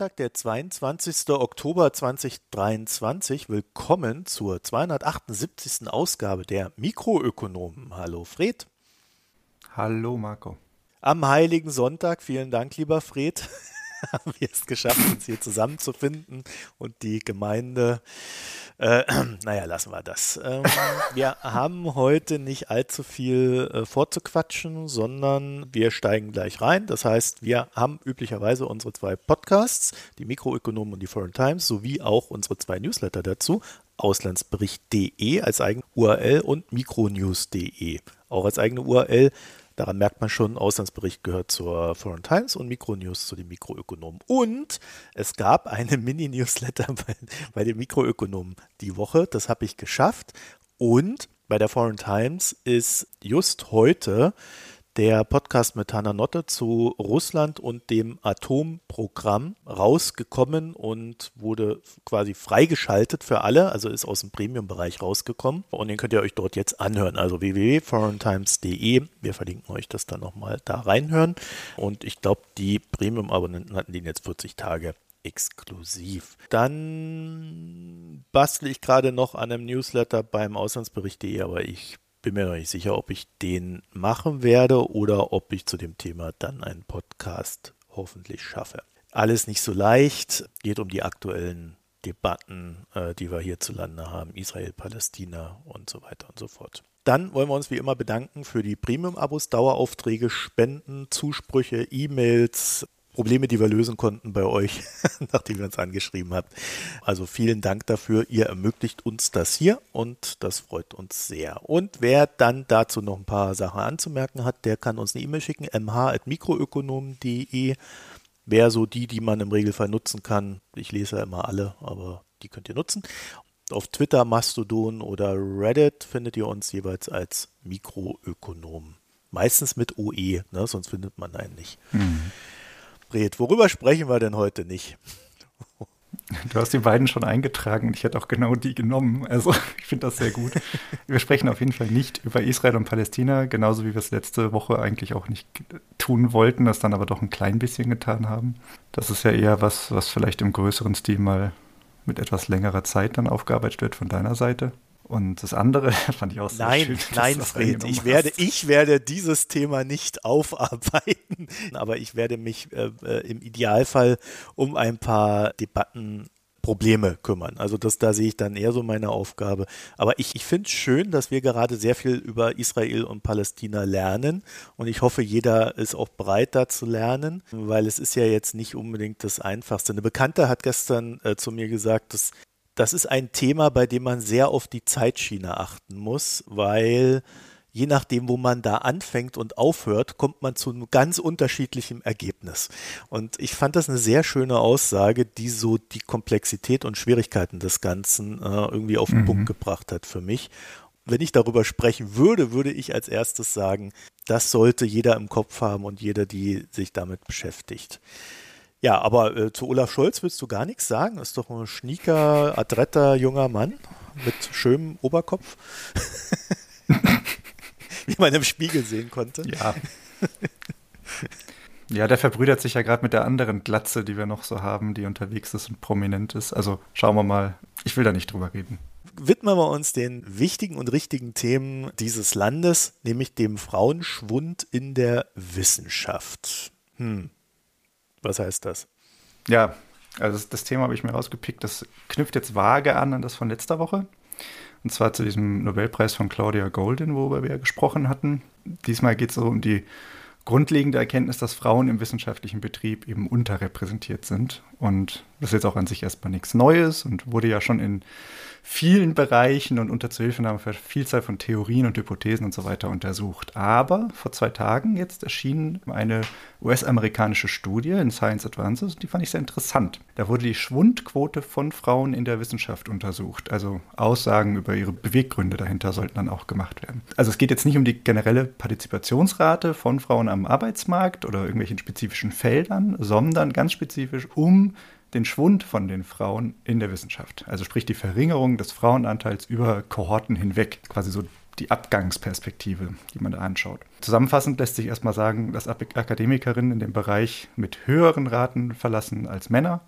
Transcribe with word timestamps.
Sonntag, 0.00 0.16
der 0.16 0.32
22. 0.32 1.28
Oktober 1.28 1.92
2023. 1.92 3.50
Willkommen 3.50 4.24
zur 4.24 4.62
278. 4.62 5.88
Ausgabe 5.88 6.44
der 6.46 6.72
Mikroökonomen. 6.76 7.94
Hallo 7.94 8.24
Fred. 8.24 8.66
Hallo 9.76 10.16
Marco. 10.16 10.56
Am 11.02 11.28
heiligen 11.28 11.70
Sonntag, 11.70 12.22
vielen 12.22 12.50
Dank, 12.50 12.78
lieber 12.78 13.02
Fred, 13.02 13.46
haben 14.12 14.32
wir 14.38 14.48
es 14.50 14.66
geschafft, 14.66 14.98
uns 15.10 15.26
hier 15.26 15.40
zusammenzufinden 15.40 16.44
und 16.78 16.94
die 17.02 17.18
Gemeinde 17.20 18.00
äh, 18.80 19.04
naja, 19.44 19.66
lassen 19.66 19.92
wir 19.92 20.02
das. 20.02 20.40
Ähm, 20.42 20.62
wir 21.14 21.36
haben 21.42 21.94
heute 21.94 22.38
nicht 22.38 22.70
allzu 22.70 23.02
viel 23.02 23.70
äh, 23.72 23.84
vorzuquatschen, 23.84 24.88
sondern 24.88 25.66
wir 25.72 25.90
steigen 25.90 26.32
gleich 26.32 26.60
rein. 26.60 26.86
Das 26.86 27.04
heißt, 27.04 27.42
wir 27.42 27.68
haben 27.74 28.00
üblicherweise 28.04 28.66
unsere 28.66 28.92
zwei 28.94 29.16
Podcasts, 29.16 29.92
die 30.18 30.24
Mikroökonomen 30.24 30.94
und 30.94 31.00
die 31.00 31.06
Foreign 31.06 31.32
Times, 31.32 31.66
sowie 31.66 32.00
auch 32.00 32.30
unsere 32.30 32.56
zwei 32.56 32.78
Newsletter 32.78 33.22
dazu. 33.22 33.60
Auslandsbericht.de 33.98 35.42
als 35.42 35.60
eigene 35.60 35.84
URL 35.94 36.40
und 36.40 36.72
mikronews.de 36.72 38.00
auch 38.30 38.44
als 38.44 38.58
eigene 38.58 38.80
URL. 38.80 39.30
Daran 39.80 39.96
merkt 39.96 40.20
man 40.20 40.28
schon, 40.28 40.58
Auslandsbericht 40.58 41.24
gehört 41.24 41.50
zur 41.50 41.94
Foreign 41.94 42.22
Times 42.22 42.54
und 42.54 42.68
Mikronews 42.68 43.26
zu 43.26 43.34
den 43.34 43.48
Mikroökonomen. 43.48 44.20
Und 44.26 44.78
es 45.14 45.36
gab 45.36 45.66
eine 45.68 45.96
Mini-Newsletter 45.96 46.92
bei, 46.92 47.16
bei 47.54 47.64
den 47.64 47.78
Mikroökonomen 47.78 48.56
die 48.82 48.98
Woche. 48.98 49.26
Das 49.26 49.48
habe 49.48 49.64
ich 49.64 49.78
geschafft. 49.78 50.34
Und 50.76 51.30
bei 51.48 51.56
der 51.56 51.70
Foreign 51.70 51.96
Times 51.96 52.54
ist 52.64 53.06
just 53.22 53.72
heute 53.72 54.34
der 54.96 55.24
Podcast 55.24 55.76
mit 55.76 55.92
Hanna 55.92 56.12
Notte 56.12 56.46
zu 56.46 56.94
Russland 56.98 57.60
und 57.60 57.90
dem 57.90 58.18
Atomprogramm 58.22 59.56
rausgekommen 59.66 60.74
und 60.74 61.32
wurde 61.34 61.80
quasi 62.04 62.34
freigeschaltet 62.34 63.24
für 63.24 63.42
alle, 63.42 63.72
also 63.72 63.88
ist 63.88 64.04
aus 64.04 64.20
dem 64.20 64.30
Premium-Bereich 64.30 65.00
rausgekommen. 65.00 65.64
Und 65.70 65.88
den 65.88 65.96
könnt 65.96 66.12
ihr 66.12 66.20
euch 66.20 66.34
dort 66.34 66.56
jetzt 66.56 66.80
anhören, 66.80 67.16
also 67.16 67.40
www.foreigntimes.de. 67.40 69.06
Wir 69.20 69.34
verlinken 69.34 69.74
euch 69.74 69.88
das 69.88 70.06
dann 70.06 70.20
nochmal 70.20 70.58
da 70.64 70.80
reinhören. 70.80 71.34
Und 71.76 72.04
ich 72.04 72.20
glaube, 72.20 72.42
die 72.58 72.78
Premium-Abonnenten 72.78 73.76
hatten 73.76 73.92
den 73.92 74.04
jetzt 74.04 74.24
40 74.24 74.56
Tage 74.56 74.94
exklusiv. 75.22 76.36
Dann 76.48 78.24
bastle 78.32 78.70
ich 78.70 78.80
gerade 78.80 79.12
noch 79.12 79.34
an 79.34 79.52
einem 79.52 79.66
Newsletter 79.66 80.22
beim 80.22 80.56
Auslandsbericht.de, 80.56 81.42
aber 81.42 81.62
ich 81.62 81.98
bin 82.22 82.34
mir 82.34 82.46
noch 82.46 82.54
nicht 82.54 82.70
sicher, 82.70 82.96
ob 82.96 83.10
ich 83.10 83.26
den 83.42 83.82
machen 83.92 84.42
werde 84.42 84.90
oder 84.90 85.32
ob 85.32 85.52
ich 85.52 85.66
zu 85.66 85.76
dem 85.76 85.96
Thema 85.98 86.32
dann 86.38 86.62
einen 86.62 86.84
Podcast 86.84 87.74
hoffentlich 87.90 88.42
schaffe. 88.42 88.82
Alles 89.10 89.46
nicht 89.46 89.60
so 89.60 89.72
leicht, 89.72 90.48
geht 90.62 90.78
um 90.78 90.88
die 90.88 91.02
aktuellen 91.02 91.76
Debatten, 92.04 92.86
äh, 92.94 93.14
die 93.14 93.30
wir 93.30 93.40
hierzulande 93.40 94.10
haben, 94.10 94.34
Israel, 94.34 94.72
Palästina 94.72 95.60
und 95.64 95.90
so 95.90 96.02
weiter 96.02 96.28
und 96.28 96.38
so 96.38 96.48
fort. 96.48 96.84
Dann 97.04 97.32
wollen 97.32 97.48
wir 97.48 97.54
uns 97.54 97.70
wie 97.70 97.76
immer 97.76 97.96
bedanken 97.96 98.44
für 98.44 98.62
die 98.62 98.76
Premium-Abos, 98.76 99.48
Daueraufträge, 99.48 100.30
Spenden, 100.30 101.08
Zusprüche, 101.10 101.82
E-Mails, 101.90 102.86
Probleme, 103.20 103.48
die 103.48 103.60
wir 103.60 103.68
lösen 103.68 103.98
konnten 103.98 104.32
bei 104.32 104.44
euch, 104.44 104.80
nachdem 105.30 105.58
ihr 105.58 105.66
uns 105.66 105.78
angeschrieben 105.78 106.32
habt. 106.32 106.54
Also 107.02 107.26
vielen 107.26 107.60
Dank 107.60 107.84
dafür. 107.84 108.24
Ihr 108.30 108.46
ermöglicht 108.46 109.04
uns 109.04 109.30
das 109.30 109.54
hier 109.54 109.78
und 109.92 110.42
das 110.42 110.60
freut 110.60 110.94
uns 110.94 111.26
sehr. 111.26 111.68
Und 111.68 111.98
wer 112.00 112.26
dann 112.26 112.64
dazu 112.66 113.02
noch 113.02 113.18
ein 113.18 113.26
paar 113.26 113.54
Sachen 113.54 113.80
anzumerken 113.80 114.44
hat, 114.44 114.64
der 114.64 114.78
kann 114.78 114.96
uns 114.96 115.14
eine 115.14 115.22
E-Mail 115.22 115.42
schicken, 115.42 115.68
mh.mikroökonom.de. 115.70 117.74
Wäre 118.46 118.70
so 118.70 118.86
die, 118.86 119.06
die 119.06 119.20
man 119.20 119.40
im 119.40 119.52
Regelfall 119.52 119.88
nutzen 119.88 120.22
kann. 120.22 120.62
Ich 120.74 120.90
lese 120.90 121.18
ja 121.18 121.22
immer 121.22 121.46
alle, 121.46 121.74
aber 121.82 122.24
die 122.42 122.48
könnt 122.48 122.70
ihr 122.70 122.74
nutzen. 122.74 123.02
Auf 123.70 123.88
Twitter, 123.88 124.24
Mastodon 124.24 125.02
oder 125.02 125.34
Reddit 125.36 126.04
findet 126.04 126.38
ihr 126.38 126.46
uns 126.46 126.72
jeweils 126.72 127.10
als 127.10 127.50
Mikroökonom. 127.64 128.94
Meistens 129.30 129.76
mit 129.76 129.98
OE, 129.98 130.40
ne? 130.52 130.66
sonst 130.66 130.88
findet 130.88 131.18
man 131.18 131.36
einen 131.36 131.54
nicht. 131.54 131.78
Mhm. 131.92 132.32
Fred, 133.10 133.40
worüber 133.40 133.68
sprechen 133.68 134.08
wir 134.08 134.20
denn 134.20 134.36
heute 134.36 134.64
nicht? 134.64 134.96
Du 136.52 136.60
hast 136.60 136.72
die 136.72 136.78
beiden 136.78 137.08
schon 137.08 137.24
eingetragen 137.24 137.88
und 137.88 137.96
ich 137.96 138.04
hätte 138.04 138.16
auch 138.16 138.28
genau 138.28 138.54
die 138.54 138.72
genommen. 138.72 139.26
Also 139.26 139.52
ich 139.78 139.86
finde 139.86 140.06
das 140.06 140.18
sehr 140.18 140.30
gut. 140.30 140.52
Wir 141.08 141.18
sprechen 141.18 141.48
auf 141.48 141.58
jeden 141.58 141.72
Fall 141.72 141.88
nicht 141.88 142.24
über 142.24 142.40
Israel 142.40 142.76
und 142.76 142.84
Palästina, 142.84 143.46
genauso 143.46 143.84
wie 143.84 143.94
wir 143.94 143.98
es 143.98 144.12
letzte 144.12 144.52
Woche 144.52 144.78
eigentlich 144.78 145.14
auch 145.14 145.28
nicht 145.28 145.48
tun 145.98 146.32
wollten, 146.32 146.66
das 146.66 146.78
dann 146.78 146.94
aber 146.94 147.04
doch 147.04 147.20
ein 147.20 147.30
klein 147.30 147.58
bisschen 147.58 147.90
getan 147.90 148.28
haben. 148.28 148.54
Das 148.92 149.10
ist 149.10 149.24
ja 149.24 149.32
eher 149.32 149.60
was, 149.60 149.90
was 149.90 150.08
vielleicht 150.08 150.40
im 150.40 150.52
größeren 150.52 150.94
Stil 150.94 151.18
mal 151.18 151.50
mit 152.06 152.20
etwas 152.20 152.46
längerer 152.46 152.84
Zeit 152.84 153.18
dann 153.18 153.26
aufgearbeitet 153.26 153.80
wird 153.82 153.96
von 153.96 154.08
deiner 154.08 154.36
Seite. 154.36 154.70
Und 155.10 155.42
das 155.42 155.54
andere 155.54 155.90
fand 156.18 156.32
ich 156.32 156.40
auch 156.40 156.50
sehr 156.50 156.66
nein, 156.66 156.84
schön. 156.84 156.98
Nein, 157.16 157.40
Fred, 157.40 157.82
ich 157.82 158.04
werde, 158.04 158.30
ich 158.36 158.68
werde 158.68 159.00
dieses 159.00 159.48
Thema 159.48 159.82
nicht 159.82 160.24
aufarbeiten, 160.24 161.48
aber 161.72 161.96
ich 161.96 162.14
werde 162.14 162.36
mich 162.36 162.72
äh, 162.72 162.92
äh, 163.02 163.26
im 163.28 163.42
Idealfall 163.42 164.18
um 164.54 164.76
ein 164.76 164.98
paar 164.98 165.52
Debatten 165.54 166.28
Probleme 166.62 167.18
kümmern. 167.22 167.56
Also 167.56 167.76
das, 167.76 167.98
da 167.98 168.12
sehe 168.12 168.28
ich 168.28 168.36
dann 168.36 168.54
eher 168.54 168.70
so 168.70 168.84
meine 168.84 169.08
Aufgabe. 169.08 169.66
Aber 169.96 170.18
ich, 170.18 170.36
ich 170.36 170.44
finde 170.44 170.68
es 170.68 170.72
schön, 170.72 171.10
dass 171.10 171.32
wir 171.32 171.40
gerade 171.40 171.76
sehr 171.76 171.96
viel 171.96 172.16
über 172.16 172.58
Israel 172.58 173.02
und 173.02 173.22
Palästina 173.22 173.82
lernen. 173.84 174.44
Und 174.76 174.86
ich 174.86 175.02
hoffe, 175.02 175.22
jeder 175.22 175.76
ist 175.78 175.94
auch 175.94 176.08
bereit, 176.08 176.54
da 176.54 176.68
zu 176.68 176.86
lernen, 176.86 177.42
weil 177.50 177.86
es 177.86 177.98
ist 177.98 178.14
ja 178.14 178.26
jetzt 178.26 178.54
nicht 178.54 178.76
unbedingt 178.76 179.24
das 179.24 179.40
Einfachste. 179.40 179.92
Eine 179.92 180.02
Bekannte 180.02 180.48
hat 180.48 180.62
gestern 180.62 181.18
äh, 181.24 181.34
zu 181.34 181.50
mir 181.50 181.66
gesagt, 181.68 182.14
dass 182.14 182.30
das 182.74 182.92
ist 182.92 183.06
ein 183.06 183.32
Thema, 183.32 183.70
bei 183.70 183.86
dem 183.86 184.02
man 184.02 184.20
sehr 184.20 184.48
auf 184.48 184.68
die 184.68 184.84
Zeitschiene 184.84 185.58
achten 185.58 185.96
muss, 185.96 186.44
weil 186.46 187.22
je 187.72 187.86
nachdem, 187.86 188.28
wo 188.28 188.36
man 188.36 188.62
da 188.62 188.78
anfängt 188.78 189.36
und 189.36 189.58
aufhört, 189.58 190.16
kommt 190.18 190.42
man 190.42 190.56
zu 190.56 190.70
einem 190.70 190.88
ganz 190.90 191.18
unterschiedlichen 191.18 192.02
Ergebnis. 192.02 192.68
Und 193.08 193.38
ich 193.38 193.54
fand 193.54 193.76
das 193.76 193.88
eine 193.88 193.98
sehr 193.98 194.24
schöne 194.24 194.58
Aussage, 194.58 195.24
die 195.24 195.48
so 195.48 195.78
die 195.78 196.00
Komplexität 196.00 196.84
und 196.84 196.98
Schwierigkeiten 196.98 197.60
des 197.60 197.80
Ganzen 197.80 198.42
äh, 198.42 198.44
irgendwie 198.44 198.98
auf 198.98 199.10
den 199.10 199.22
mhm. 199.22 199.26
Punkt 199.26 199.46
gebracht 199.46 199.92
hat 199.92 200.06
für 200.06 200.20
mich. 200.20 200.50
Wenn 201.04 201.20
ich 201.20 201.32
darüber 201.32 201.64
sprechen 201.64 202.16
würde, 202.16 202.52
würde 202.52 202.72
ich 202.72 202.94
als 202.94 203.08
erstes 203.08 203.54
sagen, 203.54 203.92
das 204.26 204.50
sollte 204.50 204.84
jeder 204.84 205.16
im 205.16 205.28
Kopf 205.28 205.60
haben 205.60 205.84
und 205.84 206.00
jeder, 206.00 206.26
die 206.26 206.66
sich 206.70 206.92
damit 206.92 207.24
beschäftigt. 207.24 208.00
Ja, 208.82 209.00
aber 209.00 209.36
äh, 209.36 209.52
zu 209.52 209.68
Olaf 209.68 209.92
Scholz 209.92 210.22
willst 210.22 210.40
du 210.40 210.46
gar 210.46 210.64
nichts 210.64 210.88
sagen? 210.88 211.18
Ist 211.18 211.36
doch 211.36 211.50
ein 211.50 211.66
schnieker, 211.66 212.58
adretter 212.58 213.14
junger 213.14 213.48
Mann 213.48 213.74
mit 214.24 214.34
schönem 214.52 214.98
Oberkopf. 215.02 215.56
Wie 218.06 218.16
man 218.18 218.34
im 218.34 218.42
Spiegel 218.42 218.82
sehen 218.84 219.10
konnte. 219.10 219.42
Ja. 219.46 219.74
Ja, 221.90 222.06
der 222.06 222.18
verbrüdert 222.18 222.60
sich 222.60 222.74
ja 222.74 222.82
gerade 222.82 223.02
mit 223.02 223.12
der 223.12 223.24
anderen 223.24 223.64
Glatze, 223.64 224.04
die 224.04 224.16
wir 224.16 224.26
noch 224.26 224.44
so 224.44 224.62
haben, 224.62 224.94
die 224.94 225.06
unterwegs 225.06 225.54
ist 225.54 225.68
und 225.68 225.80
prominent 225.80 226.36
ist. 226.36 226.52
Also 226.52 226.78
schauen 226.94 227.16
wir 227.16 227.24
mal. 227.24 227.58
Ich 227.84 227.96
will 227.96 228.04
da 228.04 228.12
nicht 228.12 228.32
drüber 228.32 228.54
reden. 228.54 228.78
Widmen 229.20 229.56
wir 229.56 229.68
uns 229.68 229.92
den 229.92 230.24
wichtigen 230.26 230.76
und 230.76 230.92
richtigen 230.92 231.34
Themen 231.34 231.90
dieses 231.98 232.34
Landes, 232.36 232.94
nämlich 233.02 233.34
dem 233.34 233.58
Frauenschwund 233.58 234.66
in 234.70 234.94
der 234.94 235.26
Wissenschaft. 235.34 236.72
Hm. 236.96 237.30
Was 238.22 238.38
heißt 238.38 238.64
das? 238.64 238.88
Ja, 239.48 239.74
also 240.18 240.36
das, 240.36 240.48
das 240.48 240.64
Thema 240.64 240.84
habe 240.84 240.94
ich 240.94 241.04
mir 241.04 241.12
rausgepickt. 241.12 241.62
Das 241.64 241.86
knüpft 242.08 242.34
jetzt 242.34 242.54
vage 242.54 242.96
an 242.96 243.14
an 243.14 243.22
das 243.22 243.34
von 243.34 243.48
letzter 243.48 243.78
Woche. 243.78 244.06
Und 244.82 244.90
zwar 244.90 245.12
zu 245.12 245.22
diesem 245.22 245.64
Nobelpreis 245.64 246.14
von 246.14 246.28
Claudia 246.28 246.68
Golden, 246.68 247.14
worüber 247.14 247.42
wir 247.42 247.50
ja 247.50 247.56
gesprochen 247.58 248.08
hatten. 248.08 248.42
Diesmal 248.86 249.14
geht 249.14 249.30
es 249.30 249.34
so 249.34 249.44
um 249.44 249.60
die 249.60 249.84
grundlegende 250.44 250.98
Erkenntnis, 250.98 251.38
dass 251.38 251.54
Frauen 251.54 251.88
im 251.88 252.00
wissenschaftlichen 252.00 252.60
Betrieb 252.60 253.06
eben 253.06 253.26
unterrepräsentiert 253.26 254.24
sind. 254.24 254.62
Und 254.80 255.24
das 255.40 255.50
ist 255.50 255.54
jetzt 255.54 255.66
auch 255.66 255.76
an 255.76 255.86
sich 255.86 256.02
erstmal 256.02 256.30
nichts 256.30 256.54
Neues 256.54 257.04
und 257.04 257.30
wurde 257.30 257.48
ja 257.48 257.60
schon 257.60 257.78
in 257.78 258.02
vielen 258.62 259.14
Bereichen 259.14 259.78
und 259.78 259.90
unter 259.90 260.10
Zuhilfenahme 260.10 260.58
für 260.58 260.72
Vielzahl 260.74 261.22
von 261.22 261.38
Theorien 261.38 261.86
und 261.86 261.96
Hypothesen 261.96 262.44
und 262.44 262.54
so 262.54 262.64
weiter 262.64 262.88
untersucht. 262.88 263.56
Aber 263.56 264.08
vor 264.12 264.32
zwei 264.32 264.50
Tagen 264.50 264.96
jetzt 264.96 265.22
erschien 265.22 265.80
eine 265.86 266.20
US-amerikanische 266.62 267.48
Studie 267.48 267.90
in 267.90 268.10
Science 268.10 268.44
Advances, 268.44 268.96
die 268.96 269.06
fand 269.06 269.22
ich 269.22 269.30
sehr 269.30 269.40
interessant. 269.40 270.00
Da 270.14 270.28
wurde 270.28 270.44
die 270.44 270.54
Schwundquote 270.54 271.40
von 271.40 271.72
Frauen 271.72 272.12
in 272.12 272.26
der 272.26 272.38
Wissenschaft 272.38 272.88
untersucht. 272.88 273.50
Also 273.50 273.80
Aussagen 273.96 274.56
über 274.56 274.74
ihre 274.74 274.92
Beweggründe 274.92 275.56
dahinter 275.56 275.92
sollten 275.92 276.14
dann 276.14 276.28
auch 276.28 276.46
gemacht 276.46 276.82
werden. 276.82 277.00
Also 277.16 277.30
es 277.30 277.38
geht 277.38 277.50
jetzt 277.50 277.64
nicht 277.64 277.78
um 277.78 277.84
die 277.84 277.98
generelle 278.04 278.44
Partizipationsrate 278.44 279.72
von 279.72 280.00
Frauen 280.00 280.28
am 280.28 280.44
Arbeitsmarkt 280.44 281.24
oder 281.24 281.40
irgendwelchen 281.40 281.78
spezifischen 281.78 282.30
Feldern, 282.30 282.96
sondern 282.98 283.52
ganz 283.52 283.72
spezifisch 283.72 284.28
um 284.34 284.69
den 285.14 285.24
Schwund 285.24 285.62
von 285.62 285.88
den 285.88 286.04
Frauen 286.04 286.54
in 286.64 286.80
der 286.80 286.90
Wissenschaft. 286.90 287.44
Also 287.48 287.64
sprich 287.64 287.86
die 287.86 287.94
Verringerung 287.94 288.56
des 288.56 288.72
Frauenanteils 288.72 289.46
über 289.46 289.82
Kohorten 289.82 290.36
hinweg. 290.36 290.80
Quasi 290.88 291.10
so 291.10 291.24
die 291.58 291.70
Abgangsperspektive, 291.70 292.94
die 293.12 293.18
man 293.18 293.32
da 293.32 293.38
anschaut. 293.38 293.80
Zusammenfassend 294.00 294.58
lässt 294.58 294.76
sich 294.76 294.86
erstmal 294.86 295.12
sagen, 295.12 295.52
dass 295.52 295.68
Akademikerinnen 295.68 296.72
in 296.72 296.80
dem 296.80 296.92
Bereich 296.92 297.48
mit 297.56 297.86
höheren 297.86 298.26
Raten 298.26 298.74
verlassen 298.74 299.26
als 299.26 299.50
Männer, 299.50 299.82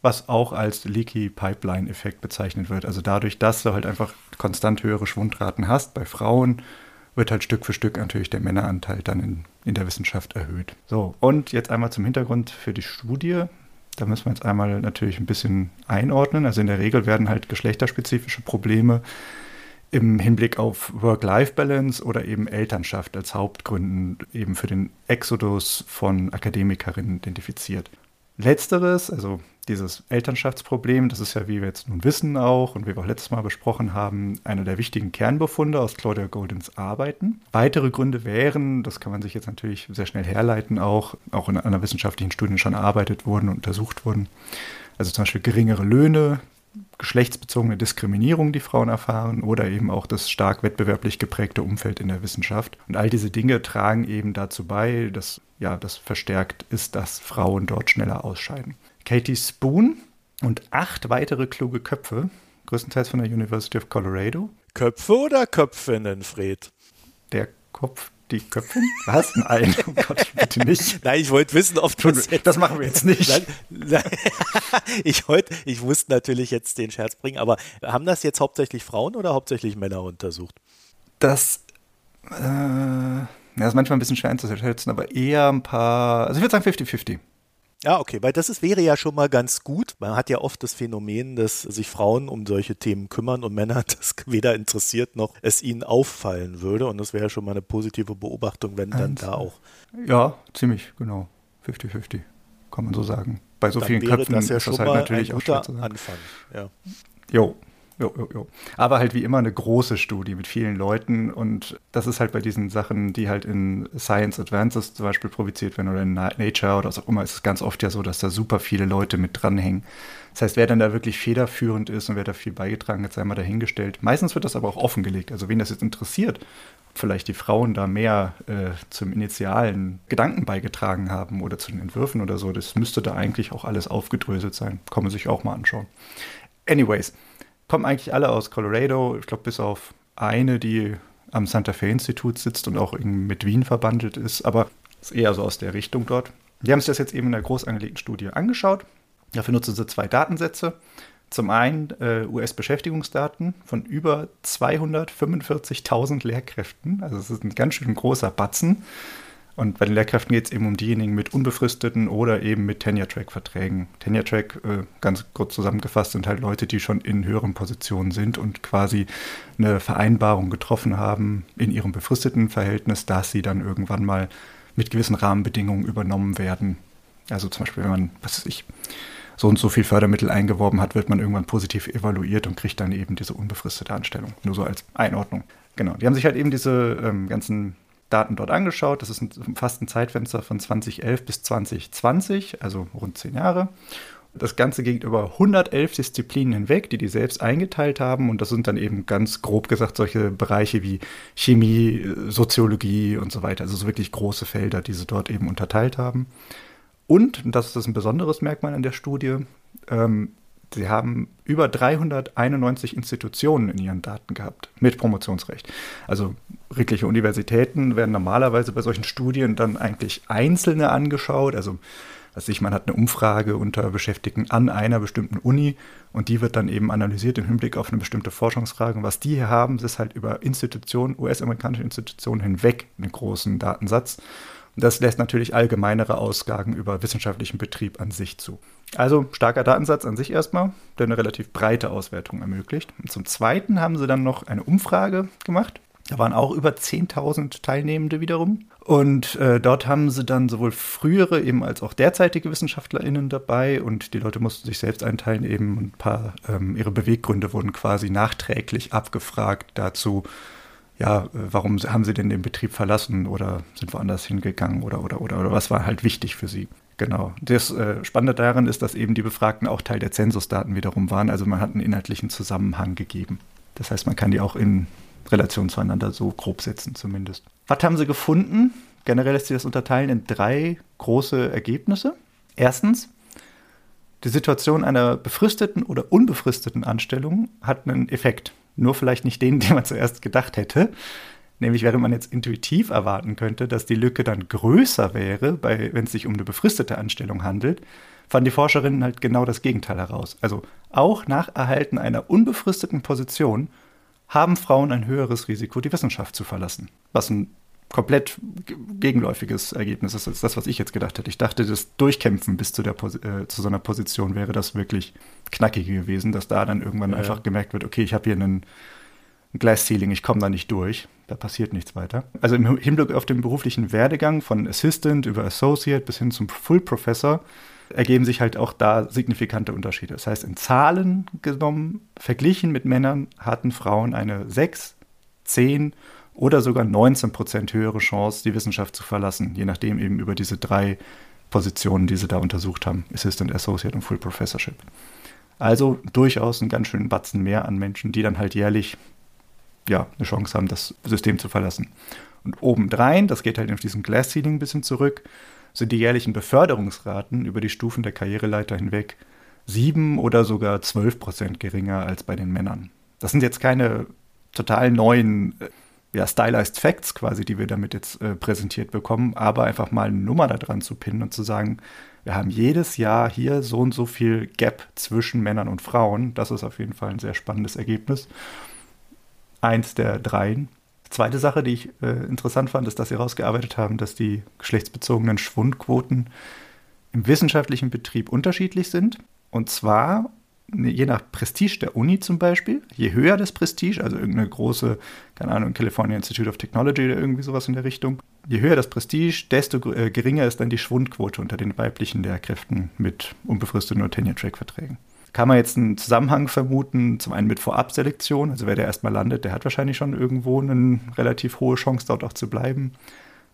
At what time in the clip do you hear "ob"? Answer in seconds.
71.78-71.96, 126.90-126.98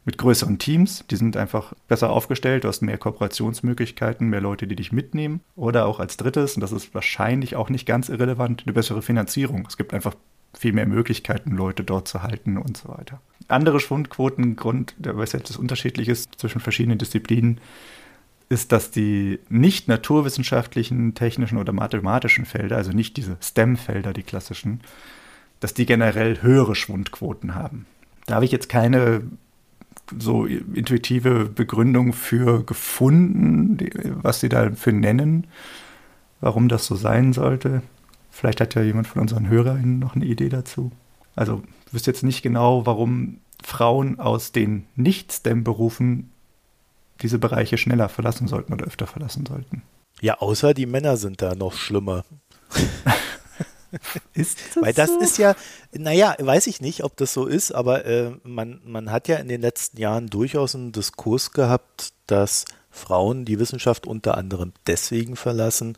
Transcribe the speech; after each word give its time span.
Mit 0.08 0.16
größeren 0.16 0.58
Teams, 0.58 1.04
die 1.10 1.16
sind 1.16 1.36
einfach 1.36 1.74
besser 1.86 2.08
aufgestellt, 2.08 2.64
du 2.64 2.68
hast 2.68 2.80
mehr 2.80 2.96
Kooperationsmöglichkeiten, 2.96 4.30
mehr 4.30 4.40
Leute, 4.40 4.66
die 4.66 4.74
dich 4.74 4.90
mitnehmen. 4.90 5.42
Oder 5.54 5.84
auch 5.84 6.00
als 6.00 6.16
drittes, 6.16 6.54
und 6.54 6.62
das 6.62 6.72
ist 6.72 6.94
wahrscheinlich 6.94 7.56
auch 7.56 7.68
nicht 7.68 7.84
ganz 7.84 8.08
irrelevant, 8.08 8.62
eine 8.64 8.72
bessere 8.72 9.02
Finanzierung. 9.02 9.66
Es 9.68 9.76
gibt 9.76 9.92
einfach 9.92 10.14
viel 10.54 10.72
mehr 10.72 10.86
Möglichkeiten, 10.86 11.50
Leute 11.50 11.84
dort 11.84 12.08
zu 12.08 12.22
halten 12.22 12.56
und 12.56 12.78
so 12.78 12.88
weiter. 12.88 13.20
Andere 13.48 13.80
Schwundquotengrund, 13.80 14.94
der 14.96 15.14
weiß 15.14 15.32
jetzt, 15.32 15.50
das 15.50 15.58
unterschiedlich 15.58 16.08
ist 16.08 16.40
zwischen 16.40 16.62
verschiedenen 16.62 16.96
Disziplinen, 16.96 17.60
ist, 18.48 18.72
dass 18.72 18.90
die 18.90 19.40
nicht 19.50 19.88
naturwissenschaftlichen, 19.88 21.16
technischen 21.16 21.58
oder 21.58 21.74
mathematischen 21.74 22.46
Felder, 22.46 22.78
also 22.78 22.92
nicht 22.92 23.18
diese 23.18 23.36
STEM-Felder, 23.42 24.14
die 24.14 24.22
klassischen, 24.22 24.80
dass 25.60 25.74
die 25.74 25.84
generell 25.84 26.40
höhere 26.40 26.74
Schwundquoten 26.76 27.54
haben. 27.54 27.84
Da 28.24 28.36
habe 28.36 28.46
ich 28.46 28.52
jetzt 28.52 28.70
keine 28.70 29.22
so 30.18 30.46
intuitive 30.46 31.46
Begründung 31.46 32.12
für 32.12 32.64
gefunden, 32.64 33.78
was 34.22 34.40
sie 34.40 34.48
dafür 34.48 34.92
nennen, 34.92 35.46
warum 36.40 36.68
das 36.68 36.86
so 36.86 36.94
sein 36.94 37.32
sollte. 37.32 37.82
Vielleicht 38.30 38.60
hat 38.60 38.74
ja 38.74 38.82
jemand 38.82 39.06
von 39.06 39.20
unseren 39.20 39.48
HörerInnen 39.48 39.98
noch 39.98 40.14
eine 40.14 40.24
Idee 40.24 40.48
dazu. 40.48 40.92
Also 41.34 41.62
ich 41.86 41.94
wüsste 41.94 42.10
jetzt 42.10 42.22
nicht 42.22 42.42
genau, 42.42 42.86
warum 42.86 43.38
Frauen 43.62 44.20
aus 44.20 44.52
den 44.52 44.86
Nicht-STEM-Berufen 44.96 46.30
diese 47.20 47.38
Bereiche 47.38 47.78
schneller 47.78 48.08
verlassen 48.08 48.46
sollten 48.46 48.72
oder 48.72 48.86
öfter 48.86 49.06
verlassen 49.06 49.44
sollten. 49.46 49.82
Ja, 50.20 50.38
außer 50.38 50.74
die 50.74 50.86
Männer 50.86 51.16
sind 51.16 51.42
da 51.42 51.54
noch 51.54 51.74
schlimmer. 51.74 52.24
ist 54.34 54.58
das 54.74 54.82
Weil 54.82 54.92
das 54.92 55.10
so? 55.10 55.20
ist 55.20 55.38
ja, 55.38 55.54
naja, 55.92 56.36
weiß 56.38 56.66
ich 56.66 56.80
nicht, 56.80 57.04
ob 57.04 57.16
das 57.16 57.32
so 57.32 57.46
ist, 57.46 57.72
aber 57.72 58.04
äh, 58.04 58.32
man, 58.42 58.80
man 58.84 59.10
hat 59.10 59.28
ja 59.28 59.36
in 59.36 59.48
den 59.48 59.60
letzten 59.60 59.98
Jahren 59.98 60.28
durchaus 60.28 60.74
einen 60.74 60.92
Diskurs 60.92 61.52
gehabt, 61.52 62.12
dass 62.26 62.64
Frauen 62.90 63.44
die 63.44 63.58
Wissenschaft 63.58 64.06
unter 64.06 64.36
anderem 64.36 64.72
deswegen 64.86 65.36
verlassen, 65.36 65.96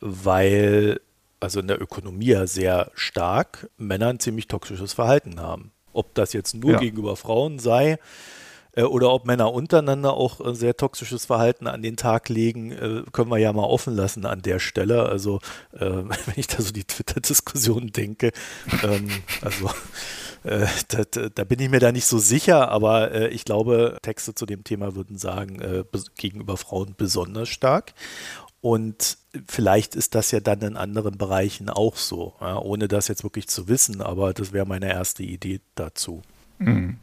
weil, 0.00 1.00
also 1.40 1.60
in 1.60 1.68
der 1.68 1.80
Ökonomie 1.80 2.26
ja 2.26 2.46
sehr 2.46 2.90
stark, 2.94 3.68
Männer 3.76 4.08
ein 4.08 4.20
ziemlich 4.20 4.48
toxisches 4.48 4.92
Verhalten 4.92 5.40
haben. 5.40 5.72
Ob 5.92 6.14
das 6.14 6.32
jetzt 6.32 6.54
nur 6.54 6.72
ja. 6.72 6.78
gegenüber 6.78 7.16
Frauen 7.16 7.58
sei, 7.58 7.98
äh, 8.76 8.82
oder 8.82 9.10
ob 9.10 9.26
Männer 9.26 9.52
untereinander 9.52 10.14
auch 10.14 10.40
äh, 10.40 10.54
sehr 10.54 10.76
toxisches 10.76 11.26
Verhalten 11.26 11.66
an 11.66 11.82
den 11.82 11.96
Tag 11.96 12.28
legen, 12.28 12.70
äh, 12.70 13.02
können 13.10 13.30
wir 13.30 13.38
ja 13.38 13.52
mal 13.52 13.64
offen 13.64 13.96
lassen 13.96 14.24
an 14.26 14.42
der 14.42 14.60
Stelle. 14.60 15.06
Also 15.06 15.40
wenn 15.72 16.06
ich 16.36 16.46
da 16.46 16.62
so 16.62 16.72
die 16.72 16.84
Twitter-Diskussion 16.84 17.88
denke, 17.88 18.32
ähm, 18.82 19.08
also 19.42 19.70
da, 20.44 21.04
da, 21.04 21.44
bin 21.44 21.60
ich 21.60 21.70
mir 21.70 21.80
da 21.80 21.90
nicht 21.90 22.06
so 22.06 22.18
sicher, 22.18 22.68
aber 22.68 23.32
ich 23.32 23.44
glaube, 23.44 23.98
Texte 24.02 24.34
zu 24.34 24.46
dem 24.46 24.62
Thema 24.62 24.94
würden 24.94 25.18
sagen, 25.18 25.84
gegenüber 26.16 26.56
Frauen 26.56 26.94
besonders 26.96 27.48
stark. 27.48 27.94
Und 28.60 29.18
vielleicht 29.48 29.96
ist 29.96 30.14
das 30.14 30.30
ja 30.30 30.40
dann 30.40 30.60
in 30.60 30.76
anderen 30.76 31.18
Bereichen 31.18 31.68
auch 31.68 31.96
so, 31.96 32.34
ohne 32.40 32.86
das 32.86 33.08
jetzt 33.08 33.24
wirklich 33.24 33.48
zu 33.48 33.66
wissen, 33.68 34.00
aber 34.00 34.34
das 34.34 34.52
wäre 34.52 34.66
meine 34.66 34.90
erste 34.90 35.24
Idee 35.24 35.60
dazu. 35.74 36.22
Mhm. 36.58 36.98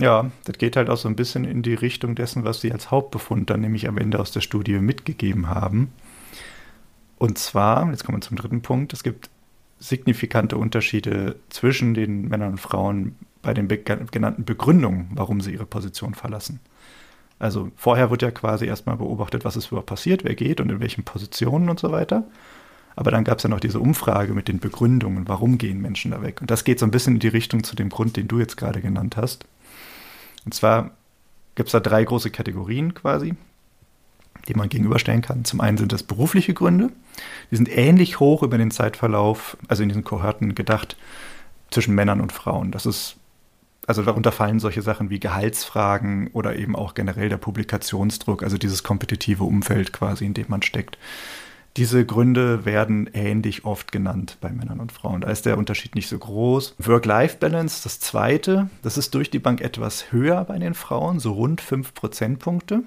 Ja, 0.00 0.30
das 0.44 0.56
geht 0.56 0.76
halt 0.76 0.88
auch 0.88 0.96
so 0.96 1.08
ein 1.08 1.16
bisschen 1.16 1.44
in 1.44 1.62
die 1.62 1.74
Richtung 1.74 2.14
dessen, 2.14 2.44
was 2.44 2.62
sie 2.62 2.72
als 2.72 2.90
Hauptbefund 2.90 3.50
dann 3.50 3.60
nämlich 3.60 3.86
am 3.86 3.98
Ende 3.98 4.18
aus 4.18 4.32
der 4.32 4.40
Studie 4.40 4.78
mitgegeben 4.78 5.48
haben. 5.48 5.92
Und 7.18 7.36
zwar, 7.36 7.88
jetzt 7.90 8.04
kommen 8.04 8.16
wir 8.16 8.22
zum 8.22 8.38
dritten 8.38 8.62
Punkt, 8.62 8.94
es 8.94 9.02
gibt 9.02 9.28
signifikante 9.78 10.56
Unterschiede 10.56 11.36
zwischen 11.50 11.92
den 11.92 12.28
Männern 12.28 12.52
und 12.52 12.60
Frauen 12.60 13.16
bei 13.42 13.52
den 13.52 13.68
genannten 13.68 14.44
Begründungen, 14.44 15.10
warum 15.14 15.42
sie 15.42 15.52
ihre 15.52 15.66
Position 15.66 16.14
verlassen. 16.14 16.60
Also 17.38 17.70
vorher 17.76 18.10
wird 18.10 18.22
ja 18.22 18.30
quasi 18.30 18.66
erstmal 18.66 18.96
beobachtet, 18.96 19.44
was 19.44 19.56
ist 19.56 19.68
überhaupt 19.68 19.88
passiert, 19.88 20.24
wer 20.24 20.34
geht 20.34 20.60
und 20.60 20.70
in 20.70 20.80
welchen 20.80 21.04
Positionen 21.04 21.68
und 21.68 21.78
so 21.78 21.92
weiter. 21.92 22.24
Aber 22.96 23.10
dann 23.10 23.24
gab 23.24 23.38
es 23.38 23.44
ja 23.44 23.50
noch 23.50 23.60
diese 23.60 23.80
Umfrage 23.80 24.34
mit 24.34 24.48
den 24.48 24.60
Begründungen, 24.60 25.28
warum 25.28 25.58
gehen 25.58 25.80
Menschen 25.80 26.10
da 26.10 26.22
weg. 26.22 26.40
Und 26.40 26.50
das 26.50 26.64
geht 26.64 26.78
so 26.78 26.86
ein 26.86 26.90
bisschen 26.90 27.14
in 27.14 27.20
die 27.20 27.28
Richtung 27.28 27.64
zu 27.64 27.76
dem 27.76 27.88
Grund, 27.88 28.16
den 28.16 28.28
du 28.28 28.38
jetzt 28.38 28.56
gerade 28.56 28.80
genannt 28.80 29.16
hast. 29.16 29.46
Und 30.44 30.54
zwar 30.54 30.90
gibt 31.54 31.68
es 31.68 31.72
da 31.72 31.80
drei 31.80 32.04
große 32.04 32.30
Kategorien 32.30 32.94
quasi, 32.94 33.34
die 34.48 34.54
man 34.54 34.68
gegenüberstellen 34.68 35.22
kann. 35.22 35.44
Zum 35.44 35.60
einen 35.60 35.76
sind 35.76 35.92
das 35.92 36.02
berufliche 36.02 36.54
Gründe. 36.54 36.90
Die 37.50 37.56
sind 37.56 37.68
ähnlich 37.68 38.20
hoch 38.20 38.42
über 38.42 38.58
den 38.58 38.70
Zeitverlauf, 38.70 39.56
also 39.68 39.82
in 39.82 39.88
diesen 39.88 40.04
Kohorten 40.04 40.54
gedacht, 40.54 40.96
zwischen 41.70 41.94
Männern 41.94 42.20
und 42.20 42.32
Frauen. 42.32 42.70
Das 42.70 42.86
ist, 42.86 43.16
also 43.86 44.02
darunter 44.02 44.32
fallen 44.32 44.60
solche 44.60 44.82
Sachen 44.82 45.10
wie 45.10 45.20
Gehaltsfragen 45.20 46.28
oder 46.28 46.56
eben 46.56 46.74
auch 46.74 46.94
generell 46.94 47.28
der 47.28 47.36
Publikationsdruck, 47.36 48.42
also 48.42 48.58
dieses 48.58 48.82
kompetitive 48.82 49.44
Umfeld 49.44 49.92
quasi, 49.92 50.24
in 50.24 50.34
dem 50.34 50.46
man 50.48 50.62
steckt. 50.62 50.98
Diese 51.76 52.04
Gründe 52.04 52.64
werden 52.64 53.08
ähnlich 53.12 53.64
oft 53.64 53.92
genannt 53.92 54.38
bei 54.40 54.50
Männern 54.50 54.80
und 54.80 54.90
Frauen. 54.90 55.20
Da 55.20 55.30
ist 55.30 55.46
der 55.46 55.56
Unterschied 55.56 55.94
nicht 55.94 56.08
so 56.08 56.18
groß. 56.18 56.74
Work-Life-Balance, 56.78 57.84
das 57.84 58.00
zweite, 58.00 58.68
das 58.82 58.98
ist 58.98 59.14
durch 59.14 59.30
die 59.30 59.38
Bank 59.38 59.60
etwas 59.60 60.10
höher 60.12 60.44
bei 60.44 60.58
den 60.58 60.74
Frauen, 60.74 61.20
so 61.20 61.32
rund 61.32 61.60
5 61.60 61.94
Prozentpunkte. 61.94 62.82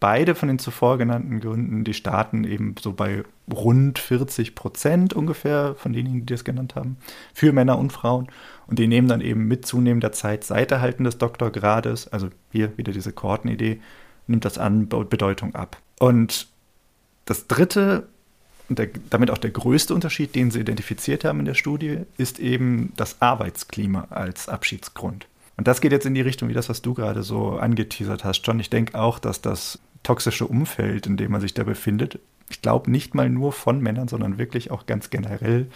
beide 0.00 0.34
von 0.34 0.48
den 0.48 0.58
zuvor 0.58 0.98
genannten 0.98 1.40
Gründen, 1.40 1.84
die 1.84 1.94
starten 1.94 2.44
eben 2.44 2.74
so 2.80 2.92
bei 2.92 3.24
rund 3.52 3.98
40 3.98 4.54
Prozent 4.54 5.12
ungefähr 5.14 5.74
von 5.76 5.92
denjenigen, 5.92 6.26
die 6.26 6.34
das 6.34 6.44
genannt 6.44 6.74
haben, 6.74 6.98
für 7.34 7.52
Männer 7.52 7.78
und 7.78 7.92
Frauen. 7.92 8.28
Und 8.66 8.78
die 8.78 8.86
nehmen 8.86 9.08
dann 9.08 9.20
eben 9.20 9.48
mit 9.48 9.66
zunehmender 9.66 10.12
Zeit 10.12 10.44
seit 10.44 10.70
Erhalten 10.70 11.04
des 11.04 11.18
Doktorgrades, 11.18 12.08
also 12.08 12.28
hier 12.52 12.76
wieder 12.78 12.92
diese 12.92 13.12
Kohortenidee, 13.12 13.80
nimmt 14.26 14.44
das 14.44 14.58
an 14.58 14.88
Bedeutung 14.88 15.54
ab. 15.54 15.78
Und 15.98 16.48
das 17.24 17.46
dritte 17.46 18.08
und 18.68 18.78
der, 18.78 18.88
damit 19.10 19.30
auch 19.30 19.38
der 19.38 19.50
größte 19.50 19.94
Unterschied, 19.94 20.34
den 20.34 20.50
sie 20.50 20.60
identifiziert 20.60 21.24
haben 21.24 21.40
in 21.40 21.46
der 21.46 21.54
Studie, 21.54 22.00
ist 22.16 22.38
eben 22.38 22.92
das 22.96 23.20
Arbeitsklima 23.20 24.08
als 24.10 24.48
Abschiedsgrund. 24.48 25.26
Und 25.56 25.66
das 25.66 25.80
geht 25.80 25.92
jetzt 25.92 26.06
in 26.06 26.14
die 26.14 26.20
Richtung, 26.20 26.48
wie 26.48 26.54
das, 26.54 26.68
was 26.68 26.82
du 26.82 26.94
gerade 26.94 27.22
so 27.22 27.58
angeteasert 27.58 28.24
hast, 28.24 28.46
John. 28.46 28.60
Ich 28.60 28.70
denke 28.70 28.98
auch, 28.98 29.18
dass 29.18 29.40
das 29.40 29.80
toxische 30.02 30.46
Umfeld, 30.46 31.06
in 31.06 31.16
dem 31.16 31.32
man 31.32 31.40
sich 31.40 31.54
da 31.54 31.64
befindet, 31.64 32.20
ich 32.50 32.62
glaube 32.62 32.90
nicht 32.90 33.14
mal 33.14 33.28
nur 33.28 33.52
von 33.52 33.80
Männern, 33.80 34.08
sondern 34.08 34.38
wirklich 34.38 34.70
auch 34.70 34.86
ganz 34.86 35.10
generell, 35.10 35.66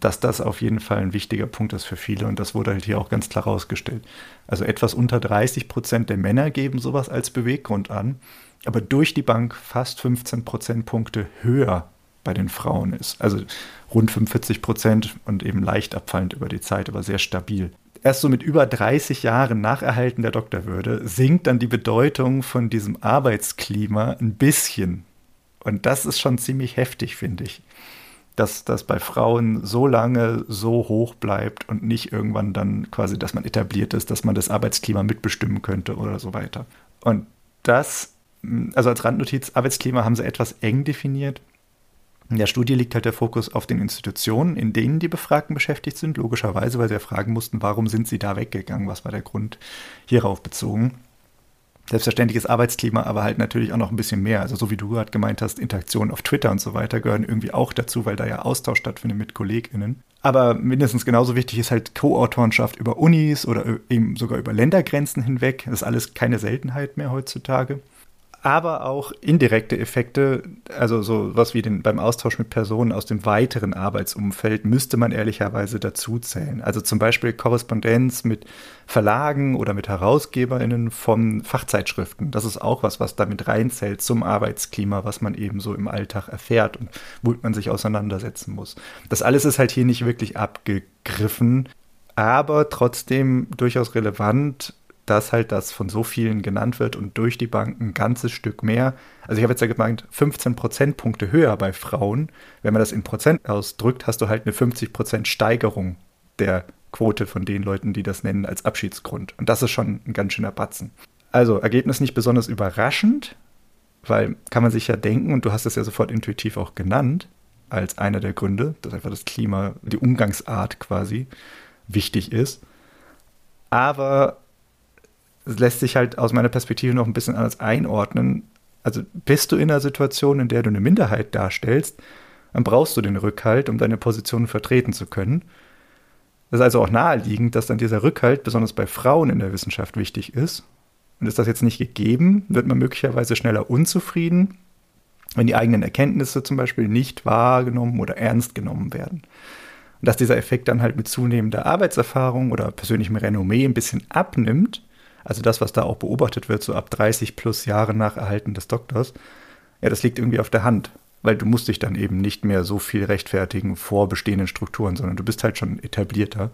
dass 0.00 0.20
das 0.20 0.40
auf 0.40 0.60
jeden 0.60 0.78
Fall 0.78 0.98
ein 0.98 1.12
wichtiger 1.12 1.46
Punkt 1.46 1.72
ist 1.72 1.84
für 1.84 1.96
viele. 1.96 2.26
Und 2.26 2.38
das 2.38 2.54
wurde 2.54 2.72
halt 2.72 2.84
hier 2.84 3.00
auch 3.00 3.08
ganz 3.08 3.28
klar 3.28 3.46
herausgestellt. 3.46 4.04
Also 4.46 4.64
etwas 4.64 4.94
unter 4.94 5.18
30 5.18 5.68
Prozent 5.68 6.10
der 6.10 6.16
Männer 6.16 6.50
geben 6.50 6.78
sowas 6.78 7.08
als 7.08 7.30
Beweggrund 7.30 7.90
an, 7.90 8.20
aber 8.64 8.80
durch 8.80 9.14
die 9.14 9.22
Bank 9.22 9.54
fast 9.54 10.00
15 10.00 10.44
Prozentpunkte 10.44 11.26
höher 11.42 11.88
bei 12.28 12.34
den 12.34 12.50
Frauen 12.50 12.92
ist. 12.92 13.22
Also 13.22 13.38
rund 13.94 14.10
45 14.10 14.60
Prozent 14.60 15.16
und 15.24 15.42
eben 15.42 15.62
leicht 15.62 15.94
abfallend 15.94 16.34
über 16.34 16.50
die 16.50 16.60
Zeit, 16.60 16.90
aber 16.90 17.02
sehr 17.02 17.16
stabil. 17.16 17.72
Erst 18.02 18.20
so 18.20 18.28
mit 18.28 18.42
über 18.42 18.66
30 18.66 19.22
Jahren 19.22 19.62
nach 19.62 19.80
Erhalten 19.80 20.20
der 20.20 20.30
Doktorwürde 20.30 21.08
sinkt 21.08 21.46
dann 21.46 21.58
die 21.58 21.68
Bedeutung 21.68 22.42
von 22.42 22.68
diesem 22.68 22.98
Arbeitsklima 23.00 24.16
ein 24.20 24.34
bisschen. 24.34 25.04
Und 25.64 25.86
das 25.86 26.04
ist 26.04 26.20
schon 26.20 26.36
ziemlich 26.36 26.76
heftig, 26.76 27.16
finde 27.16 27.44
ich. 27.44 27.62
Dass 28.36 28.66
das 28.66 28.84
bei 28.84 28.98
Frauen 28.98 29.64
so 29.64 29.86
lange 29.86 30.44
so 30.48 30.86
hoch 30.86 31.14
bleibt 31.14 31.66
und 31.70 31.82
nicht 31.82 32.12
irgendwann 32.12 32.52
dann 32.52 32.90
quasi, 32.90 33.18
dass 33.18 33.32
man 33.32 33.46
etabliert 33.46 33.94
ist, 33.94 34.10
dass 34.10 34.22
man 34.22 34.34
das 34.34 34.50
Arbeitsklima 34.50 35.02
mitbestimmen 35.02 35.62
könnte 35.62 35.96
oder 35.96 36.18
so 36.18 36.34
weiter. 36.34 36.66
Und 37.00 37.26
das, 37.62 38.12
also 38.74 38.90
als 38.90 39.02
Randnotiz, 39.06 39.52
Arbeitsklima 39.54 40.04
haben 40.04 40.14
sie 40.14 40.26
etwas 40.26 40.56
eng 40.60 40.84
definiert. 40.84 41.40
In 42.30 42.36
der 42.36 42.46
Studie 42.46 42.74
liegt 42.74 42.94
halt 42.94 43.06
der 43.06 43.14
Fokus 43.14 43.54
auf 43.54 43.66
den 43.66 43.80
Institutionen, 43.80 44.56
in 44.56 44.74
denen 44.74 44.98
die 44.98 45.08
Befragten 45.08 45.54
beschäftigt 45.54 45.96
sind, 45.96 46.18
logischerweise, 46.18 46.78
weil 46.78 46.88
sie 46.88 46.94
ja 46.94 47.00
fragen 47.00 47.32
mussten, 47.32 47.62
warum 47.62 47.86
sind 47.86 48.06
sie 48.06 48.18
da 48.18 48.36
weggegangen, 48.36 48.86
was 48.86 49.04
war 49.04 49.12
der 49.12 49.22
Grund 49.22 49.58
hierauf 50.06 50.42
bezogen. 50.42 50.98
Selbstverständliches 51.88 52.44
Arbeitsklima, 52.44 53.04
aber 53.04 53.22
halt 53.22 53.38
natürlich 53.38 53.72
auch 53.72 53.78
noch 53.78 53.90
ein 53.90 53.96
bisschen 53.96 54.22
mehr. 54.22 54.42
Also 54.42 54.56
so 54.56 54.70
wie 54.70 54.76
du 54.76 54.90
gerade 54.90 55.10
gemeint 55.10 55.40
hast, 55.40 55.58
Interaktionen 55.58 56.10
auf 56.10 56.20
Twitter 56.20 56.50
und 56.50 56.60
so 56.60 56.74
weiter 56.74 57.00
gehören 57.00 57.24
irgendwie 57.24 57.54
auch 57.54 57.72
dazu, 57.72 58.04
weil 58.04 58.16
da 58.16 58.26
ja 58.26 58.40
Austausch 58.40 58.80
stattfindet 58.80 59.16
mit 59.16 59.32
KollegInnen. 59.32 60.02
Aber 60.20 60.52
mindestens 60.52 61.06
genauso 61.06 61.34
wichtig 61.34 61.58
ist 61.58 61.70
halt 61.70 61.94
Co-Autorenschaft 61.94 62.76
über 62.76 62.98
Unis 62.98 63.46
oder 63.46 63.78
eben 63.88 64.16
sogar 64.16 64.38
über 64.38 64.52
Ländergrenzen 64.52 65.22
hinweg. 65.22 65.62
Das 65.64 65.80
ist 65.80 65.82
alles 65.82 66.12
keine 66.12 66.38
Seltenheit 66.38 66.98
mehr 66.98 67.10
heutzutage 67.10 67.80
aber 68.42 68.84
auch 68.84 69.10
indirekte 69.20 69.78
Effekte, 69.78 70.44
also 70.76 71.02
so 71.02 71.36
was 71.36 71.54
wie 71.54 71.62
den, 71.62 71.82
beim 71.82 71.98
Austausch 71.98 72.38
mit 72.38 72.50
Personen 72.50 72.92
aus 72.92 73.04
dem 73.04 73.26
weiteren 73.26 73.74
Arbeitsumfeld, 73.74 74.64
müsste 74.64 74.96
man 74.96 75.10
ehrlicherweise 75.10 75.80
dazu 75.80 76.18
zählen. 76.20 76.62
Also 76.62 76.80
zum 76.80 77.00
Beispiel 77.00 77.32
Korrespondenz 77.32 78.22
mit 78.22 78.46
Verlagen 78.86 79.56
oder 79.56 79.74
mit 79.74 79.88
HerausgeberInnen 79.88 80.90
von 80.92 81.42
Fachzeitschriften. 81.42 82.30
Das 82.30 82.44
ist 82.44 82.58
auch 82.58 82.84
was, 82.84 83.00
was 83.00 83.16
damit 83.16 83.48
reinzählt 83.48 84.02
zum 84.02 84.22
Arbeitsklima, 84.22 85.04
was 85.04 85.20
man 85.20 85.34
eben 85.34 85.58
so 85.58 85.74
im 85.74 85.88
Alltag 85.88 86.28
erfährt 86.28 86.76
und 86.76 86.90
womit 87.22 87.42
man 87.42 87.54
sich 87.54 87.70
auseinandersetzen 87.70 88.54
muss. 88.54 88.76
Das 89.08 89.22
alles 89.22 89.44
ist 89.44 89.58
halt 89.58 89.72
hier 89.72 89.84
nicht 89.84 90.06
wirklich 90.06 90.36
abgegriffen, 90.36 91.68
aber 92.14 92.68
trotzdem 92.68 93.48
durchaus 93.56 93.94
relevant, 93.94 94.74
dass 95.10 95.32
halt 95.32 95.52
das 95.52 95.72
von 95.72 95.88
so 95.88 96.02
vielen 96.02 96.42
genannt 96.42 96.80
wird 96.80 96.96
und 96.96 97.16
durch 97.16 97.38
die 97.38 97.46
Bank 97.46 97.80
ein 97.80 97.94
ganzes 97.94 98.32
Stück 98.32 98.62
mehr. 98.62 98.94
Also 99.26 99.38
ich 99.38 99.42
habe 99.42 99.52
jetzt 99.52 99.60
ja 99.60 99.66
gemeint, 99.66 100.06
15 100.10 100.56
Prozentpunkte 100.56 101.32
höher 101.32 101.56
bei 101.56 101.72
Frauen. 101.72 102.30
Wenn 102.62 102.74
man 102.74 102.80
das 102.80 102.92
in 102.92 103.02
Prozent 103.02 103.48
ausdrückt, 103.48 104.06
hast 104.06 104.20
du 104.20 104.28
halt 104.28 104.46
eine 104.46 104.52
50 104.52 104.92
Prozent 104.92 105.28
Steigerung 105.28 105.96
der 106.38 106.64
Quote 106.92 107.26
von 107.26 107.44
den 107.44 107.62
Leuten, 107.62 107.92
die 107.92 108.02
das 108.02 108.24
nennen 108.24 108.46
als 108.46 108.64
Abschiedsgrund. 108.64 109.34
Und 109.38 109.48
das 109.48 109.62
ist 109.62 109.70
schon 109.70 110.00
ein 110.06 110.12
ganz 110.12 110.32
schöner 110.32 110.52
Batzen. 110.52 110.90
Also 111.32 111.58
Ergebnis 111.58 112.00
nicht 112.00 112.14
besonders 112.14 112.48
überraschend, 112.48 113.36
weil 114.02 114.36
kann 114.50 114.62
man 114.62 114.72
sich 114.72 114.88
ja 114.88 114.96
denken, 114.96 115.32
und 115.32 115.44
du 115.44 115.52
hast 115.52 115.66
es 115.66 115.74
ja 115.74 115.84
sofort 115.84 116.10
intuitiv 116.10 116.56
auch 116.56 116.74
genannt, 116.74 117.28
als 117.70 117.98
einer 117.98 118.20
der 118.20 118.32
Gründe, 118.32 118.74
dass 118.80 118.94
einfach 118.94 119.10
das 119.10 119.24
Klima, 119.24 119.74
die 119.82 119.98
Umgangsart 119.98 120.78
quasi 120.78 121.26
wichtig 121.86 122.32
ist. 122.32 122.62
Aber 123.70 124.38
es 125.48 125.58
lässt 125.58 125.80
sich 125.80 125.96
halt 125.96 126.18
aus 126.18 126.32
meiner 126.32 126.48
Perspektive 126.48 126.94
noch 126.94 127.06
ein 127.06 127.12
bisschen 127.12 127.36
anders 127.36 127.60
einordnen. 127.60 128.44
Also 128.82 129.02
bist 129.24 129.50
du 129.52 129.56
in 129.56 129.70
einer 129.70 129.80
Situation, 129.80 130.40
in 130.40 130.48
der 130.48 130.62
du 130.62 130.68
eine 130.68 130.80
Minderheit 130.80 131.34
darstellst, 131.34 132.00
dann 132.52 132.64
brauchst 132.64 132.96
du 132.96 133.00
den 133.00 133.16
Rückhalt, 133.16 133.68
um 133.68 133.78
deine 133.78 133.96
Position 133.96 134.46
vertreten 134.46 134.92
zu 134.92 135.06
können. 135.06 135.42
Es 136.50 136.58
ist 136.58 136.62
also 136.64 136.82
auch 136.82 136.90
naheliegend, 136.90 137.54
dass 137.54 137.66
dann 137.66 137.78
dieser 137.78 138.02
Rückhalt 138.02 138.42
besonders 138.42 138.72
bei 138.72 138.86
Frauen 138.86 139.30
in 139.30 139.38
der 139.38 139.52
Wissenschaft 139.52 139.96
wichtig 139.96 140.34
ist. 140.34 140.64
Und 141.20 141.26
ist 141.26 141.38
das 141.38 141.46
jetzt 141.46 141.62
nicht 141.62 141.78
gegeben, 141.78 142.44
wird 142.48 142.66
man 142.66 142.78
möglicherweise 142.78 143.36
schneller 143.36 143.70
unzufrieden, 143.70 144.56
wenn 145.34 145.46
die 145.46 145.56
eigenen 145.56 145.82
Erkenntnisse 145.82 146.42
zum 146.42 146.56
Beispiel 146.56 146.88
nicht 146.88 147.26
wahrgenommen 147.26 148.00
oder 148.00 148.16
ernst 148.16 148.54
genommen 148.54 148.94
werden. 148.94 149.22
Und 150.00 150.06
dass 150.06 150.16
dieser 150.16 150.36
Effekt 150.36 150.68
dann 150.68 150.80
halt 150.80 150.96
mit 150.96 151.08
zunehmender 151.08 151.66
Arbeitserfahrung 151.66 152.52
oder 152.52 152.70
persönlichem 152.70 153.16
Renommee 153.16 153.64
ein 153.64 153.74
bisschen 153.74 154.04
abnimmt, 154.08 154.82
also 155.28 155.42
das, 155.42 155.60
was 155.60 155.72
da 155.72 155.82
auch 155.82 155.96
beobachtet 155.96 156.48
wird, 156.48 156.62
so 156.62 156.74
ab 156.74 156.88
30 156.88 157.36
plus 157.36 157.66
Jahre 157.66 157.92
nach 157.92 158.16
Erhalten 158.16 158.54
des 158.54 158.66
Doktors, 158.66 159.12
ja, 159.82 159.90
das 159.90 160.02
liegt 160.02 160.18
irgendwie 160.18 160.40
auf 160.40 160.48
der 160.48 160.64
Hand. 160.64 160.90
Weil 161.20 161.36
du 161.36 161.44
musst 161.44 161.68
dich 161.68 161.78
dann 161.78 161.96
eben 161.96 162.16
nicht 162.16 162.44
mehr 162.44 162.64
so 162.64 162.78
viel 162.78 163.04
rechtfertigen 163.04 163.76
vor 163.76 164.08
bestehenden 164.08 164.46
Strukturen, 164.46 164.96
sondern 164.96 165.16
du 165.16 165.24
bist 165.24 165.44
halt 165.44 165.58
schon 165.58 165.82
etablierter. 165.82 166.50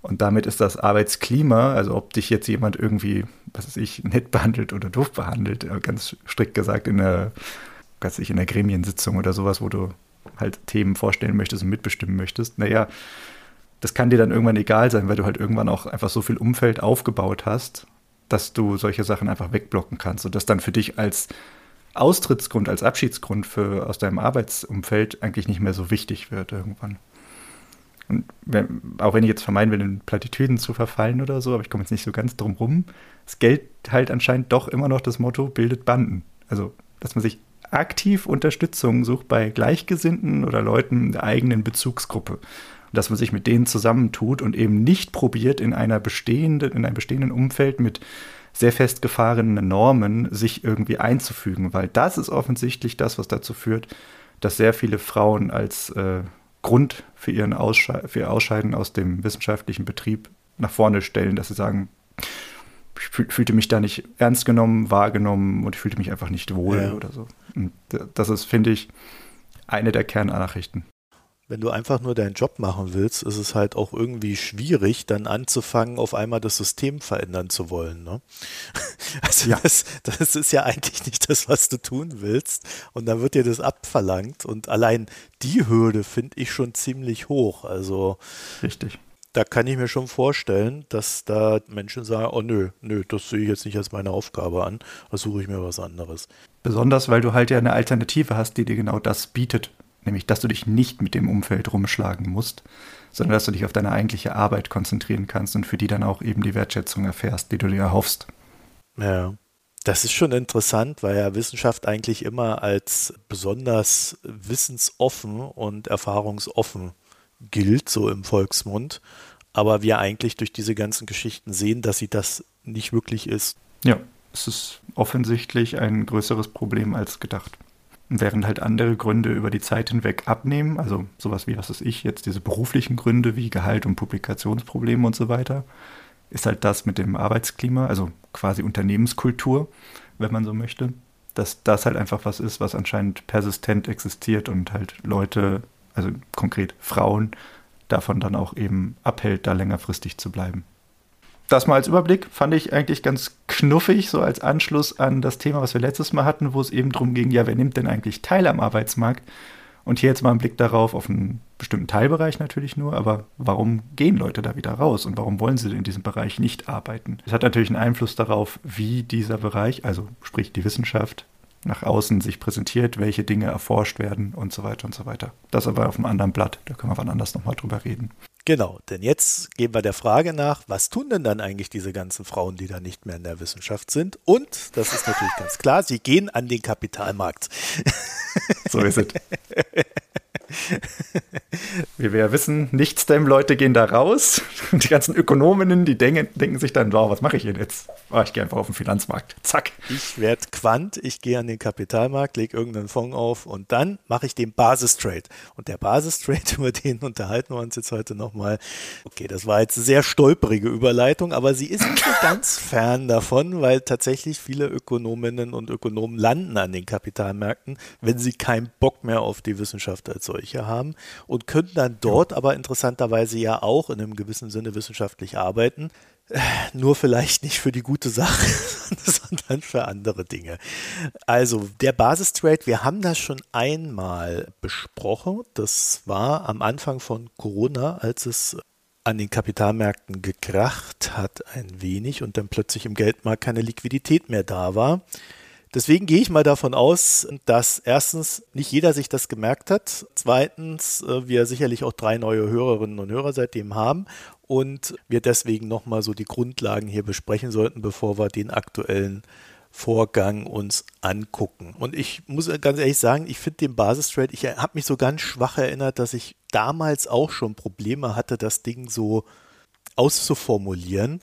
Und 0.00 0.22
damit 0.22 0.46
ist 0.46 0.60
das 0.60 0.76
Arbeitsklima, 0.78 1.74
also 1.74 1.94
ob 1.94 2.14
dich 2.14 2.30
jetzt 2.30 2.46
jemand 2.46 2.76
irgendwie, 2.76 3.24
was 3.52 3.66
weiß 3.66 3.76
ich, 3.76 4.04
nett 4.04 4.30
behandelt 4.30 4.72
oder 4.72 4.88
doof 4.88 5.12
behandelt, 5.12 5.64
äh, 5.64 5.80
ganz 5.80 6.16
strikt 6.26 6.54
gesagt 6.54 6.88
in 6.88 6.98
der, 6.98 7.32
weiß 8.00 8.20
ich, 8.20 8.30
in 8.30 8.36
der 8.36 8.46
Gremiensitzung 8.46 9.16
oder 9.16 9.34
sowas, 9.34 9.60
wo 9.60 9.68
du 9.68 9.90
halt 10.38 10.66
Themen 10.66 10.94
vorstellen 10.94 11.36
möchtest 11.36 11.62
und 11.62 11.68
mitbestimmen 11.68 12.16
möchtest, 12.16 12.58
naja, 12.58 12.86
das 13.80 13.92
kann 13.94 14.10
dir 14.10 14.18
dann 14.18 14.30
irgendwann 14.30 14.56
egal 14.56 14.90
sein, 14.90 15.08
weil 15.08 15.16
du 15.16 15.24
halt 15.24 15.36
irgendwann 15.36 15.68
auch 15.68 15.86
einfach 15.86 16.08
so 16.08 16.22
viel 16.22 16.36
Umfeld 16.36 16.80
aufgebaut 16.80 17.44
hast, 17.44 17.86
dass 18.28 18.52
du 18.52 18.76
solche 18.76 19.04
Sachen 19.04 19.28
einfach 19.28 19.52
wegblocken 19.52 19.98
kannst 19.98 20.26
und 20.26 20.34
das 20.34 20.46
dann 20.46 20.60
für 20.60 20.72
dich 20.72 20.98
als 20.98 21.28
Austrittsgrund, 21.94 22.68
als 22.68 22.82
Abschiedsgrund 22.82 23.46
für, 23.46 23.88
aus 23.88 23.98
deinem 23.98 24.18
Arbeitsumfeld 24.18 25.22
eigentlich 25.22 25.48
nicht 25.48 25.60
mehr 25.60 25.74
so 25.74 25.90
wichtig 25.90 26.30
wird 26.30 26.52
irgendwann. 26.52 26.98
Und 28.08 28.24
wenn, 28.46 28.80
auch 28.98 29.14
wenn 29.14 29.22
ich 29.22 29.28
jetzt 29.28 29.42
vermeiden 29.42 29.70
will, 29.70 29.80
in 29.80 30.00
Plattitüden 30.00 30.56
zu 30.56 30.72
verfallen 30.72 31.20
oder 31.20 31.40
so, 31.40 31.52
aber 31.52 31.62
ich 31.62 31.70
komme 31.70 31.82
jetzt 31.82 31.90
nicht 31.90 32.04
so 32.04 32.12
ganz 32.12 32.36
drum 32.36 32.52
rum, 32.52 32.84
es 33.26 33.38
gilt 33.38 33.62
halt 33.90 34.10
anscheinend 34.10 34.52
doch 34.52 34.68
immer 34.68 34.88
noch 34.88 35.00
das 35.00 35.18
Motto, 35.18 35.48
bildet 35.48 35.84
Banden. 35.84 36.22
Also, 36.48 36.72
dass 37.00 37.14
man 37.14 37.22
sich 37.22 37.38
aktiv 37.70 38.24
Unterstützung 38.24 39.04
sucht 39.04 39.28
bei 39.28 39.50
Gleichgesinnten 39.50 40.44
oder 40.44 40.62
Leuten 40.62 41.12
der 41.12 41.24
eigenen 41.24 41.62
Bezugsgruppe 41.64 42.38
dass 42.92 43.10
man 43.10 43.16
sich 43.16 43.32
mit 43.32 43.46
denen 43.46 43.66
zusammentut 43.66 44.42
und 44.42 44.56
eben 44.56 44.82
nicht 44.82 45.12
probiert, 45.12 45.60
in 45.60 45.72
einer 45.74 46.00
bestehenden, 46.00 46.72
in 46.72 46.84
einem 46.84 46.94
bestehenden 46.94 47.32
Umfeld 47.32 47.80
mit 47.80 48.00
sehr 48.52 48.72
festgefahrenen 48.72 49.68
Normen 49.68 50.28
sich 50.30 50.64
irgendwie 50.64 50.98
einzufügen, 50.98 51.72
weil 51.74 51.88
das 51.88 52.18
ist 52.18 52.28
offensichtlich 52.28 52.96
das, 52.96 53.18
was 53.18 53.28
dazu 53.28 53.54
führt, 53.54 53.88
dass 54.40 54.56
sehr 54.56 54.74
viele 54.74 54.98
Frauen 54.98 55.50
als 55.50 55.90
äh, 55.90 56.22
Grund 56.62 57.04
für, 57.14 57.30
ihren 57.30 57.52
Aussche 57.52 58.02
für 58.06 58.20
ihr 58.20 58.30
Ausscheiden 58.30 58.74
aus 58.74 58.92
dem 58.92 59.22
wissenschaftlichen 59.22 59.84
Betrieb 59.84 60.28
nach 60.56 60.70
vorne 60.70 61.02
stellen, 61.02 61.36
dass 61.36 61.48
sie 61.48 61.54
sagen, 61.54 61.88
ich 62.98 63.32
fühlte 63.32 63.52
mich 63.52 63.68
da 63.68 63.78
nicht 63.78 64.02
ernst 64.18 64.44
genommen, 64.44 64.90
wahrgenommen 64.90 65.64
und 65.64 65.76
ich 65.76 65.80
fühlte 65.80 65.98
mich 65.98 66.10
einfach 66.10 66.30
nicht 66.30 66.54
wohl 66.56 66.78
ja. 66.78 66.92
oder 66.92 67.12
so. 67.12 67.28
Und 67.54 67.70
das 68.14 68.28
ist, 68.28 68.44
finde 68.44 68.70
ich, 68.70 68.88
eine 69.68 69.92
der 69.92 70.02
Kernnachrichten 70.02 70.84
wenn 71.48 71.62
du 71.62 71.70
einfach 71.70 72.00
nur 72.00 72.14
deinen 72.14 72.34
Job 72.34 72.58
machen 72.58 72.92
willst, 72.92 73.22
ist 73.22 73.38
es 73.38 73.54
halt 73.54 73.74
auch 73.74 73.94
irgendwie 73.94 74.36
schwierig, 74.36 75.06
dann 75.06 75.26
anzufangen, 75.26 75.98
auf 75.98 76.14
einmal 76.14 76.40
das 76.40 76.58
System 76.58 77.00
verändern 77.00 77.48
zu 77.48 77.70
wollen. 77.70 78.04
Ne? 78.04 78.20
Also 79.22 79.48
ja. 79.48 79.58
das, 79.62 79.84
das 80.02 80.36
ist 80.36 80.52
ja 80.52 80.64
eigentlich 80.64 81.06
nicht 81.06 81.30
das, 81.30 81.48
was 81.48 81.70
du 81.70 81.78
tun 81.78 82.20
willst. 82.20 82.68
Und 82.92 83.06
dann 83.06 83.22
wird 83.22 83.34
dir 83.34 83.44
das 83.44 83.58
abverlangt. 83.58 84.44
Und 84.44 84.68
allein 84.68 85.06
die 85.40 85.66
Hürde 85.66 86.04
finde 86.04 86.38
ich 86.38 86.52
schon 86.52 86.74
ziemlich 86.74 87.30
hoch. 87.30 87.64
Also 87.64 88.18
richtig. 88.62 88.98
da 89.32 89.44
kann 89.44 89.66
ich 89.66 89.78
mir 89.78 89.88
schon 89.88 90.08
vorstellen, 90.08 90.84
dass 90.90 91.24
da 91.24 91.60
Menschen 91.68 92.04
sagen, 92.04 92.28
oh 92.32 92.42
nö, 92.42 92.70
nö, 92.82 93.02
das 93.08 93.30
sehe 93.30 93.40
ich 93.40 93.48
jetzt 93.48 93.64
nicht 93.64 93.78
als 93.78 93.92
meine 93.92 94.10
Aufgabe 94.10 94.64
an, 94.66 94.80
da 95.10 95.16
suche 95.16 95.40
ich 95.40 95.48
mir 95.48 95.62
was 95.62 95.80
anderes. 95.80 96.28
Besonders, 96.62 97.08
weil 97.08 97.22
du 97.22 97.32
halt 97.32 97.50
ja 97.50 97.56
eine 97.56 97.72
Alternative 97.72 98.36
hast, 98.36 98.58
die 98.58 98.66
dir 98.66 98.76
genau 98.76 98.98
das 98.98 99.28
bietet. 99.28 99.70
Nämlich, 100.08 100.24
dass 100.24 100.40
du 100.40 100.48
dich 100.48 100.66
nicht 100.66 101.02
mit 101.02 101.14
dem 101.14 101.28
Umfeld 101.28 101.70
rumschlagen 101.70 102.30
musst, 102.30 102.62
sondern 103.12 103.34
dass 103.34 103.44
du 103.44 103.50
dich 103.50 103.66
auf 103.66 103.74
deine 103.74 103.92
eigentliche 103.92 104.34
Arbeit 104.34 104.70
konzentrieren 104.70 105.26
kannst 105.26 105.54
und 105.54 105.66
für 105.66 105.76
die 105.76 105.86
dann 105.86 106.02
auch 106.02 106.22
eben 106.22 106.42
die 106.42 106.54
Wertschätzung 106.54 107.04
erfährst, 107.04 107.52
die 107.52 107.58
du 107.58 107.68
dir 107.68 107.82
erhoffst. 107.82 108.26
Ja. 108.96 109.34
Das 109.84 110.04
ist 110.04 110.12
schon 110.12 110.32
interessant, 110.32 111.02
weil 111.02 111.16
ja 111.16 111.34
Wissenschaft 111.34 111.86
eigentlich 111.86 112.24
immer 112.24 112.62
als 112.62 113.12
besonders 113.28 114.16
wissensoffen 114.22 115.40
und 115.40 115.88
erfahrungsoffen 115.88 116.92
gilt, 117.50 117.90
so 117.90 118.08
im 118.08 118.24
Volksmund. 118.24 119.02
Aber 119.52 119.82
wir 119.82 119.98
eigentlich 119.98 120.36
durch 120.36 120.54
diese 120.54 120.74
ganzen 120.74 121.04
Geschichten 121.04 121.52
sehen, 121.52 121.82
dass 121.82 121.98
sie 121.98 122.08
das 122.08 122.46
nicht 122.64 122.94
wirklich 122.94 123.28
ist. 123.28 123.58
Ja, 123.84 124.00
es 124.32 124.48
ist 124.48 124.80
offensichtlich 124.94 125.78
ein 125.78 126.06
größeres 126.06 126.48
Problem 126.48 126.94
als 126.94 127.20
gedacht. 127.20 127.58
Während 128.10 128.46
halt 128.46 128.60
andere 128.60 128.96
Gründe 128.96 129.32
über 129.32 129.50
die 129.50 129.60
Zeit 129.60 129.90
hinweg 129.90 130.22
abnehmen, 130.26 130.78
also 130.78 131.04
sowas 131.18 131.46
wie, 131.46 131.58
was 131.58 131.68
weiß 131.68 131.82
ich, 131.82 132.04
jetzt 132.04 132.24
diese 132.24 132.40
beruflichen 132.40 132.96
Gründe 132.96 133.36
wie 133.36 133.50
Gehalt 133.50 133.84
und 133.84 133.96
Publikationsprobleme 133.96 135.06
und 135.06 135.14
so 135.14 135.28
weiter, 135.28 135.64
ist 136.30 136.46
halt 136.46 136.64
das 136.64 136.86
mit 136.86 136.98
dem 136.98 137.16
Arbeitsklima, 137.16 137.86
also 137.86 138.10
quasi 138.32 138.62
Unternehmenskultur, 138.62 139.68
wenn 140.18 140.32
man 140.32 140.44
so 140.44 140.54
möchte, 140.54 140.92
dass 141.34 141.62
das 141.62 141.86
halt 141.86 141.96
einfach 141.96 142.24
was 142.24 142.40
ist, 142.40 142.60
was 142.60 142.74
anscheinend 142.74 143.26
persistent 143.26 143.88
existiert 143.88 144.48
und 144.48 144.72
halt 144.72 144.94
Leute, 145.02 145.62
also 145.94 146.10
konkret 146.34 146.74
Frauen, 146.78 147.32
davon 147.88 148.20
dann 148.20 148.34
auch 148.34 148.56
eben 148.56 148.96
abhält, 149.02 149.46
da 149.46 149.52
längerfristig 149.52 150.18
zu 150.18 150.30
bleiben. 150.30 150.64
Das 151.48 151.66
mal 151.66 151.76
als 151.76 151.88
Überblick 151.88 152.26
fand 152.30 152.52
ich 152.52 152.74
eigentlich 152.74 153.02
ganz 153.02 153.38
knuffig, 153.46 154.10
so 154.10 154.20
als 154.20 154.40
Anschluss 154.40 155.00
an 155.00 155.22
das 155.22 155.38
Thema, 155.38 155.62
was 155.62 155.72
wir 155.72 155.80
letztes 155.80 156.12
Mal 156.12 156.26
hatten, 156.26 156.52
wo 156.52 156.60
es 156.60 156.70
eben 156.70 156.92
darum 156.92 157.14
ging, 157.14 157.30
ja, 157.30 157.46
wer 157.46 157.54
nimmt 157.54 157.78
denn 157.78 157.86
eigentlich 157.86 158.20
teil 158.20 158.46
am 158.46 158.60
Arbeitsmarkt? 158.60 159.22
Und 159.86 159.98
hier 159.98 160.10
jetzt 160.10 160.22
mal 160.22 160.32
ein 160.32 160.38
Blick 160.38 160.58
darauf, 160.58 160.92
auf 160.92 161.08
einen 161.08 161.40
bestimmten 161.56 161.86
Teilbereich 161.86 162.38
natürlich 162.38 162.76
nur, 162.76 162.92
aber 162.92 163.24
warum 163.38 163.80
gehen 163.96 164.18
Leute 164.18 164.42
da 164.42 164.54
wieder 164.56 164.72
raus 164.72 165.06
und 165.06 165.16
warum 165.16 165.40
wollen 165.40 165.56
sie 165.56 165.74
in 165.74 165.84
diesem 165.84 166.02
Bereich 166.02 166.38
nicht 166.38 166.68
arbeiten? 166.68 167.16
Es 167.24 167.32
hat 167.32 167.42
natürlich 167.42 167.70
einen 167.70 167.82
Einfluss 167.82 168.14
darauf, 168.14 168.60
wie 168.62 169.02
dieser 169.02 169.38
Bereich, 169.38 169.86
also 169.86 170.06
sprich 170.22 170.52
die 170.52 170.64
Wissenschaft, 170.66 171.24
nach 171.64 171.82
außen 171.82 172.20
sich 172.20 172.40
präsentiert, 172.40 172.98
welche 172.98 173.24
Dinge 173.24 173.46
erforscht 173.46 173.98
werden 173.98 174.34
und 174.34 174.52
so 174.52 174.64
weiter 174.64 174.84
und 174.84 174.94
so 174.94 175.06
weiter. 175.06 175.32
Das 175.50 175.66
aber 175.66 175.88
auf 175.88 175.96
einem 175.96 176.04
anderen 176.04 176.32
Blatt, 176.32 176.58
da 176.66 176.74
können 176.74 176.92
wir 176.92 176.98
wann 176.98 177.08
anders 177.08 177.34
nochmal 177.34 177.54
drüber 177.54 177.86
reden. 177.86 178.10
Genau, 178.48 178.78
denn 178.88 179.02
jetzt 179.02 179.54
gehen 179.58 179.74
wir 179.74 179.82
der 179.82 179.92
Frage 179.92 180.32
nach, 180.32 180.62
was 180.68 180.88
tun 180.88 181.10
denn 181.10 181.22
dann 181.22 181.38
eigentlich 181.38 181.68
diese 181.68 181.92
ganzen 181.92 182.24
Frauen, 182.24 182.56
die 182.56 182.66
da 182.66 182.80
nicht 182.80 183.04
mehr 183.04 183.16
in 183.16 183.22
der 183.22 183.40
Wissenschaft 183.40 183.90
sind? 183.90 184.18
Und, 184.24 184.74
das 184.74 184.94
ist 184.94 185.06
natürlich 185.06 185.36
ganz 185.36 185.58
klar, 185.58 185.82
sie 185.82 185.98
gehen 185.98 186.30
an 186.30 186.48
den 186.48 186.62
Kapitalmarkt. 186.62 187.50
So 188.70 188.78
ist 188.78 188.96
es. 188.96 189.08
Wie 191.98 192.12
wir 192.12 192.20
ja 192.20 192.32
wissen, 192.32 192.68
Nicht-STEM-Leute 192.72 193.56
gehen 193.56 193.74
da 193.74 193.84
raus. 193.84 194.42
Und 194.72 194.84
die 194.84 194.88
ganzen 194.88 195.14
Ökonominnen, 195.14 195.84
die 195.84 195.98
denken, 195.98 196.28
denken 196.34 196.58
sich 196.58 196.72
dann, 196.72 196.92
wow, 196.92 197.10
was 197.10 197.20
mache 197.20 197.36
ich 197.36 197.42
denn 197.42 197.56
jetzt? 197.56 197.88
Oh, 198.10 198.20
ich 198.22 198.32
gehe 198.32 198.42
einfach 198.42 198.56
auf 198.56 198.66
den 198.66 198.74
Finanzmarkt. 198.74 199.36
Zack. 199.42 199.72
Ich 199.90 200.18
werde 200.18 200.42
Quant, 200.50 200.96
ich 200.96 201.20
gehe 201.20 201.38
an 201.38 201.46
den 201.46 201.58
Kapitalmarkt, 201.58 202.36
lege 202.36 202.56
irgendeinen 202.56 202.88
Fonds 202.88 203.14
auf 203.14 203.46
und 203.46 203.70
dann 203.72 203.98
mache 204.08 204.26
ich 204.26 204.34
den 204.34 204.52
Basistrade. 204.52 205.24
Und 205.56 205.68
der 205.68 205.76
Basistrade, 205.76 206.40
über 206.56 206.72
den 206.72 206.98
unterhalten 207.00 207.54
wir 207.54 207.60
uns 207.60 207.76
jetzt 207.76 207.92
heute 207.92 208.14
nochmal. 208.14 208.58
Okay, 209.04 209.26
das 209.26 209.46
war 209.46 209.60
jetzt 209.60 209.76
eine 209.76 209.84
sehr 209.84 210.02
stolperige 210.02 210.68
Überleitung, 210.68 211.32
aber 211.32 211.54
sie 211.54 211.66
ist 211.66 211.88
nicht 211.88 212.04
so 212.04 212.10
ganz 212.22 212.58
fern 212.58 213.08
davon, 213.08 213.60
weil 213.60 213.80
tatsächlich 213.82 214.38
viele 214.38 214.66
Ökonominnen 214.66 215.52
und 215.52 215.68
Ökonomen 215.70 216.18
landen 216.18 216.56
an 216.56 216.72
den 216.72 216.86
Kapitalmärkten, 216.86 217.78
wenn 218.00 218.18
sie 218.18 218.32
keinen 218.32 218.70
Bock 218.80 219.04
mehr 219.04 219.20
auf 219.20 219.42
die 219.42 219.58
Wissenschaft 219.58 220.08
als 220.08 220.24
solche 220.24 220.37
haben 220.66 220.94
und 221.26 221.46
können 221.46 221.70
dann 221.74 221.98
dort 222.00 222.32
aber 222.32 222.54
interessanterweise 222.54 223.38
ja 223.38 223.62
auch 223.62 223.90
in 223.90 224.00
einem 224.00 224.16
gewissen 224.16 224.50
Sinne 224.50 224.74
wissenschaftlich 224.74 225.36
arbeiten. 225.36 225.90
Nur 226.74 226.94
vielleicht 226.94 227.42
nicht 227.42 227.58
für 227.58 227.72
die 227.72 227.80
gute 227.80 228.10
Sache, 228.10 228.46
sondern 229.04 229.62
für 229.62 229.88
andere 229.88 230.24
Dinge. 230.24 230.58
Also 231.26 231.70
der 231.80 231.92
Basistrade, 231.92 232.66
wir 232.66 232.84
haben 232.84 233.00
das 233.00 233.18
schon 233.18 233.40
einmal 233.52 234.48
besprochen. 234.60 235.42
Das 235.54 236.02
war 236.04 236.48
am 236.48 236.60
Anfang 236.60 237.00
von 237.00 237.30
Corona, 237.38 237.96
als 237.98 238.26
es 238.26 238.56
an 239.04 239.16
den 239.16 239.30
Kapitalmärkten 239.30 240.20
gekracht 240.20 241.16
hat 241.16 241.42
ein 241.54 241.80
wenig 241.80 242.22
und 242.22 242.36
dann 242.36 242.48
plötzlich 242.48 242.84
im 242.84 242.92
Geldmarkt 242.92 243.42
keine 243.42 243.62
Liquidität 243.62 244.28
mehr 244.28 244.44
da 244.44 244.74
war. 244.74 245.00
Deswegen 245.74 246.06
gehe 246.06 246.20
ich 246.20 246.30
mal 246.30 246.42
davon 246.42 246.74
aus, 246.74 247.28
dass 247.44 247.78
erstens 247.78 248.42
nicht 248.54 248.72
jeder 248.72 248.92
sich 248.92 249.08
das 249.08 249.28
gemerkt 249.28 249.70
hat, 249.70 250.06
zweitens 250.14 251.02
äh, 251.02 251.28
wir 251.28 251.46
sicherlich 251.46 251.84
auch 251.84 251.92
drei 251.92 252.18
neue 252.18 252.48
Hörerinnen 252.48 252.98
und 252.98 253.10
Hörer 253.10 253.32
seitdem 253.32 253.74
haben 253.74 254.06
und 254.46 254.94
wir 255.08 255.20
deswegen 255.20 255.68
nochmal 255.68 256.02
so 256.02 256.14
die 256.14 256.24
Grundlagen 256.24 256.88
hier 256.88 257.02
besprechen 257.02 257.50
sollten, 257.50 257.82
bevor 257.82 258.18
wir 258.18 258.28
den 258.28 258.50
aktuellen 258.50 259.22
Vorgang 259.70 260.46
uns 260.46 260.84
angucken. 261.02 261.74
Und 261.78 261.94
ich 261.94 262.22
muss 262.26 262.50
ganz 262.60 262.78
ehrlich 262.78 262.98
sagen, 262.98 263.26
ich 263.28 263.38
finde 263.38 263.58
den 263.58 263.76
Basistrade, 263.76 264.32
ich 264.32 264.46
habe 264.46 264.72
mich 264.72 264.86
so 264.86 264.96
ganz 264.96 265.20
schwach 265.20 265.58
erinnert, 265.58 265.98
dass 265.98 266.14
ich 266.14 266.36
damals 266.50 267.06
auch 267.06 267.30
schon 267.30 267.54
Probleme 267.54 268.16
hatte, 268.16 268.38
das 268.38 268.62
Ding 268.62 268.88
so 268.88 269.24
auszuformulieren. 269.94 271.20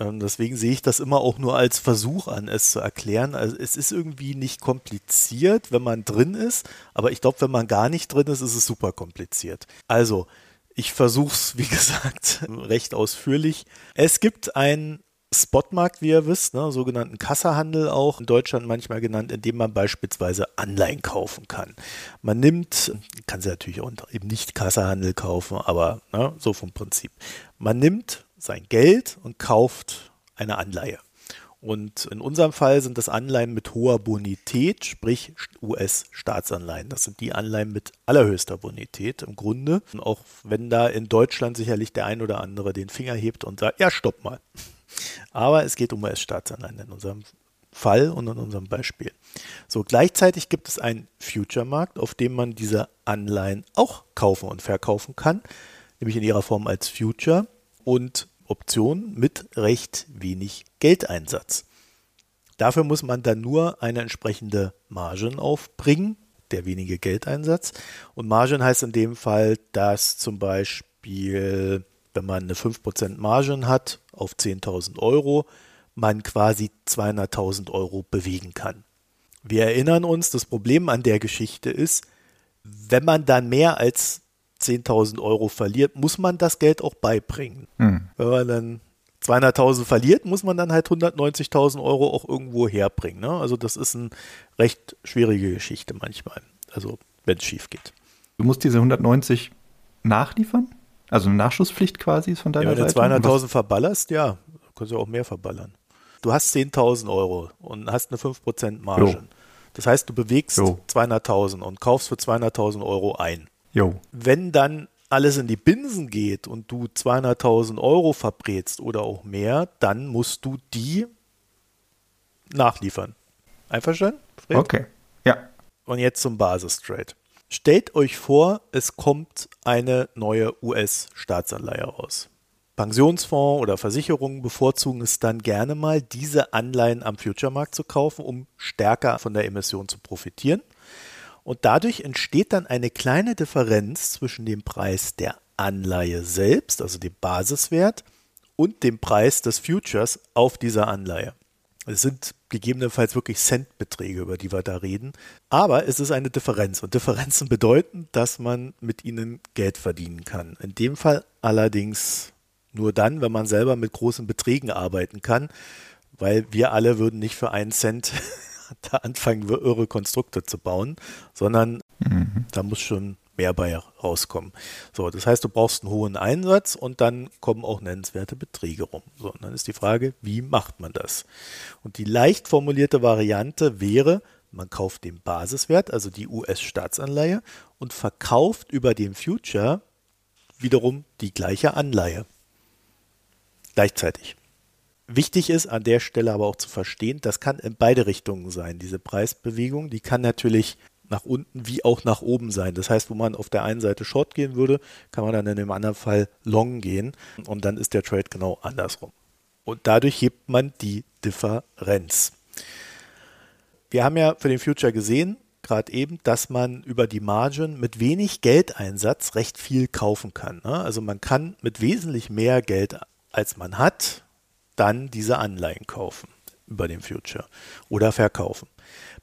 Ähm, 0.00 0.18
deswegen 0.18 0.56
sehe 0.56 0.72
ich 0.72 0.82
das 0.82 0.98
immer 0.98 1.20
auch 1.20 1.38
nur 1.38 1.56
als 1.56 1.78
Versuch 1.78 2.26
an, 2.26 2.48
es 2.48 2.72
zu 2.72 2.80
erklären. 2.80 3.34
Also 3.34 3.56
es 3.56 3.76
ist 3.76 3.92
irgendwie 3.92 4.34
nicht 4.34 4.60
kompliziert, 4.60 5.70
wenn 5.70 5.82
man 5.82 6.04
drin 6.04 6.34
ist, 6.34 6.68
aber 6.94 7.12
ich 7.12 7.20
glaube, 7.20 7.42
wenn 7.42 7.50
man 7.50 7.66
gar 7.66 7.90
nicht 7.90 8.12
drin 8.12 8.26
ist, 8.26 8.40
ist 8.40 8.56
es 8.56 8.66
super 8.66 8.92
kompliziert. 8.92 9.66
Also, 9.86 10.26
ich 10.74 10.92
versuche 10.94 11.34
es, 11.34 11.56
wie 11.58 11.66
gesagt, 11.66 12.40
recht 12.48 12.94
ausführlich. 12.94 13.66
Es 13.94 14.20
gibt 14.20 14.56
einen 14.56 15.04
Spotmarkt, 15.32 16.02
wie 16.02 16.08
ihr 16.08 16.26
wisst, 16.26 16.54
ne, 16.54 16.72
sogenannten 16.72 17.16
Kassahandel 17.16 17.88
auch, 17.88 18.18
in 18.18 18.26
Deutschland 18.26 18.66
manchmal 18.66 19.00
genannt, 19.00 19.30
in 19.30 19.42
dem 19.42 19.56
man 19.56 19.72
beispielsweise 19.72 20.58
Anleihen 20.58 21.02
kaufen 21.02 21.46
kann. 21.46 21.76
Man 22.20 22.40
nimmt, 22.40 22.92
kann 23.26 23.40
sie 23.40 23.48
natürlich 23.48 23.80
auch 23.80 23.92
eben 24.10 24.26
nicht 24.26 24.56
Kassahandel 24.56 25.14
kaufen, 25.14 25.58
aber 25.58 26.00
ne, 26.12 26.32
so 26.38 26.52
vom 26.52 26.72
Prinzip. 26.72 27.12
Man 27.58 27.78
nimmt 27.78 28.26
sein 28.42 28.64
Geld 28.68 29.18
und 29.22 29.38
kauft 29.38 30.12
eine 30.34 30.58
Anleihe. 30.58 30.98
Und 31.60 32.06
in 32.06 32.22
unserem 32.22 32.52
Fall 32.52 32.80
sind 32.80 32.96
das 32.96 33.10
Anleihen 33.10 33.52
mit 33.52 33.74
hoher 33.74 33.98
Bonität, 33.98 34.86
sprich 34.86 35.34
US-Staatsanleihen. 35.60 36.88
Das 36.88 37.04
sind 37.04 37.20
die 37.20 37.34
Anleihen 37.34 37.70
mit 37.70 37.92
allerhöchster 38.06 38.56
Bonität 38.56 39.22
im 39.22 39.36
Grunde. 39.36 39.82
Auch 39.98 40.20
wenn 40.42 40.70
da 40.70 40.88
in 40.88 41.08
Deutschland 41.08 41.58
sicherlich 41.58 41.92
der 41.92 42.06
ein 42.06 42.22
oder 42.22 42.40
andere 42.40 42.72
den 42.72 42.88
Finger 42.88 43.14
hebt 43.14 43.44
und 43.44 43.60
sagt, 43.60 43.78
ja, 43.78 43.90
stopp 43.90 44.24
mal. 44.24 44.40
Aber 45.32 45.64
es 45.64 45.76
geht 45.76 45.92
um 45.92 46.02
US-Staatsanleihen 46.02 46.78
in 46.78 46.90
unserem 46.90 47.24
Fall 47.72 48.08
und 48.08 48.26
in 48.26 48.38
unserem 48.38 48.66
Beispiel. 48.66 49.12
So, 49.68 49.84
gleichzeitig 49.84 50.48
gibt 50.48 50.66
es 50.66 50.78
einen 50.78 51.08
Future-Markt, 51.20 51.98
auf 51.98 52.14
dem 52.14 52.32
man 52.32 52.54
diese 52.54 52.88
Anleihen 53.04 53.66
auch 53.74 54.04
kaufen 54.14 54.48
und 54.48 54.62
verkaufen 54.62 55.14
kann, 55.14 55.42
nämlich 56.00 56.16
in 56.16 56.22
ihrer 56.22 56.42
Form 56.42 56.66
als 56.66 56.88
Future 56.88 57.46
und 57.84 58.28
Option 58.50 59.14
mit 59.14 59.48
recht 59.56 60.06
wenig 60.08 60.64
Geldeinsatz. 60.80 61.64
Dafür 62.56 62.84
muss 62.84 63.02
man 63.02 63.22
dann 63.22 63.40
nur 63.40 63.82
eine 63.82 64.00
entsprechende 64.00 64.74
Margin 64.88 65.38
aufbringen, 65.38 66.16
der 66.50 66.66
wenige 66.66 66.98
Geldeinsatz. 66.98 67.72
Und 68.14 68.28
Margin 68.28 68.62
heißt 68.62 68.82
in 68.82 68.92
dem 68.92 69.16
Fall, 69.16 69.56
dass 69.72 70.18
zum 70.18 70.38
Beispiel, 70.38 71.86
wenn 72.12 72.26
man 72.26 72.42
eine 72.42 72.54
5% 72.54 73.16
Margin 73.16 73.66
hat 73.66 74.00
auf 74.12 74.34
10.000 74.34 74.98
Euro, 74.98 75.46
man 75.94 76.22
quasi 76.22 76.70
200.000 76.86 77.70
Euro 77.70 78.04
bewegen 78.10 78.52
kann. 78.52 78.84
Wir 79.42 79.64
erinnern 79.64 80.04
uns, 80.04 80.30
das 80.30 80.44
Problem 80.44 80.88
an 80.88 81.02
der 81.02 81.18
Geschichte 81.18 81.70
ist, 81.70 82.06
wenn 82.62 83.04
man 83.04 83.24
dann 83.24 83.48
mehr 83.48 83.78
als 83.78 84.22
10.000 84.60 85.20
Euro 85.20 85.48
verliert, 85.48 85.96
muss 85.96 86.18
man 86.18 86.38
das 86.38 86.58
Geld 86.58 86.82
auch 86.82 86.94
beibringen. 86.94 87.66
Hm. 87.78 88.08
Wenn 88.16 88.28
man 88.28 88.48
dann 88.48 88.80
200.000 89.24 89.84
verliert, 89.84 90.24
muss 90.24 90.42
man 90.42 90.56
dann 90.56 90.72
halt 90.72 90.88
190.000 90.88 91.82
Euro 91.82 92.08
auch 92.10 92.28
irgendwo 92.28 92.68
herbringen. 92.68 93.20
Ne? 93.20 93.30
Also 93.30 93.56
das 93.56 93.76
ist 93.76 93.94
eine 93.94 94.10
recht 94.58 94.96
schwierige 95.04 95.54
Geschichte 95.54 95.94
manchmal. 95.94 96.40
Also 96.72 96.98
wenn 97.24 97.38
es 97.38 97.44
schief 97.44 97.68
geht. 97.68 97.92
Du 98.38 98.44
musst 98.44 98.64
diese 98.64 98.78
190 98.78 99.50
nachliefern? 100.02 100.68
Also 101.10 101.28
eine 101.28 101.36
Nachschusspflicht 101.36 101.98
quasi 101.98 102.32
ist 102.32 102.40
von 102.40 102.52
deiner 102.52 102.72
ja, 102.72 102.78
wenn 102.78 102.86
du 102.86 102.92
200.000 102.92 103.48
verballerst, 103.48 104.10
ja, 104.10 104.38
kannst 104.74 104.92
du 104.92 104.98
auch 104.98 105.06
mehr 105.06 105.24
verballern. 105.24 105.74
Du 106.22 106.32
hast 106.32 106.54
10.000 106.54 107.08
Euro 107.08 107.50
und 107.60 107.90
hast 107.90 108.10
eine 108.10 108.18
5% 108.18 108.82
Marge. 108.82 109.22
Das 109.74 109.86
heißt, 109.86 110.08
du 110.08 110.14
bewegst 110.14 110.58
200.000 110.58 111.60
und 111.60 111.80
kaufst 111.80 112.08
für 112.08 112.14
200.000 112.14 112.84
Euro 112.84 113.16
ein. 113.16 113.48
Jo. 113.72 114.00
Wenn 114.12 114.52
dann 114.52 114.88
alles 115.08 115.36
in 115.36 115.46
die 115.46 115.56
Binsen 115.56 116.08
geht 116.08 116.46
und 116.46 116.70
du 116.70 116.84
200.000 116.84 117.78
Euro 117.78 118.12
verbrätst 118.12 118.80
oder 118.80 119.02
auch 119.02 119.24
mehr, 119.24 119.68
dann 119.80 120.06
musst 120.06 120.44
du 120.44 120.56
die 120.72 121.06
nachliefern. 122.52 123.14
Einverstanden? 123.68 124.20
Fred? 124.46 124.56
Okay, 124.56 124.86
ja. 125.24 125.48
Und 125.84 125.98
jetzt 125.98 126.22
zum 126.22 126.38
Basistrade. 126.38 127.14
Stellt 127.48 127.96
euch 127.96 128.16
vor, 128.16 128.60
es 128.70 128.96
kommt 128.96 129.48
eine 129.64 130.08
neue 130.14 130.54
US-Staatsanleihe 130.62 131.82
raus. 131.82 132.28
Pensionsfonds 132.76 133.60
oder 133.60 133.76
Versicherungen 133.76 134.40
bevorzugen 134.40 135.02
es 135.02 135.18
dann 135.18 135.40
gerne 135.40 135.74
mal, 135.74 136.00
diese 136.00 136.52
Anleihen 136.52 137.02
am 137.02 137.18
Future-Markt 137.18 137.74
zu 137.74 137.84
kaufen, 137.84 138.24
um 138.24 138.46
stärker 138.56 139.18
von 139.18 139.34
der 139.34 139.44
Emission 139.44 139.88
zu 139.88 139.98
profitieren. 139.98 140.62
Und 141.44 141.60
dadurch 141.62 142.00
entsteht 142.00 142.52
dann 142.52 142.66
eine 142.66 142.90
kleine 142.90 143.34
Differenz 143.34 144.12
zwischen 144.12 144.46
dem 144.46 144.62
Preis 144.62 145.16
der 145.16 145.36
Anleihe 145.56 146.22
selbst, 146.22 146.82
also 146.82 146.98
dem 146.98 147.14
Basiswert, 147.20 148.04
und 148.56 148.82
dem 148.82 148.98
Preis 148.98 149.42
des 149.42 149.58
Futures 149.58 150.20
auf 150.34 150.58
dieser 150.58 150.88
Anleihe. 150.88 151.34
Es 151.86 152.02
sind 152.02 152.34
gegebenenfalls 152.50 153.14
wirklich 153.14 153.38
Centbeträge, 153.38 154.20
über 154.20 154.36
die 154.36 154.52
wir 154.52 154.62
da 154.62 154.76
reden. 154.76 155.12
Aber 155.48 155.88
es 155.88 155.98
ist 155.98 156.10
eine 156.10 156.30
Differenz. 156.30 156.82
Und 156.82 156.94
Differenzen 156.94 157.48
bedeuten, 157.48 158.08
dass 158.12 158.38
man 158.38 158.74
mit 158.80 159.04
ihnen 159.04 159.40
Geld 159.54 159.78
verdienen 159.78 160.24
kann. 160.24 160.56
In 160.60 160.74
dem 160.74 160.96
Fall 160.96 161.24
allerdings 161.40 162.32
nur 162.72 162.92
dann, 162.92 163.20
wenn 163.20 163.32
man 163.32 163.46
selber 163.46 163.76
mit 163.76 163.92
großen 163.92 164.26
Beträgen 164.26 164.70
arbeiten 164.70 165.22
kann, 165.22 165.48
weil 166.12 166.46
wir 166.50 166.72
alle 166.72 166.98
würden 166.98 167.18
nicht 167.18 167.34
für 167.34 167.50
einen 167.50 167.72
Cent 167.72 168.12
da 168.90 168.98
anfangen, 168.98 169.48
irre 169.48 169.86
Konstrukte 169.86 170.42
zu 170.42 170.58
bauen, 170.58 170.96
sondern 171.34 171.82
mhm. 171.98 172.46
da 172.52 172.62
muss 172.62 172.80
schon 172.80 173.16
mehr 173.36 173.54
bei 173.54 173.74
rauskommen. 173.76 174.52
So, 174.92 175.08
das 175.08 175.26
heißt, 175.26 175.42
du 175.44 175.48
brauchst 175.48 175.82
einen 175.82 175.92
hohen 175.92 176.16
Einsatz 176.16 176.74
und 176.74 177.00
dann 177.00 177.30
kommen 177.40 177.64
auch 177.64 177.80
nennenswerte 177.80 178.36
Beträge 178.36 178.82
rum. 178.82 179.02
So, 179.18 179.32
und 179.32 179.42
dann 179.42 179.54
ist 179.54 179.66
die 179.66 179.72
Frage, 179.72 180.12
wie 180.20 180.42
macht 180.42 180.78
man 180.78 180.92
das? 180.92 181.24
Und 181.82 181.96
die 181.96 182.04
leicht 182.04 182.48
formulierte 182.48 183.00
Variante 183.02 183.80
wäre, 183.80 184.20
man 184.52 184.68
kauft 184.68 185.04
den 185.04 185.20
Basiswert, 185.22 185.90
also 185.90 186.10
die 186.10 186.28
US-Staatsanleihe, 186.28 187.42
und 187.78 187.92
verkauft 187.92 188.72
über 188.72 188.94
den 188.94 189.14
Future 189.14 189.80
wiederum 190.58 191.04
die 191.22 191.32
gleiche 191.32 191.74
Anleihe. 191.74 192.26
Gleichzeitig. 193.74 194.36
Wichtig 195.12 195.50
ist 195.50 195.66
an 195.66 195.82
der 195.82 195.98
Stelle 195.98 196.32
aber 196.32 196.46
auch 196.46 196.54
zu 196.54 196.68
verstehen, 196.68 197.18
das 197.20 197.40
kann 197.40 197.58
in 197.58 197.74
beide 197.74 198.06
Richtungen 198.06 198.48
sein. 198.52 198.78
Diese 198.78 199.00
Preisbewegung, 199.00 199.90
die 199.90 199.98
kann 199.98 200.20
natürlich 200.20 200.78
nach 201.08 201.24
unten 201.24 201.66
wie 201.66 201.84
auch 201.84 202.04
nach 202.04 202.22
oben 202.22 202.52
sein. 202.52 202.74
Das 202.74 202.90
heißt, 202.90 203.10
wo 203.10 203.14
man 203.14 203.34
auf 203.34 203.48
der 203.48 203.64
einen 203.64 203.80
Seite 203.80 204.04
Short 204.04 204.36
gehen 204.36 204.54
würde, 204.54 204.78
kann 205.10 205.24
man 205.24 205.32
dann 205.32 205.48
in 205.48 205.56
dem 205.56 205.72
anderen 205.72 205.96
Fall 205.96 206.28
Long 206.44 206.80
gehen 206.80 207.10
und 207.48 207.64
dann 207.64 207.76
ist 207.76 207.92
der 207.92 208.04
Trade 208.04 208.30
genau 208.30 208.58
andersrum. 208.62 209.10
Und 209.64 209.80
dadurch 209.82 210.22
hebt 210.22 210.48
man 210.48 210.72
die 210.80 211.02
Differenz. 211.24 212.30
Wir 213.90 214.04
haben 214.04 214.16
ja 214.16 214.36
für 214.38 214.48
den 214.48 214.60
Future 214.60 214.92
gesehen, 214.92 215.38
gerade 215.62 215.92
eben, 215.92 216.20
dass 216.22 216.50
man 216.50 216.84
über 216.84 217.08
die 217.08 217.18
Margin 217.18 217.80
mit 217.80 217.98
wenig 217.98 218.42
Geldeinsatz 218.42 219.34
recht 219.34 219.58
viel 219.58 219.88
kaufen 219.88 220.32
kann. 220.34 220.60
Ne? 220.64 220.80
Also 220.80 221.00
man 221.00 221.20
kann 221.20 221.56
mit 221.62 221.80
wesentlich 221.80 222.30
mehr 222.30 222.62
Geld, 222.62 223.00
als 223.32 223.56
man 223.56 223.76
hat, 223.76 224.22
dann 224.80 225.10
diese 225.10 225.38
Anleihen 225.38 225.86
kaufen 225.86 226.28
über 226.66 226.88
den 226.88 227.02
Future 227.02 227.44
oder 227.90 228.12
verkaufen. 228.12 228.68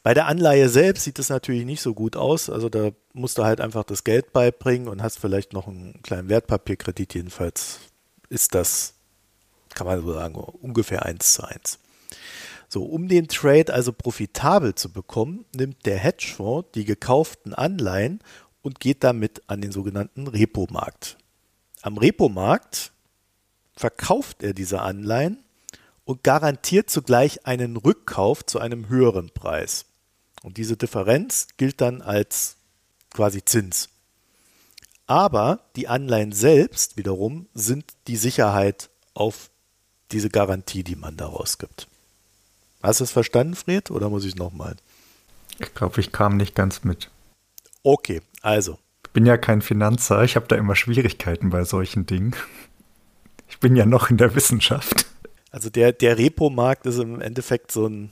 Bei 0.04 0.14
der 0.14 0.28
Anleihe 0.28 0.70
selbst 0.70 1.04
sieht 1.04 1.18
es 1.18 1.30
natürlich 1.30 1.66
nicht 1.66 1.82
so 1.82 1.94
gut 1.94 2.16
aus. 2.16 2.50
Also 2.50 2.70
da 2.70 2.92
musst 3.14 3.38
du 3.38 3.44
halt 3.44 3.60
einfach 3.60 3.84
das 3.84 4.04
Geld 4.04 4.32
beibringen 4.34 4.88
und 4.88 5.02
hast 5.02 5.18
vielleicht 5.18 5.54
noch 5.54 5.68
einen 5.68 6.02
kleinen 6.04 6.30
Wertpapierkredit. 6.30 7.16
Jedenfalls 7.16 7.80
ist 8.30 8.54
das, 8.54 8.94
kann 9.74 9.88
man 9.88 10.02
so 10.02 10.14
sagen, 10.14 10.36
ungefähr 10.36 11.06
eins 11.06 11.34
zu 11.34 11.44
eins. 11.44 11.80
So, 12.70 12.84
um 12.84 13.08
den 13.08 13.28
Trade 13.28 13.74
also 13.74 13.94
profitabel 13.94 14.76
zu 14.76 14.92
bekommen, 14.92 15.46
nimmt 15.56 15.86
der 15.86 15.98
Hedgefonds 15.98 16.70
die 16.76 16.86
gekauften 16.86 17.54
Anleihen 17.54 18.20
und 18.62 18.80
geht 18.80 19.04
damit 19.04 19.42
an 19.48 19.62
den 19.62 19.72
sogenannten 19.72 20.28
Repo-Markt. 20.28 21.18
Am 21.82 21.98
Repo-Markt 21.98 22.92
verkauft 23.74 24.44
er 24.44 24.54
diese 24.54 24.82
Anleihen 24.82 25.44
und 26.08 26.24
garantiert 26.24 26.90
zugleich 26.90 27.46
einen 27.46 27.76
Rückkauf 27.76 28.46
zu 28.46 28.60
einem 28.60 28.88
höheren 28.88 29.30
Preis. 29.30 29.86
Und 30.42 30.56
diese 30.56 30.78
Differenz 30.78 31.50
gilt 31.58 31.82
dann 31.82 32.02
als 32.02 32.56
quasi 33.14 33.44
Zins. 33.44 33.90
Aber 35.06 35.60
die 35.76 35.90
Anleihen 35.90 36.32
selbst 36.32 36.96
wiederum 36.96 37.48
sind 37.54 37.84
die 38.08 38.16
Sicherheit 38.16 38.90
auf 39.16 39.50
diese 40.14 40.30
Garantie, 40.30 40.84
die 40.84 40.96
man 40.96 41.18
daraus 41.18 41.58
gibt. 41.58 41.90
Hast 42.82 43.02
du 43.02 43.04
es 43.04 43.12
verstanden, 43.12 43.56
Fred, 43.56 43.92
oder 43.92 44.10
muss 44.10 44.24
ich 44.24 44.32
es 44.32 44.38
nochmal? 44.38 44.78
Ich 45.60 45.74
glaube, 45.76 46.00
ich 46.00 46.14
kam 46.14 46.38
nicht 46.38 46.56
ganz 46.56 46.86
mit. 46.86 47.10
Okay, 47.84 48.22
also. 48.42 48.80
Ich 49.06 49.12
bin 49.12 49.26
ja 49.26 49.36
kein 49.36 49.62
Finanzer, 49.62 50.24
ich 50.24 50.38
habe 50.38 50.48
da 50.48 50.56
immer 50.56 50.78
Schwierigkeiten 50.78 51.50
bei 51.50 51.66
solchen 51.66 52.06
Dingen. 52.06 52.34
Ich 53.50 53.60
bin 53.60 53.76
ja 53.76 53.86
noch 53.86 54.10
in 54.10 54.16
der 54.16 54.36
Wissenschaft. 54.36 55.07
Also 55.52 55.70
der, 55.70 55.92
der 55.92 56.18
Repo-Markt 56.18 56.86
ist 56.86 57.00
im 57.00 57.22
Endeffekt 57.22 57.72
so 57.72 57.88
ein 57.88 58.12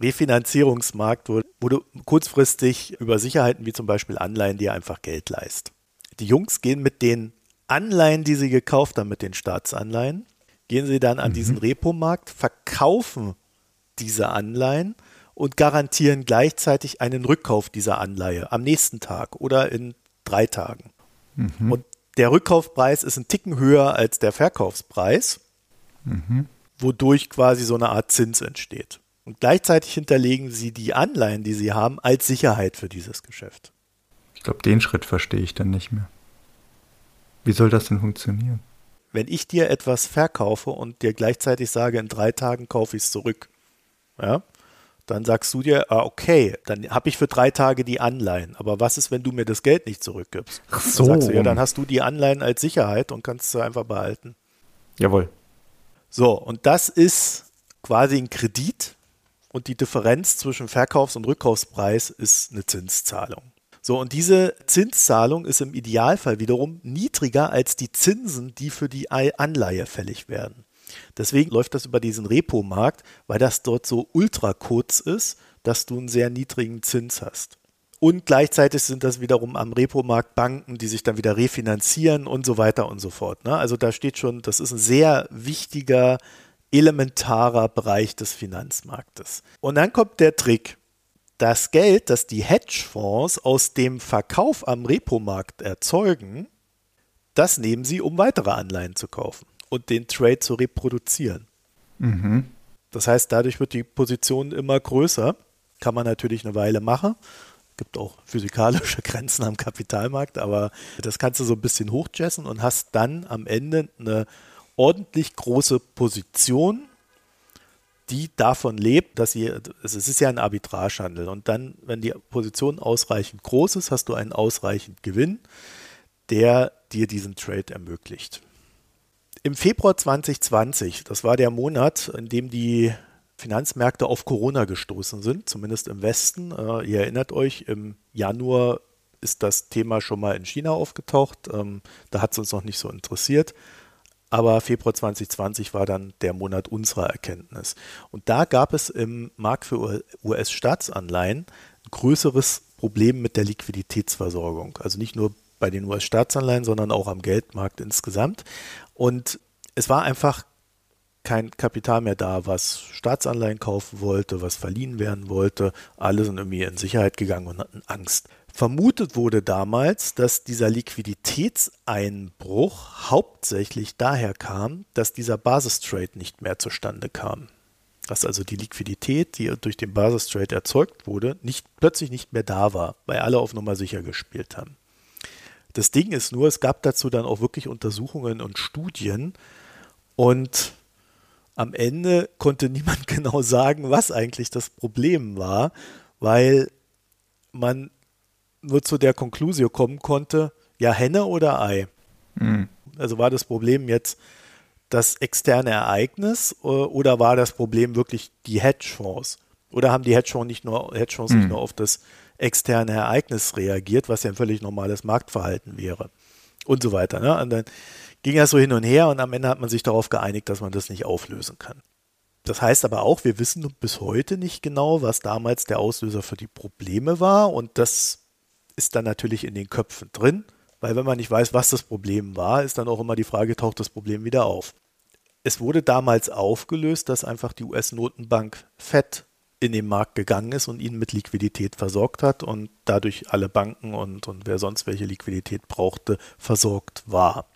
Refinanzierungsmarkt, 0.00 1.28
wo, 1.28 1.42
wo 1.60 1.68
du 1.68 1.82
kurzfristig 2.04 3.00
über 3.00 3.18
Sicherheiten 3.18 3.66
wie 3.66 3.72
zum 3.72 3.86
Beispiel 3.86 4.18
Anleihen 4.18 4.58
dir 4.58 4.72
einfach 4.72 5.02
Geld 5.02 5.28
leist. 5.30 5.72
Die 6.20 6.26
Jungs 6.26 6.60
gehen 6.60 6.82
mit 6.82 7.02
den 7.02 7.32
Anleihen, 7.66 8.24
die 8.24 8.34
sie 8.34 8.48
gekauft 8.48 8.98
haben, 8.98 9.08
mit 9.08 9.22
den 9.22 9.34
Staatsanleihen, 9.34 10.26
gehen 10.68 10.86
sie 10.86 11.00
dann 11.00 11.18
an 11.18 11.30
mhm. 11.30 11.34
diesen 11.34 11.58
Repo-Markt, 11.58 12.30
verkaufen 12.30 13.34
diese 13.98 14.28
Anleihen 14.28 14.94
und 15.34 15.56
garantieren 15.56 16.24
gleichzeitig 16.24 17.00
einen 17.00 17.24
Rückkauf 17.24 17.70
dieser 17.70 17.98
Anleihe 17.98 18.52
am 18.52 18.62
nächsten 18.62 19.00
Tag 19.00 19.36
oder 19.36 19.70
in 19.72 19.94
drei 20.24 20.46
Tagen. 20.46 20.90
Mhm. 21.34 21.72
Und 21.72 21.84
der 22.16 22.30
Rückkaufpreis 22.30 23.02
ist 23.04 23.16
ein 23.16 23.28
Ticken 23.28 23.58
höher 23.58 23.94
als 23.94 24.18
der 24.18 24.32
Verkaufspreis, 24.32 25.40
mhm. 26.04 26.46
Wodurch 26.78 27.30
quasi 27.30 27.64
so 27.64 27.74
eine 27.74 27.90
Art 27.90 28.10
Zins 28.10 28.40
entsteht. 28.40 29.00
Und 29.24 29.40
gleichzeitig 29.40 29.92
hinterlegen 29.92 30.50
sie 30.50 30.72
die 30.72 30.94
Anleihen, 30.94 31.42
die 31.42 31.52
sie 31.52 31.72
haben, 31.72 31.98
als 32.00 32.26
Sicherheit 32.26 32.76
für 32.76 32.88
dieses 32.88 33.22
Geschäft. 33.22 33.72
Ich 34.34 34.42
glaube, 34.42 34.62
den 34.62 34.80
Schritt 34.80 35.04
verstehe 35.04 35.40
ich 35.40 35.54
dann 35.54 35.70
nicht 35.70 35.92
mehr. 35.92 36.08
Wie 37.44 37.52
soll 37.52 37.70
das 37.70 37.88
denn 37.88 38.00
funktionieren? 38.00 38.60
Wenn 39.12 39.26
ich 39.28 39.48
dir 39.48 39.70
etwas 39.70 40.06
verkaufe 40.06 40.70
und 40.70 41.02
dir 41.02 41.12
gleichzeitig 41.12 41.70
sage, 41.70 41.98
in 41.98 42.08
drei 42.08 42.32
Tagen 42.32 42.68
kaufe 42.68 42.96
ich 42.96 43.02
es 43.02 43.10
zurück, 43.10 43.48
ja, 44.20 44.42
dann 45.06 45.24
sagst 45.24 45.52
du 45.54 45.62
dir, 45.62 45.90
ah, 45.90 46.04
okay, 46.04 46.56
dann 46.66 46.88
habe 46.90 47.08
ich 47.08 47.16
für 47.16 47.26
drei 47.26 47.50
Tage 47.50 47.84
die 47.84 48.00
Anleihen. 48.00 48.54
Aber 48.56 48.78
was 48.80 48.98
ist, 48.98 49.10
wenn 49.10 49.22
du 49.22 49.32
mir 49.32 49.44
das 49.44 49.62
Geld 49.62 49.86
nicht 49.86 50.04
zurückgibst? 50.04 50.62
Ach 50.70 50.80
so. 50.80 51.06
Dann 51.06 51.20
sagst 51.20 51.28
du, 51.28 51.34
ja, 51.34 51.42
dann 51.42 51.58
hast 51.58 51.78
du 51.78 51.84
die 51.84 52.02
Anleihen 52.02 52.42
als 52.42 52.60
Sicherheit 52.60 53.10
und 53.10 53.22
kannst 53.22 53.50
sie 53.50 53.62
einfach 53.62 53.84
behalten. 53.84 54.36
Jawohl. 54.98 55.30
So, 56.10 56.32
und 56.32 56.66
das 56.66 56.88
ist 56.88 57.46
quasi 57.82 58.16
ein 58.16 58.30
Kredit, 58.30 58.96
und 59.50 59.66
die 59.66 59.76
Differenz 59.76 60.36
zwischen 60.36 60.68
Verkaufs- 60.68 61.16
und 61.16 61.26
Rückkaufspreis 61.26 62.10
ist 62.10 62.52
eine 62.52 62.66
Zinszahlung. 62.66 63.52
So, 63.80 63.98
und 63.98 64.12
diese 64.12 64.54
Zinszahlung 64.66 65.46
ist 65.46 65.60
im 65.60 65.72
Idealfall 65.72 66.40
wiederum 66.40 66.80
niedriger 66.82 67.50
als 67.50 67.76
die 67.76 67.90
Zinsen, 67.90 68.54
die 68.54 68.70
für 68.70 68.88
die 68.88 69.10
Anleihe 69.10 69.86
fällig 69.86 70.28
werden. 70.28 70.64
Deswegen 71.16 71.50
läuft 71.50 71.74
das 71.74 71.86
über 71.86 72.00
diesen 72.00 72.26
Repo-Markt, 72.26 73.02
weil 73.26 73.38
das 73.38 73.62
dort 73.62 73.86
so 73.86 74.08
ultra 74.12 74.52
kurz 74.52 75.00
ist, 75.00 75.38
dass 75.62 75.86
du 75.86 75.98
einen 75.98 76.08
sehr 76.08 76.30
niedrigen 76.30 76.82
Zins 76.82 77.22
hast. 77.22 77.57
Und 78.00 78.26
gleichzeitig 78.26 78.82
sind 78.84 79.02
das 79.02 79.20
wiederum 79.20 79.56
am 79.56 79.72
Repo-Markt 79.72 80.34
Banken, 80.34 80.78
die 80.78 80.86
sich 80.86 81.02
dann 81.02 81.16
wieder 81.16 81.36
refinanzieren 81.36 82.26
und 82.26 82.46
so 82.46 82.56
weiter 82.56 82.88
und 82.88 83.00
so 83.00 83.10
fort. 83.10 83.44
Ne? 83.44 83.56
Also 83.56 83.76
da 83.76 83.90
steht 83.90 84.18
schon, 84.18 84.40
das 84.40 84.60
ist 84.60 84.70
ein 84.70 84.78
sehr 84.78 85.26
wichtiger 85.30 86.18
elementarer 86.70 87.68
Bereich 87.68 88.14
des 88.14 88.32
Finanzmarktes. 88.32 89.42
Und 89.60 89.74
dann 89.76 89.92
kommt 89.92 90.20
der 90.20 90.36
Trick. 90.36 90.76
Das 91.38 91.70
Geld, 91.70 92.10
das 92.10 92.26
die 92.26 92.42
Hedgefonds 92.42 93.38
aus 93.38 93.72
dem 93.72 94.00
Verkauf 94.00 94.66
am 94.66 94.84
Repomarkt 94.86 95.62
erzeugen, 95.62 96.48
das 97.34 97.58
nehmen 97.58 97.84
sie, 97.84 98.00
um 98.00 98.18
weitere 98.18 98.50
Anleihen 98.50 98.96
zu 98.96 99.06
kaufen 99.06 99.46
und 99.68 99.90
den 99.90 100.08
Trade 100.08 100.40
zu 100.40 100.54
reproduzieren. 100.54 101.46
Mhm. 101.98 102.48
Das 102.90 103.06
heißt, 103.06 103.30
dadurch 103.30 103.60
wird 103.60 103.72
die 103.72 103.84
Position 103.84 104.52
immer 104.52 104.80
größer. 104.80 105.36
Kann 105.80 105.94
man 105.94 106.04
natürlich 106.04 106.44
eine 106.44 106.56
Weile 106.56 106.80
machen. 106.80 107.14
Gibt 107.78 107.96
auch 107.96 108.18
physikalische 108.26 109.00
Grenzen 109.02 109.44
am 109.44 109.56
Kapitalmarkt, 109.56 110.36
aber 110.36 110.70
das 111.00 111.18
kannst 111.18 111.40
du 111.40 111.44
so 111.44 111.54
ein 111.54 111.60
bisschen 111.62 111.90
hochjessen 111.90 112.44
und 112.44 112.60
hast 112.60 112.88
dann 112.92 113.24
am 113.26 113.46
Ende 113.46 113.88
eine 113.98 114.26
ordentlich 114.76 115.34
große 115.34 115.80
Position, 115.80 116.88
die 118.10 118.30
davon 118.36 118.76
lebt, 118.76 119.18
dass 119.18 119.32
sie, 119.32 119.52
es 119.82 119.94
ist 119.94 120.20
ja 120.20 120.28
ein 120.28 120.38
Arbitragehandel 120.38 121.28
und 121.28 121.48
dann, 121.48 121.74
wenn 121.82 122.00
die 122.00 122.12
Position 122.30 122.78
ausreichend 122.78 123.42
groß 123.42 123.76
ist, 123.76 123.90
hast 123.90 124.08
du 124.08 124.14
einen 124.14 124.32
ausreichend 124.32 125.02
Gewinn, 125.02 125.38
der 126.30 126.72
dir 126.92 127.06
diesen 127.06 127.36
Trade 127.36 127.72
ermöglicht. 127.72 128.42
Im 129.42 129.54
Februar 129.54 129.96
2020, 129.96 131.04
das 131.04 131.22
war 131.22 131.36
der 131.36 131.50
Monat, 131.50 132.08
in 132.08 132.28
dem 132.28 132.50
die 132.50 132.92
Finanzmärkte 133.38 134.06
auf 134.06 134.24
Corona 134.24 134.64
gestoßen 134.64 135.22
sind, 135.22 135.48
zumindest 135.48 135.86
im 135.88 136.02
Westen. 136.02 136.50
Äh, 136.50 136.84
ihr 136.84 137.00
erinnert 137.00 137.32
euch, 137.32 137.62
im 137.68 137.96
Januar 138.12 138.80
ist 139.20 139.42
das 139.44 139.68
Thema 139.68 140.00
schon 140.00 140.20
mal 140.20 140.36
in 140.36 140.44
China 140.44 140.72
aufgetaucht. 140.72 141.48
Ähm, 141.52 141.80
da 142.10 142.20
hat 142.20 142.32
es 142.32 142.38
uns 142.38 142.52
noch 142.52 142.64
nicht 142.64 142.78
so 142.78 142.90
interessiert. 142.90 143.54
Aber 144.30 144.60
Februar 144.60 144.92
2020 144.92 145.72
war 145.72 145.86
dann 145.86 146.12
der 146.20 146.34
Monat 146.34 146.68
unserer 146.68 147.06
Erkenntnis. 147.06 147.76
Und 148.10 148.28
da 148.28 148.44
gab 148.44 148.74
es 148.74 148.90
im 148.90 149.30
Markt 149.36 149.64
für 149.64 150.04
US-Staatsanleihen 150.22 151.38
ein 151.38 151.90
größeres 151.90 152.62
Problem 152.76 153.22
mit 153.22 153.36
der 153.36 153.44
Liquiditätsversorgung. 153.44 154.78
Also 154.82 154.98
nicht 154.98 155.16
nur 155.16 155.32
bei 155.60 155.70
den 155.70 155.84
US-Staatsanleihen, 155.84 156.64
sondern 156.64 156.90
auch 156.90 157.06
am 157.06 157.22
Geldmarkt 157.22 157.80
insgesamt. 157.80 158.44
Und 158.94 159.40
es 159.74 159.88
war 159.88 160.02
einfach 160.02 160.44
kein 161.28 161.50
Kapital 161.50 162.00
mehr 162.00 162.14
da, 162.14 162.46
was 162.46 162.80
Staatsanleihen 162.80 163.58
kaufen 163.58 164.00
wollte, 164.00 164.40
was 164.40 164.56
verliehen 164.56 164.98
werden 164.98 165.28
wollte. 165.28 165.74
Alle 165.98 166.24
sind 166.24 166.38
irgendwie 166.38 166.62
in 166.62 166.78
Sicherheit 166.78 167.18
gegangen 167.18 167.48
und 167.48 167.58
hatten 167.58 167.82
Angst. 167.86 168.30
Vermutet 168.50 169.14
wurde 169.14 169.42
damals, 169.42 170.14
dass 170.14 170.44
dieser 170.44 170.70
Liquiditätseinbruch 170.70 173.10
hauptsächlich 173.10 173.98
daher 173.98 174.32
kam, 174.32 174.86
dass 174.94 175.12
dieser 175.12 175.36
Basistrade 175.36 176.18
nicht 176.18 176.40
mehr 176.40 176.58
zustande 176.58 177.10
kam. 177.10 177.48
Dass 178.06 178.24
also 178.24 178.42
die 178.42 178.56
Liquidität, 178.56 179.36
die 179.36 179.52
durch 179.60 179.76
den 179.76 179.92
Basistrade 179.92 180.54
erzeugt 180.54 181.06
wurde, 181.06 181.36
nicht, 181.42 181.66
plötzlich 181.76 182.10
nicht 182.10 182.32
mehr 182.32 182.42
da 182.42 182.72
war, 182.72 182.96
weil 183.04 183.18
alle 183.18 183.38
auf 183.38 183.52
Nummer 183.52 183.76
sicher 183.76 184.00
gespielt 184.00 184.56
haben. 184.56 184.78
Das 185.74 185.90
Ding 185.90 186.10
ist 186.10 186.32
nur, 186.32 186.48
es 186.48 186.60
gab 186.60 186.82
dazu 186.84 187.10
dann 187.10 187.26
auch 187.26 187.42
wirklich 187.42 187.68
Untersuchungen 187.68 188.40
und 188.40 188.56
Studien 188.56 189.34
und 190.16 190.72
am 191.58 191.74
Ende 191.74 192.30
konnte 192.38 192.70
niemand 192.70 193.06
genau 193.08 193.42
sagen, 193.42 193.90
was 193.90 194.12
eigentlich 194.12 194.50
das 194.50 194.70
Problem 194.70 195.36
war, 195.36 195.72
weil 196.20 196.70
man 197.52 197.90
nur 198.62 198.82
zu 198.82 198.96
der 198.96 199.12
Konklusion 199.12 199.72
kommen 199.72 199.98
konnte, 199.98 200.52
ja, 200.78 200.92
Henne 200.92 201.24
oder 201.24 201.60
Ei. 201.60 201.88
Mhm. 202.36 202.68
Also 202.96 203.18
war 203.18 203.30
das 203.30 203.44
Problem 203.44 203.88
jetzt 203.88 204.18
das 204.88 205.16
externe 205.16 205.70
Ereignis 205.70 206.54
äh, 206.62 206.68
oder 206.68 207.18
war 207.18 207.34
das 207.34 207.52
Problem 207.52 207.96
wirklich 207.96 208.30
die 208.46 208.60
Hedgefonds? 208.60 209.38
Oder 209.70 209.90
haben 209.90 210.04
die 210.04 210.14
Hedgefonds 210.14 210.46
nicht 210.46 210.64
nur, 210.64 210.92
Hedgefonds 210.94 211.32
mhm. 211.32 211.38
nicht 211.40 211.48
nur 211.48 211.58
auf 211.58 211.72
das 211.72 212.00
externe 212.38 212.92
Ereignis 212.92 213.56
reagiert, 213.56 214.08
was 214.08 214.22
ja 214.22 214.30
ein 214.30 214.36
völlig 214.36 214.62
normales 214.62 215.02
Marktverhalten 215.02 215.76
wäre? 215.76 216.10
Und 216.68 216.82
so 216.82 216.92
weiter. 216.92 217.18
Ne? 217.18 217.40
Und 217.40 217.48
dann 217.48 217.64
ging 218.22 218.36
das 218.36 218.50
so 218.50 218.58
hin 218.58 218.72
und 218.74 218.82
her 218.82 219.08
und 219.08 219.20
am 219.20 219.32
Ende 219.32 219.48
hat 219.48 219.58
man 219.58 219.70
sich 219.70 219.82
darauf 219.82 220.10
geeinigt, 220.10 220.50
dass 220.50 220.60
man 220.60 220.70
das 220.70 220.90
nicht 220.90 221.06
auflösen 221.06 221.58
kann. 221.58 221.80
Das 222.42 222.60
heißt 222.60 222.84
aber 222.84 223.02
auch, 223.02 223.24
wir 223.24 223.38
wissen 223.38 223.66
bis 223.80 224.02
heute 224.02 224.36
nicht 224.36 224.62
genau, 224.62 225.00
was 225.00 225.20
damals 225.20 225.64
der 225.64 225.78
Auslöser 225.78 226.22
für 226.22 226.36
die 226.36 226.46
Probleme 226.46 227.20
war 227.20 227.54
und 227.54 227.78
das 227.78 228.26
ist 228.76 228.94
dann 228.94 229.06
natürlich 229.06 229.44
in 229.44 229.54
den 229.54 229.70
Köpfen 229.70 230.10
drin, 230.12 230.44
weil 230.80 230.94
wenn 230.94 231.06
man 231.06 231.16
nicht 231.16 231.30
weiß, 231.30 231.54
was 231.54 231.70
das 231.70 231.82
Problem 231.82 232.36
war, 232.36 232.62
ist 232.62 232.76
dann 232.76 232.86
auch 232.86 233.00
immer 233.00 233.16
die 233.16 233.24
Frage, 233.24 233.56
taucht 233.56 233.80
das 233.80 233.88
Problem 233.88 234.24
wieder 234.24 234.44
auf. 234.44 234.74
Es 235.44 235.60
wurde 235.60 235.82
damals 235.82 236.28
aufgelöst, 236.28 237.08
dass 237.08 237.24
einfach 237.24 237.54
die 237.54 237.64
US-Notenbank 237.64 238.66
FED 238.76 239.24
in 239.60 239.72
den 239.72 239.86
Markt 239.86 240.14
gegangen 240.14 240.52
ist 240.52 240.68
und 240.68 240.80
ihn 240.80 240.98
mit 240.98 241.12
Liquidität 241.12 241.76
versorgt 241.76 242.22
hat 242.22 242.42
und 242.42 242.70
dadurch 242.84 243.30
alle 243.30 243.48
Banken 243.48 243.94
und, 243.94 244.28
und 244.28 244.46
wer 244.46 244.58
sonst 244.58 244.86
welche 244.86 245.04
Liquidität 245.04 245.66
brauchte, 245.68 246.18
versorgt 246.38 247.02
war. 247.06 247.46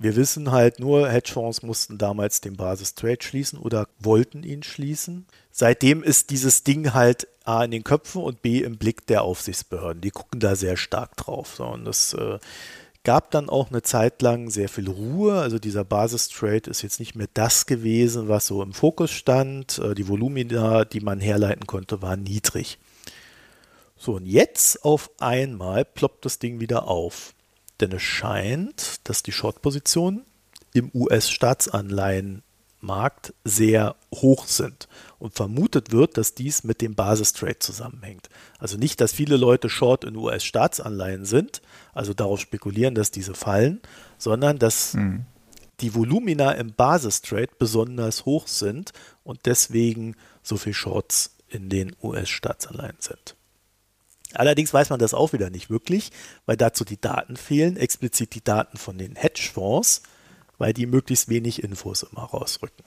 Wir 0.00 0.14
wissen 0.14 0.52
halt 0.52 0.78
nur, 0.78 1.10
Hedgefonds 1.10 1.62
mussten 1.62 1.98
damals 1.98 2.40
den 2.40 2.56
Basis-Trade 2.56 3.18
schließen 3.20 3.58
oder 3.58 3.88
wollten 3.98 4.44
ihn 4.44 4.62
schließen. 4.62 5.26
Seitdem 5.50 6.04
ist 6.04 6.30
dieses 6.30 6.62
Ding 6.62 6.94
halt 6.94 7.26
A 7.44 7.64
in 7.64 7.72
den 7.72 7.82
Köpfen 7.82 8.22
und 8.22 8.40
B 8.40 8.60
im 8.60 8.78
Blick 8.78 9.06
der 9.06 9.22
Aufsichtsbehörden. 9.22 10.00
Die 10.00 10.10
gucken 10.10 10.38
da 10.38 10.54
sehr 10.54 10.76
stark 10.76 11.16
drauf. 11.16 11.56
So, 11.56 11.66
und 11.66 11.88
es 11.88 12.12
äh, 12.12 12.38
gab 13.08 13.30
dann 13.30 13.48
auch 13.48 13.70
eine 13.70 13.80
Zeit 13.80 14.20
lang 14.20 14.50
sehr 14.50 14.68
viel 14.68 14.86
Ruhe. 14.86 15.40
Also 15.40 15.58
dieser 15.58 15.82
Basis-Trade 15.82 16.68
ist 16.68 16.82
jetzt 16.82 17.00
nicht 17.00 17.14
mehr 17.14 17.28
das 17.32 17.64
gewesen, 17.64 18.28
was 18.28 18.46
so 18.46 18.62
im 18.62 18.74
Fokus 18.74 19.12
stand. 19.12 19.78
Äh, 19.78 19.94
die 19.94 20.08
Volumina, 20.08 20.84
die 20.84 21.00
man 21.00 21.18
herleiten 21.18 21.66
konnte, 21.66 22.02
waren 22.02 22.22
niedrig. 22.22 22.78
So, 23.96 24.16
und 24.16 24.26
jetzt 24.26 24.84
auf 24.84 25.10
einmal 25.20 25.86
ploppt 25.86 26.26
das 26.26 26.38
Ding 26.38 26.60
wieder 26.60 26.86
auf. 26.86 27.32
Denn 27.80 27.92
es 27.92 28.02
scheint, 28.02 29.00
dass 29.04 29.22
die 29.22 29.32
Short-Positionen 29.32 30.26
im 30.74 30.90
US-Staatsanleihenmarkt 32.78 33.34
sehr 33.44 33.96
hoch 34.14 34.46
sind 34.46 34.88
und 35.18 35.34
vermutet 35.34 35.92
wird, 35.92 36.16
dass 36.16 36.34
dies 36.34 36.64
mit 36.64 36.80
dem 36.80 36.94
Basistrade 36.94 37.58
zusammenhängt. 37.58 38.28
Also 38.58 38.76
nicht, 38.76 39.00
dass 39.00 39.12
viele 39.12 39.36
Leute 39.36 39.68
Short 39.68 40.04
in 40.04 40.16
US-Staatsanleihen 40.16 41.24
sind, 41.24 41.62
also 41.92 42.14
darauf 42.14 42.40
spekulieren, 42.40 42.94
dass 42.94 43.10
diese 43.10 43.34
fallen, 43.34 43.80
sondern 44.18 44.58
dass 44.58 44.94
mhm. 44.94 45.24
die 45.80 45.94
Volumina 45.94 46.52
im 46.52 46.72
Basistrade 46.72 47.52
besonders 47.58 48.24
hoch 48.24 48.46
sind 48.46 48.92
und 49.24 49.40
deswegen 49.46 50.14
so 50.42 50.56
viel 50.56 50.74
Shorts 50.74 51.36
in 51.48 51.68
den 51.68 51.96
US-Staatsanleihen 52.02 52.96
sind. 53.00 53.34
Allerdings 54.34 54.74
weiß 54.74 54.90
man 54.90 54.98
das 54.98 55.14
auch 55.14 55.32
wieder 55.32 55.48
nicht 55.48 55.70
wirklich, 55.70 56.12
weil 56.44 56.58
dazu 56.58 56.84
die 56.84 57.00
Daten 57.00 57.36
fehlen, 57.36 57.78
explizit 57.78 58.34
die 58.34 58.44
Daten 58.44 58.76
von 58.76 58.98
den 58.98 59.16
Hedgefonds, 59.16 60.02
weil 60.58 60.72
die 60.72 60.86
möglichst 60.86 61.28
wenig 61.28 61.62
Infos 61.62 62.02
immer 62.02 62.24
rausrücken. 62.24 62.84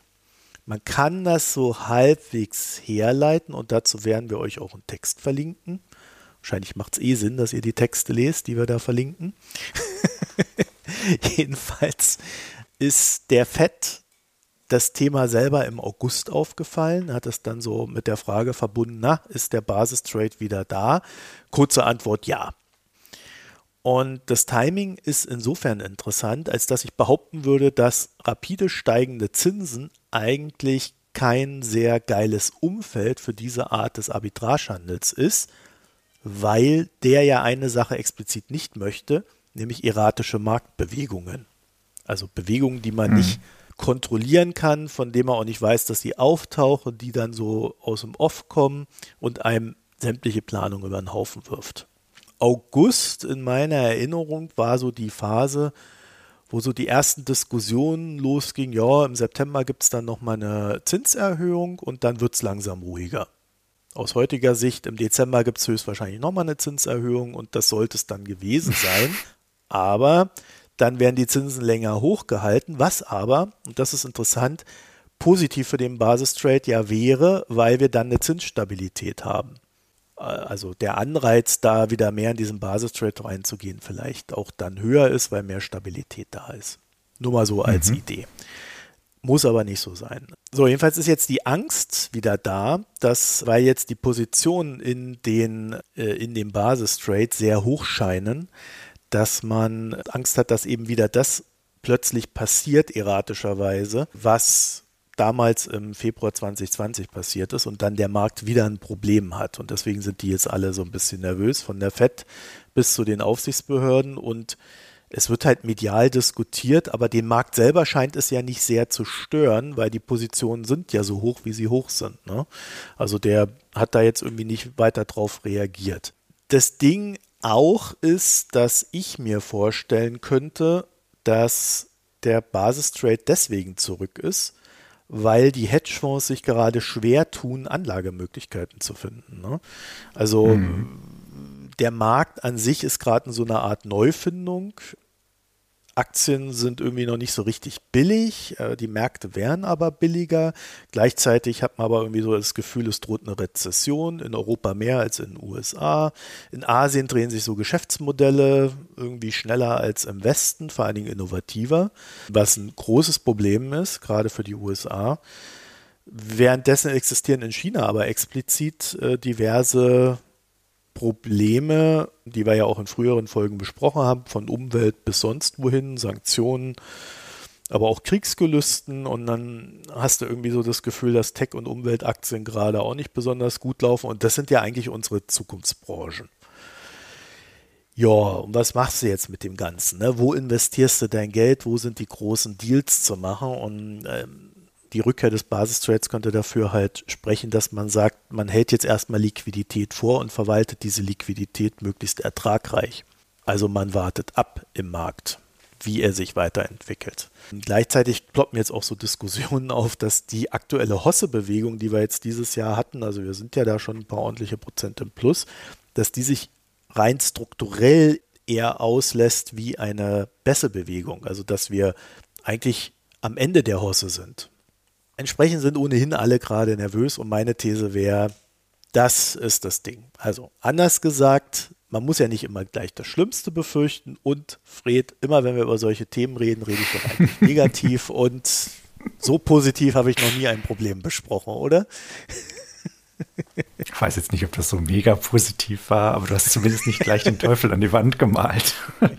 Man 0.66 0.84
kann 0.86 1.24
das 1.24 1.54
so 1.54 1.88
halbwegs 1.88 2.80
herleiten 2.84 3.54
und 3.54 3.72
dazu 3.72 4.06
werden 4.06 4.30
wir 4.30 4.38
euch 4.38 4.60
auch 4.60 4.74
einen 4.74 4.86
Text 4.86 5.20
verlinken. 5.20 5.82
Wahrscheinlich 6.42 6.76
macht 6.76 6.98
es 6.98 7.04
eh 7.04 7.16
Sinn, 7.16 7.38
dass 7.38 7.54
ihr 7.54 7.62
die 7.62 7.74
Texte 7.74 8.14
lest, 8.14 8.48
die 8.48 8.58
wir 8.58 8.66
da 8.66 8.80
verlinken. 8.80 9.34
Jedenfalls 11.36 12.20
ist 12.80 13.32
der 13.32 13.46
Fett 13.46 14.02
das 14.68 14.94
Thema 14.94 15.28
selber 15.28 15.66
im 15.66 15.80
August 15.80 16.30
aufgefallen, 16.30 17.12
hat 17.12 17.26
es 17.26 17.42
dann 17.42 17.62
so 17.62 17.88
mit 17.88 18.08
der 18.08 18.18
Frage 18.18 18.54
verbunden, 18.54 19.00
na, 19.02 19.22
ist 19.28 19.54
der 19.54 19.62
Basistrade 19.62 20.40
wieder 20.40 20.64
da? 20.64 21.02
Kurze 21.50 21.84
Antwort, 21.84 22.26
ja. 22.26 22.54
Und 23.84 24.22
das 24.28 24.46
Timing 24.46 24.98
ist 25.04 25.26
insofern 25.26 25.80
interessant, 25.80 26.50
als 26.50 26.67
dass 26.67 26.84
ich 26.84 26.94
behaupten 26.94 27.46
würde, 27.46 27.72
dass 27.72 28.10
rapide 28.24 28.70
steigende 28.70 29.32
Zinsen 29.32 29.89
eigentlich 30.12 30.94
kein 31.13 31.62
sehr 31.62 32.00
geiles 32.00 32.52
Umfeld 32.60 33.20
für 33.20 33.34
diese 33.34 33.72
Art 33.72 33.98
des 33.98 34.10
Arbitragehandels 34.10 35.12
ist, 35.12 35.50
weil 36.24 36.89
der 37.04 37.24
ja 37.24 37.41
eine 37.41 37.70
Sache 37.70 37.98
explizit 37.98 38.52
nicht 38.52 38.76
möchte, 38.76 39.26
nämlich 39.54 39.84
erratische 39.84 40.39
Marktbewegungen. 40.39 41.48
Also 42.06 42.30
Bewegungen, 42.34 42.82
die 42.82 42.91
man 42.91 43.12
mhm. 43.12 43.17
nicht 43.17 43.39
kontrollieren 43.78 44.54
kann, 44.54 44.89
von 44.89 45.12
dem 45.12 45.26
man 45.26 45.36
auch 45.38 45.44
nicht 45.44 45.62
weiß, 45.62 45.86
dass 45.86 46.02
sie 46.02 46.17
auftauchen, 46.17 46.98
die 47.00 47.12
dann 47.12 47.34
so 47.34 47.76
aus 47.82 48.02
dem 48.02 48.15
Off 48.15 48.48
kommen 48.48 48.86
und 49.20 49.44
einem 49.44 49.76
sämtliche 49.98 50.44
Planung 50.44 50.86
über 50.86 51.02
den 51.02 51.13
Haufen 51.13 51.41
wirft. 51.48 51.88
August 52.42 53.24
in 53.24 53.42
meiner 53.42 53.76
Erinnerung 53.76 54.50
war 54.56 54.80
so 54.80 54.90
die 54.90 55.12
Phase, 55.12 55.74
wo 56.50 56.60
so 56.60 56.74
die 56.74 56.88
ersten 56.88 57.24
Diskussionen 57.24 58.18
losgingen, 58.18 58.74
ja, 58.74 59.06
im 59.06 59.16
September 59.16 59.64
gibt 59.64 59.84
es 59.84 59.92
dann 59.92 60.06
nochmal 60.06 60.36
eine 60.36 60.82
Zinserhöhung 60.84 61.78
und 61.78 62.04
dann 62.04 62.20
wird 62.20 62.34
es 62.34 62.42
langsam 62.42 62.82
ruhiger. 62.82 63.28
Aus 63.94 64.16
heutiger 64.16 64.56
Sicht, 64.56 64.88
im 64.88 64.96
Dezember 64.96 65.44
gibt 65.44 65.60
es 65.60 65.68
höchstwahrscheinlich 65.68 66.20
nochmal 66.20 66.46
eine 66.46 66.58
Zinserhöhung 66.58 67.36
und 67.36 67.56
das 67.56 67.70
sollte 67.70 67.96
es 67.96 68.08
dann 68.08 68.26
gewesen 68.26 68.74
sein. 68.74 69.16
Aber 69.70 70.32
dann 70.78 71.00
werden 71.00 71.18
die 71.18 71.28
Zinsen 71.28 71.64
länger 71.64 72.02
hochgehalten, 72.02 72.80
was 72.80 73.04
aber, 73.04 73.52
und 73.68 73.78
das 73.78 73.94
ist 73.94 74.04
interessant, 74.04 74.66
positiv 75.20 75.68
für 75.68 75.78
den 75.78 76.00
Basistrade 76.00 76.72
ja 76.72 76.89
wäre, 76.89 77.46
weil 77.50 77.80
wir 77.80 77.88
dann 77.88 78.08
eine 78.08 78.20
Zinsstabilität 78.20 79.24
haben. 79.24 79.56
Also 80.22 80.74
der 80.74 80.97
Anreiz, 80.97 81.61
da 81.61 81.89
wieder 81.89 82.11
mehr 82.11 82.32
in 82.32 82.38
diesen 82.38 82.59
Basistrade 82.59 83.24
reinzugehen, 83.24 83.80
vielleicht 83.82 84.34
auch 84.34 84.51
dann 84.51 84.80
höher 84.80 85.09
ist, 85.09 85.32
weil 85.32 85.43
mehr 85.43 85.61
Stabilität 85.61 86.28
da 86.32 86.51
ist. 86.51 86.80
Nur 87.19 87.34
mal 87.34 87.45
so 87.45 87.63
als 87.63 87.89
mhm. 87.89 87.97
Idee. 87.97 88.28
Muss 89.24 89.45
aber 89.45 89.63
nicht 89.63 89.80
so 89.80 89.93
sein. 89.93 90.26
So, 90.51 90.67
jedenfalls 90.67 90.97
ist 90.97 91.07
jetzt 91.07 91.30
die 91.30 91.45
Angst 91.45 92.09
wieder 92.11 92.38
da, 92.38 92.82
dass, 92.99 93.45
weil 93.45 93.63
jetzt 93.63 93.89
die 93.89 93.95
Positionen 93.95 94.80
in 94.80 95.22
den, 95.22 95.76
äh, 95.95 96.15
in 96.15 96.34
dem 96.34 96.51
Basistrade 96.51 97.30
sehr 97.32 97.63
hoch 97.63 97.86
scheinen, 97.86 98.49
dass 99.11 99.43
man 99.43 99.93
Angst 100.09 100.38
hat, 100.38 100.49
dass 100.49 100.65
eben 100.65 100.88
wieder 100.88 101.07
das 101.07 101.43
plötzlich 101.82 102.34
passiert, 102.34 102.95
erratischerweise, 102.95 104.07
was 104.13 104.81
damals 105.22 105.67
im 105.67 105.93
Februar 105.93 106.34
2020 106.34 107.11
passiert 107.11 107.53
ist 107.53 107.67
und 107.67 107.84
dann 107.84 107.95
der 107.95 108.07
Markt 108.07 108.47
wieder 108.47 108.65
ein 108.65 108.80
Problem 108.80 109.38
hat. 109.38 109.59
Und 109.59 109.69
deswegen 109.69 110.01
sind 110.01 110.24
die 110.24 110.32
jetzt 110.32 110.49
alle 110.49 110.74
so 110.74 110.82
ein 110.82 110.89
bisschen 110.89 111.22
nervös, 111.22 111.61
von 111.61 111.80
der 111.80 111.91
FED 111.91 112.26
bis 112.74 112.95
zu 112.95 113.03
den 113.03 113.22
Aufsichtsbehörden. 113.22 114.17
Und 114.17 114.57
es 115.09 115.30
wird 115.30 115.45
halt 115.45 115.63
medial 115.63 116.09
diskutiert, 116.09 116.91
aber 116.91 117.07
den 117.07 117.28
Markt 117.28 117.53
selber 117.53 117.86
scheint 117.86 118.15
es 118.15 118.32
ja 118.32 118.41
nicht 118.41 118.63
sehr 118.63 118.89
zu 118.89 119.05
stören, 119.05 119.78
weil 119.78 119.91
die 119.91 119.99
Positionen 119.99 120.63
sind 120.63 120.91
ja 120.91 121.03
so 121.03 121.22
hoch, 121.22 121.41
wie 121.43 121.53
sie 121.53 121.67
hoch 121.67 121.91
sind. 121.91 122.26
Ne? 122.26 122.47
Also 122.97 123.19
der 123.19 123.49
hat 123.76 123.93
da 123.93 124.01
jetzt 124.01 124.24
irgendwie 124.24 124.45
nicht 124.45 124.80
weiter 124.80 125.05
drauf 125.05 125.45
reagiert. 125.45 126.15
Das 126.47 126.80
Ding 126.80 127.19
auch 127.43 127.93
ist, 128.01 128.55
dass 128.55 128.88
ich 128.91 129.19
mir 129.19 129.39
vorstellen 129.39 130.19
könnte, 130.19 130.88
dass 131.24 131.89
der 132.24 132.41
Basistrade 132.41 133.22
deswegen 133.28 133.78
zurück 133.78 134.17
ist, 134.17 134.55
weil 135.14 135.51
die 135.51 135.68
Hedgefonds 135.68 136.28
sich 136.28 136.41
gerade 136.41 136.80
schwer 136.80 137.30
tun, 137.32 137.68
Anlagemöglichkeiten 137.68 138.80
zu 138.80 138.93
finden. 138.93 139.41
Ne? 139.41 139.59
Also 140.14 140.47
mhm. 140.47 140.99
der 141.80 141.91
Markt 141.91 142.45
an 142.45 142.57
sich 142.57 142.86
ist 142.86 142.99
gerade 142.99 143.26
in 143.26 143.34
so 143.34 143.43
einer 143.43 143.59
Art 143.59 143.84
Neufindung. 143.84 144.74
Aktien 145.96 146.54
sind 146.54 146.80
irgendwie 146.80 147.06
noch 147.06 147.18
nicht 147.18 147.34
so 147.34 147.42
richtig 147.42 147.82
billig, 147.92 148.60
äh, 148.60 148.76
die 148.78 148.88
Märkte 148.88 149.36
wären 149.36 149.66
aber 149.66 149.92
billiger. 149.92 150.54
Gleichzeitig 150.92 151.64
hat 151.64 151.78
man 151.78 151.86
aber 151.86 152.02
irgendwie 152.02 152.22
so 152.22 152.36
das 152.36 152.54
Gefühl, 152.54 152.88
es 152.88 153.02
droht 153.02 153.28
eine 153.28 153.38
Rezession, 153.38 154.20
in 154.20 154.34
Europa 154.34 154.74
mehr 154.74 155.00
als 155.00 155.20
in 155.20 155.34
den 155.34 155.44
USA. 155.44 156.14
In 156.52 156.64
Asien 156.64 157.08
drehen 157.08 157.30
sich 157.30 157.44
so 157.44 157.56
Geschäftsmodelle 157.56 158.72
irgendwie 158.96 159.32
schneller 159.32 159.78
als 159.78 160.06
im 160.06 160.24
Westen, 160.24 160.70
vor 160.70 160.86
allen 160.86 160.96
Dingen 160.96 161.12
innovativer, 161.12 161.92
was 162.30 162.58
ein 162.58 162.74
großes 162.76 163.20
Problem 163.20 163.74
ist, 163.74 164.02
gerade 164.02 164.30
für 164.30 164.44
die 164.44 164.56
USA. 164.56 165.20
Währenddessen 166.06 166.92
existieren 166.92 167.42
in 167.42 167.52
China 167.52 167.86
aber 167.86 168.08
explizit 168.08 168.98
äh, 169.02 169.18
diverse 169.18 170.20
Probleme, 170.94 172.10
die 172.26 172.46
wir 172.46 172.56
ja 172.56 172.66
auch 172.66 172.80
in 172.80 172.88
früheren 172.88 173.28
Folgen 173.28 173.58
besprochen 173.58 174.02
haben, 174.02 174.26
von 174.26 174.50
Umwelt 174.50 175.06
bis 175.06 175.20
sonst 175.20 175.62
wohin, 175.62 175.98
Sanktionen, 175.98 176.76
aber 177.70 177.88
auch 177.88 178.04
Kriegsgelüsten 178.04 179.08
und 179.08 179.26
dann 179.26 179.82
hast 179.94 180.22
du 180.22 180.26
irgendwie 180.26 180.52
so 180.52 180.62
das 180.62 180.84
Gefühl, 180.84 181.14
dass 181.14 181.34
Tech- 181.34 181.54
und 181.54 181.68
Umweltaktien 181.68 182.44
gerade 182.44 182.82
auch 182.82 182.96
nicht 182.96 183.14
besonders 183.14 183.60
gut 183.60 183.82
laufen 183.82 184.08
und 184.08 184.24
das 184.24 184.36
sind 184.36 184.52
ja 184.52 184.62
eigentlich 184.62 184.89
unsere 184.89 185.26
Zukunftsbranchen. 185.26 186.30
Ja, 187.94 188.08
und 188.08 188.56
was 188.56 188.74
machst 188.74 189.02
du 189.02 189.08
jetzt 189.08 189.30
mit 189.30 189.44
dem 189.44 189.58
Ganzen? 189.58 190.00
Ne? 190.00 190.18
Wo 190.18 190.34
investierst 190.34 191.02
du 191.02 191.08
dein 191.08 191.32
Geld? 191.32 191.66
Wo 191.66 191.78
sind 191.78 192.00
die 192.00 192.06
großen 192.06 192.58
Deals 192.58 193.04
zu 193.04 193.18
machen? 193.18 193.50
Und 193.50 194.06
ähm, 194.08 194.51
die 194.94 195.00
Rückkehr 195.00 195.30
des 195.30 195.44
Basistrades 195.44 196.10
könnte 196.10 196.32
dafür 196.32 196.74
halt 196.74 197.04
sprechen, 197.08 197.50
dass 197.50 197.72
man 197.72 197.89
sagt, 197.89 198.32
man 198.32 198.50
hält 198.50 198.72
jetzt 198.72 198.86
erstmal 198.86 199.22
Liquidität 199.22 199.94
vor 199.94 200.20
und 200.20 200.32
verwaltet 200.32 200.84
diese 200.84 201.02
Liquidität 201.02 201.82
möglichst 201.82 202.20
ertragreich. 202.20 203.06
Also 203.46 203.68
man 203.68 203.94
wartet 203.94 204.38
ab 204.38 204.66
im 204.74 204.92
Markt, 204.92 205.39
wie 205.82 206.02
er 206.02 206.14
sich 206.14 206.36
weiterentwickelt. 206.36 207.30
Und 207.52 207.66
gleichzeitig 207.66 208.28
ploppen 208.28 208.58
jetzt 208.58 208.72
auch 208.72 208.84
so 208.84 208.96
Diskussionen 208.96 209.72
auf, 209.72 209.96
dass 209.96 210.26
die 210.26 210.52
aktuelle 210.52 211.06
Hosse-Bewegung, 211.06 211.80
die 211.80 211.92
wir 211.92 212.02
jetzt 212.02 212.26
dieses 212.26 212.56
Jahr 212.56 212.76
hatten, 212.76 213.04
also 213.04 213.24
wir 213.24 213.34
sind 213.34 213.56
ja 213.56 213.64
da 213.64 213.80
schon 213.80 213.98
ein 213.98 214.06
paar 214.06 214.20
ordentliche 214.20 214.58
Prozent 214.58 215.00
im 215.02 215.12
Plus, 215.12 215.46
dass 215.94 216.12
die 216.12 216.24
sich 216.24 216.50
rein 216.89 217.20
strukturell 217.20 218.20
eher 218.46 218.82
auslässt 218.82 219.56
wie 219.56 219.80
eine 219.80 220.28
Bässe-Bewegung. 220.44 221.26
Also 221.26 221.44
dass 221.44 221.72
wir 221.72 221.96
eigentlich 222.44 222.94
am 223.22 223.38
Ende 223.38 223.64
der 223.64 223.82
Hosse 223.82 224.10
sind. 224.10 224.50
Entsprechend 225.22 225.61
sind 225.61 225.78
ohnehin 225.78 226.15
alle 226.15 226.39
gerade 226.39 226.76
nervös 226.76 227.19
und 227.19 227.30
meine 227.30 227.53
These 227.53 227.93
wäre, 227.93 228.34
das 228.91 229.36
ist 229.36 229.65
das 229.65 229.84
Ding. 229.84 230.05
Also 230.17 230.51
anders 230.61 230.99
gesagt, 230.99 231.76
man 231.89 232.03
muss 232.03 232.17
ja 232.17 232.28
nicht 232.28 232.43
immer 232.43 232.65
gleich 232.65 232.91
das 232.95 233.05
Schlimmste 233.05 233.51
befürchten 233.51 234.17
und 234.24 234.59
Fred, 234.63 235.13
immer 235.22 235.43
wenn 235.43 235.55
wir 235.55 235.61
über 235.61 235.78
solche 235.78 236.07
Themen 236.07 236.38
reden, 236.38 236.63
rede 236.63 236.82
ich 236.82 236.91
doch 236.91 237.11
eigentlich 237.11 237.39
negativ 237.41 238.09
und 238.09 238.49
so 239.19 239.38
positiv 239.38 239.93
habe 239.93 240.09
ich 240.09 240.17
noch 240.17 240.36
nie 240.36 240.47
ein 240.47 240.63
Problem 240.63 241.03
besprochen, 241.03 241.53
oder? 241.53 241.86
Ich 243.78 244.01
weiß 244.01 244.15
jetzt 244.15 244.32
nicht, 244.32 244.43
ob 244.43 244.53
das 244.53 244.69
so 244.69 244.78
mega 244.78 245.13
positiv 245.13 245.91
war, 245.91 246.15
aber 246.15 246.26
du 246.26 246.34
hast 246.34 246.49
zumindest 246.49 246.88
nicht 246.88 246.99
gleich 246.99 247.22
den 247.22 247.38
Teufel 247.38 247.72
an 247.72 247.82
die 247.82 247.91
Wand 247.91 248.17
gemalt. 248.17 248.74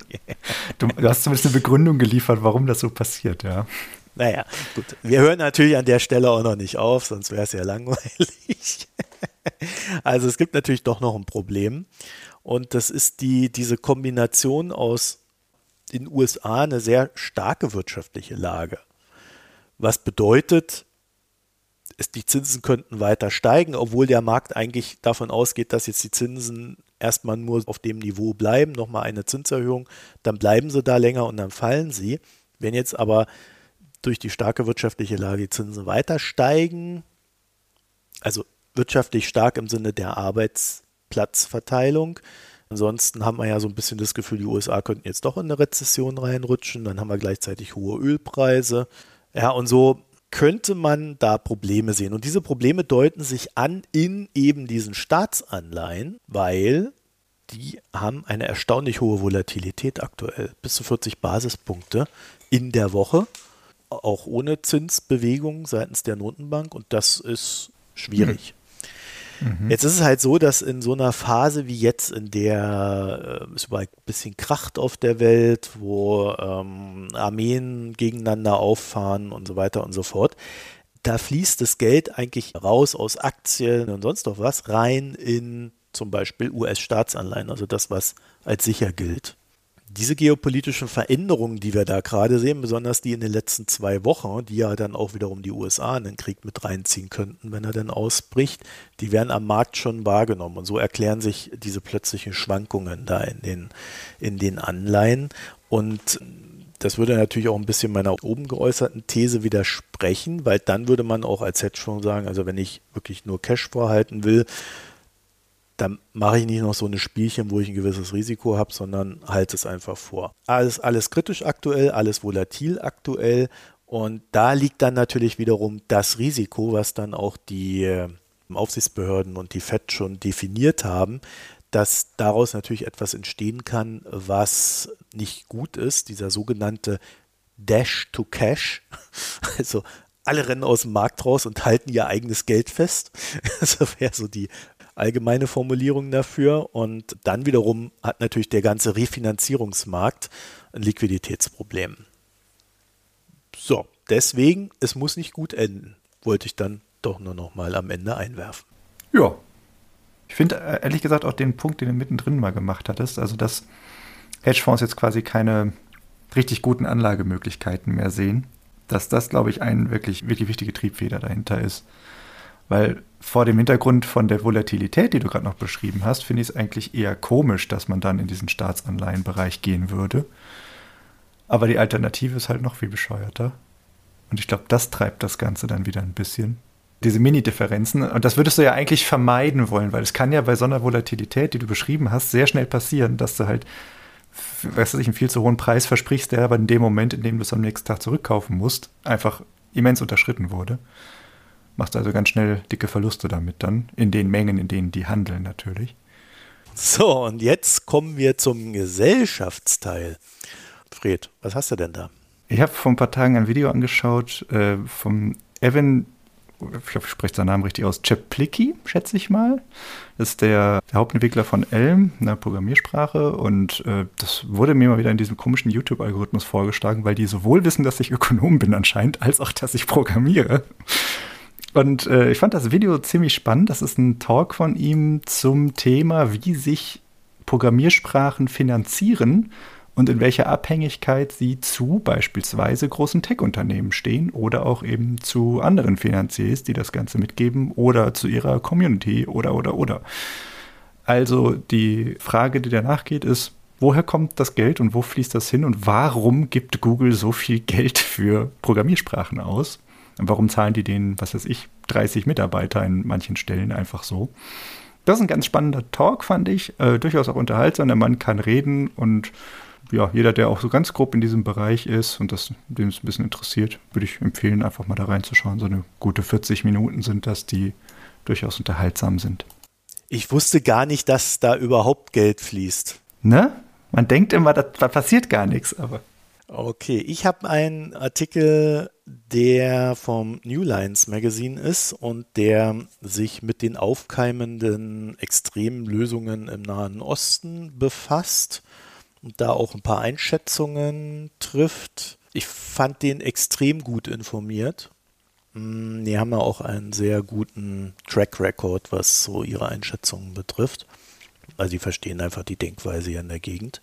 Du, 0.78 0.88
hast 1.02 1.22
zumindest 1.22 1.46
eine 1.46 1.52
Begründung 1.52 1.98
geliefert, 1.98 2.40
warum 2.42 2.66
das 2.66 2.80
so 2.80 2.90
passiert, 2.90 3.44
ja. 3.44 3.66
Naja, 4.14 4.44
gut. 4.74 4.96
Wir 5.02 5.20
hören 5.20 5.38
natürlich 5.38 5.76
an 5.76 5.84
der 5.84 5.98
Stelle 5.98 6.30
auch 6.30 6.42
noch 6.42 6.56
nicht 6.56 6.76
auf, 6.76 7.06
sonst 7.06 7.30
wäre 7.30 7.42
es 7.42 7.52
ja 7.52 7.62
langweilig. 7.62 8.88
also 10.04 10.28
es 10.28 10.36
gibt 10.36 10.54
natürlich 10.54 10.82
doch 10.82 11.00
noch 11.00 11.14
ein 11.14 11.24
Problem. 11.24 11.86
Und 12.42 12.74
das 12.74 12.90
ist 12.90 13.20
die, 13.20 13.50
diese 13.50 13.76
Kombination 13.76 14.72
aus 14.72 15.20
in 15.90 16.04
den 16.04 16.12
USA 16.12 16.62
eine 16.62 16.80
sehr 16.80 17.10
starke 17.14 17.72
wirtschaftliche 17.72 18.34
Lage. 18.34 18.78
Was 19.78 19.98
bedeutet, 19.98 20.86
ist, 21.98 22.14
die 22.14 22.24
Zinsen 22.24 22.62
könnten 22.62 23.00
weiter 23.00 23.30
steigen, 23.30 23.74
obwohl 23.74 24.06
der 24.06 24.22
Markt 24.22 24.56
eigentlich 24.56 25.00
davon 25.02 25.30
ausgeht, 25.30 25.72
dass 25.72 25.86
jetzt 25.86 26.02
die 26.02 26.10
Zinsen 26.10 26.78
erstmal 26.98 27.36
nur 27.36 27.62
auf 27.66 27.78
dem 27.78 27.98
Niveau 27.98 28.32
bleiben, 28.32 28.72
nochmal 28.72 29.02
eine 29.02 29.24
Zinserhöhung, 29.24 29.88
dann 30.22 30.38
bleiben 30.38 30.70
sie 30.70 30.82
da 30.82 30.96
länger 30.96 31.26
und 31.26 31.36
dann 31.36 31.50
fallen 31.50 31.90
sie. 31.90 32.20
Wenn 32.58 32.74
jetzt 32.74 32.98
aber 32.98 33.26
durch 34.02 34.18
die 34.18 34.30
starke 34.30 34.66
wirtschaftliche 34.66 35.16
Lage 35.16 35.42
die 35.42 35.50
Zinsen 35.50 35.86
weiter 35.86 36.18
steigen. 36.18 37.04
Also 38.20 38.44
wirtschaftlich 38.74 39.28
stark 39.28 39.58
im 39.58 39.68
Sinne 39.68 39.92
der 39.92 40.16
Arbeitsplatzverteilung. 40.16 42.18
Ansonsten 42.68 43.24
haben 43.24 43.38
wir 43.38 43.46
ja 43.46 43.60
so 43.60 43.68
ein 43.68 43.74
bisschen 43.74 43.98
das 43.98 44.14
Gefühl, 44.14 44.38
die 44.38 44.46
USA 44.46 44.82
könnten 44.82 45.06
jetzt 45.06 45.24
doch 45.24 45.36
in 45.36 45.44
eine 45.44 45.58
Rezession 45.58 46.18
reinrutschen. 46.18 46.84
Dann 46.84 46.98
haben 46.98 47.08
wir 47.08 47.18
gleichzeitig 47.18 47.76
hohe 47.76 48.00
Ölpreise. 48.00 48.88
Ja, 49.34 49.50
und 49.50 49.66
so 49.66 50.02
könnte 50.30 50.74
man 50.74 51.16
da 51.18 51.38
Probleme 51.38 51.92
sehen. 51.92 52.14
Und 52.14 52.24
diese 52.24 52.40
Probleme 52.40 52.84
deuten 52.84 53.22
sich 53.22 53.58
an 53.58 53.82
in 53.92 54.28
eben 54.34 54.66
diesen 54.66 54.94
Staatsanleihen, 54.94 56.18
weil 56.26 56.92
die 57.50 57.80
haben 57.92 58.24
eine 58.24 58.48
erstaunlich 58.48 59.02
hohe 59.02 59.20
Volatilität 59.20 60.02
aktuell. 60.02 60.52
Bis 60.62 60.74
zu 60.74 60.84
40 60.84 61.18
Basispunkte 61.18 62.06
in 62.48 62.72
der 62.72 62.94
Woche 62.94 63.26
auch 63.92 64.26
ohne 64.26 64.62
Zinsbewegung 64.62 65.66
seitens 65.66 66.02
der 66.02 66.16
Notenbank 66.16 66.74
und 66.74 66.86
das 66.88 67.20
ist 67.20 67.70
schwierig. 67.94 68.54
Mhm. 69.40 69.70
Jetzt 69.70 69.84
ist 69.84 69.94
es 69.94 70.02
halt 70.02 70.20
so, 70.20 70.38
dass 70.38 70.62
in 70.62 70.82
so 70.82 70.92
einer 70.92 71.12
Phase 71.12 71.66
wie 71.66 71.76
jetzt, 71.76 72.10
in 72.10 72.30
der 72.30 73.46
äh, 73.50 73.54
es 73.54 73.64
überall 73.64 73.84
ein 73.84 74.02
bisschen 74.06 74.36
kracht 74.36 74.78
auf 74.78 74.96
der 74.96 75.20
Welt, 75.20 75.70
wo 75.78 76.32
ähm, 76.38 77.08
Armeen 77.12 77.94
gegeneinander 77.94 78.58
auffahren 78.58 79.32
und 79.32 79.48
so 79.48 79.56
weiter 79.56 79.84
und 79.84 79.92
so 79.92 80.02
fort, 80.02 80.36
da 81.02 81.18
fließt 81.18 81.60
das 81.60 81.78
Geld 81.78 82.16
eigentlich 82.16 82.54
raus 82.62 82.94
aus 82.94 83.16
Aktien 83.16 83.88
und 83.88 84.02
sonst 84.02 84.26
noch 84.26 84.38
was 84.38 84.68
rein 84.68 85.14
in 85.14 85.72
zum 85.92 86.10
Beispiel 86.10 86.50
US-Staatsanleihen, 86.50 87.50
also 87.50 87.66
das, 87.66 87.90
was 87.90 88.14
als 88.44 88.64
sicher 88.64 88.92
gilt 88.92 89.36
diese 89.96 90.16
geopolitischen 90.16 90.88
Veränderungen, 90.88 91.60
die 91.60 91.74
wir 91.74 91.84
da 91.84 92.00
gerade 92.00 92.38
sehen, 92.38 92.60
besonders 92.60 93.00
die 93.00 93.12
in 93.12 93.20
den 93.20 93.32
letzten 93.32 93.66
zwei 93.66 94.04
Wochen, 94.04 94.44
die 94.46 94.56
ja 94.56 94.74
dann 94.74 94.96
auch 94.96 95.12
wiederum 95.12 95.42
die 95.42 95.50
USA 95.50 95.96
in 95.96 96.04
den 96.04 96.16
Krieg 96.16 96.44
mit 96.44 96.64
reinziehen 96.64 97.10
könnten, 97.10 97.52
wenn 97.52 97.64
er 97.64 97.72
denn 97.72 97.90
ausbricht, 97.90 98.62
die 99.00 99.12
werden 99.12 99.30
am 99.30 99.46
Markt 99.46 99.76
schon 99.76 100.06
wahrgenommen. 100.06 100.56
Und 100.56 100.64
so 100.64 100.78
erklären 100.78 101.20
sich 101.20 101.50
diese 101.54 101.80
plötzlichen 101.80 102.32
Schwankungen 102.32 103.04
da 103.04 103.20
in 103.20 103.40
den, 103.42 103.68
in 104.18 104.38
den 104.38 104.58
Anleihen. 104.58 105.28
Und 105.68 106.20
das 106.78 106.98
würde 106.98 107.16
natürlich 107.16 107.48
auch 107.48 107.58
ein 107.58 107.66
bisschen 107.66 107.92
meiner 107.92 108.24
oben 108.24 108.48
geäußerten 108.48 109.06
These 109.06 109.42
widersprechen, 109.42 110.44
weil 110.44 110.58
dann 110.58 110.88
würde 110.88 111.02
man 111.02 111.22
auch 111.22 111.42
als 111.42 111.62
Hedgefonds 111.62 112.04
sagen, 112.04 112.26
also 112.26 112.46
wenn 112.46 112.58
ich 112.58 112.80
wirklich 112.94 113.24
nur 113.24 113.40
Cash 113.40 113.68
vorhalten 113.70 114.24
will, 114.24 114.46
dann 115.76 115.98
mache 116.12 116.38
ich 116.38 116.46
nicht 116.46 116.62
noch 116.62 116.74
so 116.74 116.86
eine 116.86 116.98
Spielchen, 116.98 117.50
wo 117.50 117.60
ich 117.60 117.68
ein 117.68 117.74
gewisses 117.74 118.12
Risiko 118.12 118.56
habe, 118.56 118.72
sondern 118.72 119.20
halte 119.26 119.56
es 119.56 119.66
einfach 119.66 119.96
vor. 119.96 120.32
Alles, 120.46 120.78
alles 120.80 121.10
kritisch 121.10 121.44
aktuell, 121.44 121.90
alles 121.90 122.22
volatil 122.22 122.80
aktuell 122.80 123.48
und 123.92 124.22
da 124.32 124.54
liegt 124.54 124.80
dann 124.80 124.94
natürlich 124.94 125.38
wiederum 125.38 125.82
das 125.86 126.18
Risiko, 126.18 126.72
was 126.72 126.94
dann 126.94 127.12
auch 127.12 127.36
die 127.36 127.84
äh, 127.84 128.08
Aufsichtsbehörden 128.50 129.36
und 129.36 129.52
die 129.52 129.60
FED 129.60 129.92
schon 129.92 130.18
definiert 130.18 130.84
haben, 130.84 131.20
dass 131.70 132.16
daraus 132.16 132.54
natürlich 132.54 132.86
etwas 132.86 133.12
entstehen 133.12 133.64
kann, 133.64 134.00
was 134.06 134.96
nicht 135.12 135.46
gut 135.50 135.76
ist, 135.76 136.08
dieser 136.08 136.30
sogenannte 136.30 137.00
Dash 137.58 138.08
to 138.12 138.24
Cash, 138.24 138.82
also 139.58 139.82
alle 140.24 140.48
rennen 140.48 140.64
aus 140.64 140.82
dem 140.82 140.92
Markt 140.92 141.26
raus 141.26 141.44
und 141.44 141.64
halten 141.64 141.92
ihr 141.92 142.06
eigenes 142.06 142.46
Geld 142.46 142.70
fest. 142.70 143.10
Das 143.60 143.78
wäre 144.00 144.14
so 144.14 144.26
die 144.26 144.48
allgemeine 144.94 145.46
Formulierung 145.46 146.10
dafür. 146.10 146.74
Und 146.74 147.16
dann 147.24 147.46
wiederum 147.46 147.92
hat 148.02 148.20
natürlich 148.20 148.48
der 148.48 148.62
ganze 148.62 148.96
Refinanzierungsmarkt 148.96 150.30
ein 150.72 150.82
Liquiditätsproblem. 150.82 151.96
So, 153.56 153.86
deswegen, 154.08 154.70
es 154.80 154.94
muss 154.94 155.16
nicht 155.16 155.32
gut 155.32 155.54
enden, 155.54 155.96
wollte 156.22 156.46
ich 156.46 156.56
dann 156.56 156.80
doch 157.02 157.20
nur 157.20 157.34
noch 157.34 157.54
mal 157.54 157.74
am 157.74 157.90
Ende 157.90 158.16
einwerfen. 158.16 158.64
Ja. 159.12 159.34
Ich 160.28 160.34
finde 160.34 160.56
äh, 160.60 160.82
ehrlich 160.82 161.02
gesagt 161.02 161.24
auch 161.24 161.34
den 161.34 161.56
Punkt, 161.56 161.80
den 161.80 161.88
du 161.88 161.94
mittendrin 161.94 162.38
mal 162.38 162.52
gemacht 162.52 162.88
hattest, 162.88 163.18
also 163.18 163.36
dass 163.36 163.66
Hedgefonds 164.42 164.80
jetzt 164.80 164.96
quasi 164.96 165.22
keine 165.22 165.74
richtig 166.34 166.62
guten 166.62 166.86
Anlagemöglichkeiten 166.86 167.94
mehr 167.94 168.10
sehen, 168.10 168.46
dass 168.88 169.08
das, 169.08 169.28
glaube 169.28 169.50
ich, 169.50 169.60
ein 169.62 169.90
wirklich, 169.90 170.28
wirklich 170.28 170.48
wichtige 170.48 170.72
Triebfeder 170.72 171.18
dahinter 171.18 171.60
ist. 171.60 171.84
Weil 172.68 173.02
vor 173.22 173.44
dem 173.44 173.56
Hintergrund 173.56 174.04
von 174.04 174.26
der 174.26 174.42
Volatilität, 174.42 175.12
die 175.12 175.20
du 175.20 175.28
gerade 175.28 175.44
noch 175.44 175.54
beschrieben 175.54 176.04
hast, 176.04 176.24
finde 176.24 176.42
ich 176.42 176.48
es 176.48 176.56
eigentlich 176.56 176.94
eher 176.94 177.14
komisch, 177.14 177.68
dass 177.68 177.86
man 177.86 178.00
dann 178.00 178.18
in 178.18 178.26
diesen 178.26 178.48
Staatsanleihenbereich 178.48 179.62
gehen 179.62 179.90
würde. 179.90 180.26
Aber 181.46 181.68
die 181.68 181.78
Alternative 181.78 182.36
ist 182.36 182.48
halt 182.48 182.62
noch 182.62 182.74
viel 182.74 182.88
bescheuerter. 182.88 183.52
Und 184.30 184.40
ich 184.40 184.48
glaube, 184.48 184.64
das 184.66 184.90
treibt 184.90 185.22
das 185.22 185.38
Ganze 185.38 185.68
dann 185.68 185.86
wieder 185.86 186.02
ein 186.02 186.14
bisschen. 186.14 186.58
Diese 187.04 187.20
Mini-Differenzen. 187.20 188.02
Und 188.02 188.24
das 188.24 188.36
würdest 188.36 188.58
du 188.58 188.62
ja 188.62 188.72
eigentlich 188.72 189.06
vermeiden 189.06 189.70
wollen, 189.70 189.92
weil 189.92 190.02
es 190.02 190.12
kann 190.12 190.32
ja 190.32 190.40
bei 190.40 190.56
so 190.56 190.64
einer 190.64 190.82
Volatilität, 190.82 191.54
die 191.54 191.58
du 191.58 191.66
beschrieben 191.66 192.10
hast, 192.10 192.32
sehr 192.32 192.48
schnell 192.48 192.66
passieren, 192.66 193.18
dass 193.18 193.36
du 193.36 193.46
halt, 193.46 193.66
weißt 194.62 194.94
du, 194.94 194.98
einen 194.98 195.12
viel 195.12 195.30
zu 195.30 195.42
hohen 195.42 195.56
Preis 195.56 195.86
versprichst, 195.86 196.32
der 196.32 196.42
aber 196.42 196.56
in 196.56 196.66
dem 196.66 196.82
Moment, 196.82 197.14
in 197.14 197.22
dem 197.22 197.36
du 197.38 197.42
es 197.42 197.52
am 197.52 197.60
nächsten 197.60 197.86
Tag 197.86 198.02
zurückkaufen 198.02 198.56
musst, 198.56 198.90
einfach 199.04 199.42
immens 199.74 200.00
unterschritten 200.02 200.50
wurde. 200.50 200.80
Machst 201.76 201.96
also 201.96 202.12
ganz 202.12 202.28
schnell 202.28 202.62
dicke 202.70 202.88
Verluste 202.88 203.28
damit 203.28 203.56
dann, 203.62 203.88
in 203.96 204.10
den 204.10 204.28
Mengen, 204.28 204.58
in 204.58 204.68
denen 204.68 204.90
die 204.90 205.06
handeln 205.06 205.42
natürlich. 205.42 205.96
So, 206.74 207.24
und 207.24 207.42
jetzt 207.42 207.86
kommen 207.86 208.16
wir 208.16 208.38
zum 208.38 208.72
Gesellschaftsteil. 208.72 210.16
Fred, 210.90 211.30
was 211.42 211.54
hast 211.54 211.70
du 211.70 211.76
denn 211.76 211.92
da? 211.92 212.10
Ich 212.48 212.60
habe 212.60 212.72
vor 212.72 212.92
ein 212.92 212.96
paar 212.96 213.10
Tagen 213.10 213.36
ein 213.36 213.48
Video 213.48 213.70
angeschaut 213.70 214.46
äh, 214.50 214.76
vom 214.86 215.36
Evan, 215.60 216.06
ich 216.60 216.94
hoffe, 216.94 217.06
ich 217.06 217.10
spreche 217.10 217.34
seinen 217.34 217.46
Namen 217.46 217.64
richtig 217.64 217.84
aus, 217.84 218.02
Czeplicki, 218.02 218.74
schätze 218.84 219.16
ich 219.16 219.30
mal. 219.30 219.62
Das 220.18 220.30
ist 220.30 220.42
der, 220.42 220.80
der 220.92 220.98
Hauptentwickler 220.98 221.44
von 221.44 221.66
Elm, 221.72 222.12
einer 222.20 222.36
Programmiersprache. 222.36 223.32
Und 223.32 223.84
äh, 223.86 224.06
das 224.18 224.44
wurde 224.48 224.74
mir 224.74 224.88
mal 224.88 224.98
wieder 224.98 225.10
in 225.10 225.16
diesem 225.16 225.36
komischen 225.36 225.70
YouTube-Algorithmus 225.70 226.44
vorgeschlagen, 226.44 227.04
weil 227.04 227.14
die 227.14 227.26
sowohl 227.26 227.64
wissen, 227.64 227.82
dass 227.82 228.00
ich 228.00 228.10
Ökonom 228.10 228.58
bin 228.58 228.74
anscheinend, 228.74 229.22
als 229.22 229.40
auch, 229.40 229.52
dass 229.52 229.74
ich 229.74 229.86
programmiere. 229.86 230.62
Und 231.74 232.06
äh, 232.06 232.30
ich 232.30 232.38
fand 232.38 232.54
das 232.54 232.70
Video 232.70 232.98
ziemlich 232.98 233.34
spannend. 233.34 233.70
Das 233.70 233.82
ist 233.82 233.98
ein 233.98 234.18
Talk 234.18 234.54
von 234.54 234.76
ihm 234.76 235.22
zum 235.24 235.74
Thema, 235.74 236.32
wie 236.32 236.54
sich 236.54 237.00
Programmiersprachen 237.46 238.48
finanzieren 238.48 239.50
und 239.94 240.08
in 240.08 240.20
welcher 240.20 240.46
Abhängigkeit 240.46 241.32
sie 241.32 241.60
zu 241.60 242.00
beispielsweise 242.02 242.88
großen 242.88 243.22
Tech-Unternehmen 243.22 243.92
stehen 243.92 244.30
oder 244.30 244.64
auch 244.64 244.82
eben 244.82 245.20
zu 245.20 245.60
anderen 245.60 245.96
Finanziers, 245.96 246.62
die 246.62 246.72
das 246.72 246.92
Ganze 246.92 247.18
mitgeben 247.18 247.72
oder 247.72 248.14
zu 248.14 248.28
ihrer 248.28 248.60
Community 248.60 249.26
oder 249.26 249.54
oder 249.54 249.74
oder. 249.74 250.00
Also 251.04 251.52
die 251.70 252.16
Frage, 252.20 252.60
die 252.60 252.70
danach 252.70 253.04
geht, 253.04 253.24
ist, 253.24 253.52
woher 253.80 254.02
kommt 254.02 254.38
das 254.40 254.54
Geld 254.54 254.80
und 254.80 254.94
wo 254.94 255.02
fließt 255.02 255.34
das 255.34 255.50
hin 255.50 255.64
und 255.64 255.86
warum 255.86 256.48
gibt 256.48 256.80
Google 256.80 257.12
so 257.12 257.32
viel 257.32 257.60
Geld 257.60 257.98
für 257.98 258.50
Programmiersprachen 258.62 259.40
aus? 259.40 259.80
Warum 260.18 260.48
zahlen 260.48 260.74
die 260.74 260.84
denen, 260.84 261.20
was 261.20 261.34
weiß 261.34 261.46
ich, 261.46 261.68
30 261.88 262.26
Mitarbeiter 262.26 262.84
in 262.84 263.06
manchen 263.06 263.36
Stellen 263.36 263.72
einfach 263.72 264.02
so? 264.02 264.30
Das 265.04 265.16
ist 265.16 265.22
ein 265.22 265.28
ganz 265.28 265.46
spannender 265.46 265.90
Talk, 265.90 266.24
fand 266.24 266.48
ich. 266.48 266.78
Äh, 266.78 266.98
durchaus 266.98 267.28
auch 267.28 267.34
unterhaltsam. 267.34 267.88
Der 267.88 267.96
Mann 267.96 268.18
kann 268.18 268.38
reden 268.38 268.88
und 268.88 269.32
ja, 269.90 270.10
jeder, 270.12 270.32
der 270.32 270.48
auch 270.48 270.60
so 270.60 270.68
ganz 270.68 270.92
grob 270.92 271.14
in 271.14 271.20
diesem 271.20 271.44
Bereich 271.44 271.86
ist 271.86 272.20
und 272.20 272.32
das 272.32 272.54
dem 272.68 272.88
es 272.88 273.02
ein 273.02 273.06
bisschen 273.06 273.24
interessiert, 273.24 273.78
würde 273.92 274.04
ich 274.04 274.20
empfehlen, 274.20 274.62
einfach 274.62 274.86
mal 274.86 274.94
da 274.94 275.04
reinzuschauen. 275.04 275.58
So 275.58 275.66
eine 275.66 275.84
gute 276.00 276.22
40 276.22 276.64
Minuten 276.64 277.02
sind 277.02 277.26
das, 277.26 277.46
die 277.46 277.74
durchaus 278.24 278.58
unterhaltsam 278.58 279.18
sind. 279.18 279.44
Ich 280.08 280.30
wusste 280.30 280.60
gar 280.60 280.86
nicht, 280.86 281.08
dass 281.08 281.40
da 281.40 281.56
überhaupt 281.56 282.12
Geld 282.12 282.40
fließt. 282.40 283.00
Ne? 283.22 283.52
Man 283.90 284.08
denkt 284.08 284.32
immer, 284.32 284.54
da, 284.54 284.62
da 284.62 284.88
passiert 284.88 285.28
gar 285.28 285.46
nichts, 285.46 285.78
aber. 285.78 286.00
Okay, 286.54 286.98
ich 286.98 287.24
habe 287.24 287.48
einen 287.48 287.94
Artikel, 287.94 288.90
der 289.06 289.96
vom 289.96 290.38
New 290.44 290.62
Lines 290.62 291.06
Magazine 291.06 291.58
ist 291.58 291.94
und 291.94 292.26
der 292.36 292.76
sich 293.00 293.42
mit 293.42 293.62
den 293.62 293.78
aufkeimenden 293.78 295.18
extremen 295.18 295.86
Lösungen 295.86 296.48
im 296.48 296.60
Nahen 296.60 297.00
Osten 297.00 297.78
befasst 297.78 298.62
und 299.22 299.40
da 299.40 299.48
auch 299.48 299.74
ein 299.74 299.80
paar 299.80 300.02
Einschätzungen 300.02 301.30
trifft. 301.38 302.18
Ich 302.34 302.46
fand 302.46 303.02
den 303.02 303.22
extrem 303.22 303.82
gut 303.82 304.06
informiert. 304.06 304.90
Mm, 305.54 306.04
die 306.04 306.18
haben 306.18 306.32
ja 306.32 306.38
auch 306.38 306.60
einen 306.60 306.92
sehr 306.92 307.22
guten 307.22 307.94
Track 308.06 308.40
Record, 308.40 308.92
was 308.92 309.24
so 309.24 309.42
ihre 309.42 309.70
Einschätzungen 309.70 310.34
betrifft. 310.34 310.86
Also 311.56 311.70
die 311.70 311.78
verstehen 311.78 312.20
einfach 312.20 312.42
die 312.42 312.56
Denkweise 312.56 313.08
hier 313.08 313.20
in 313.20 313.30
der 313.30 313.40
Gegend. 313.40 313.80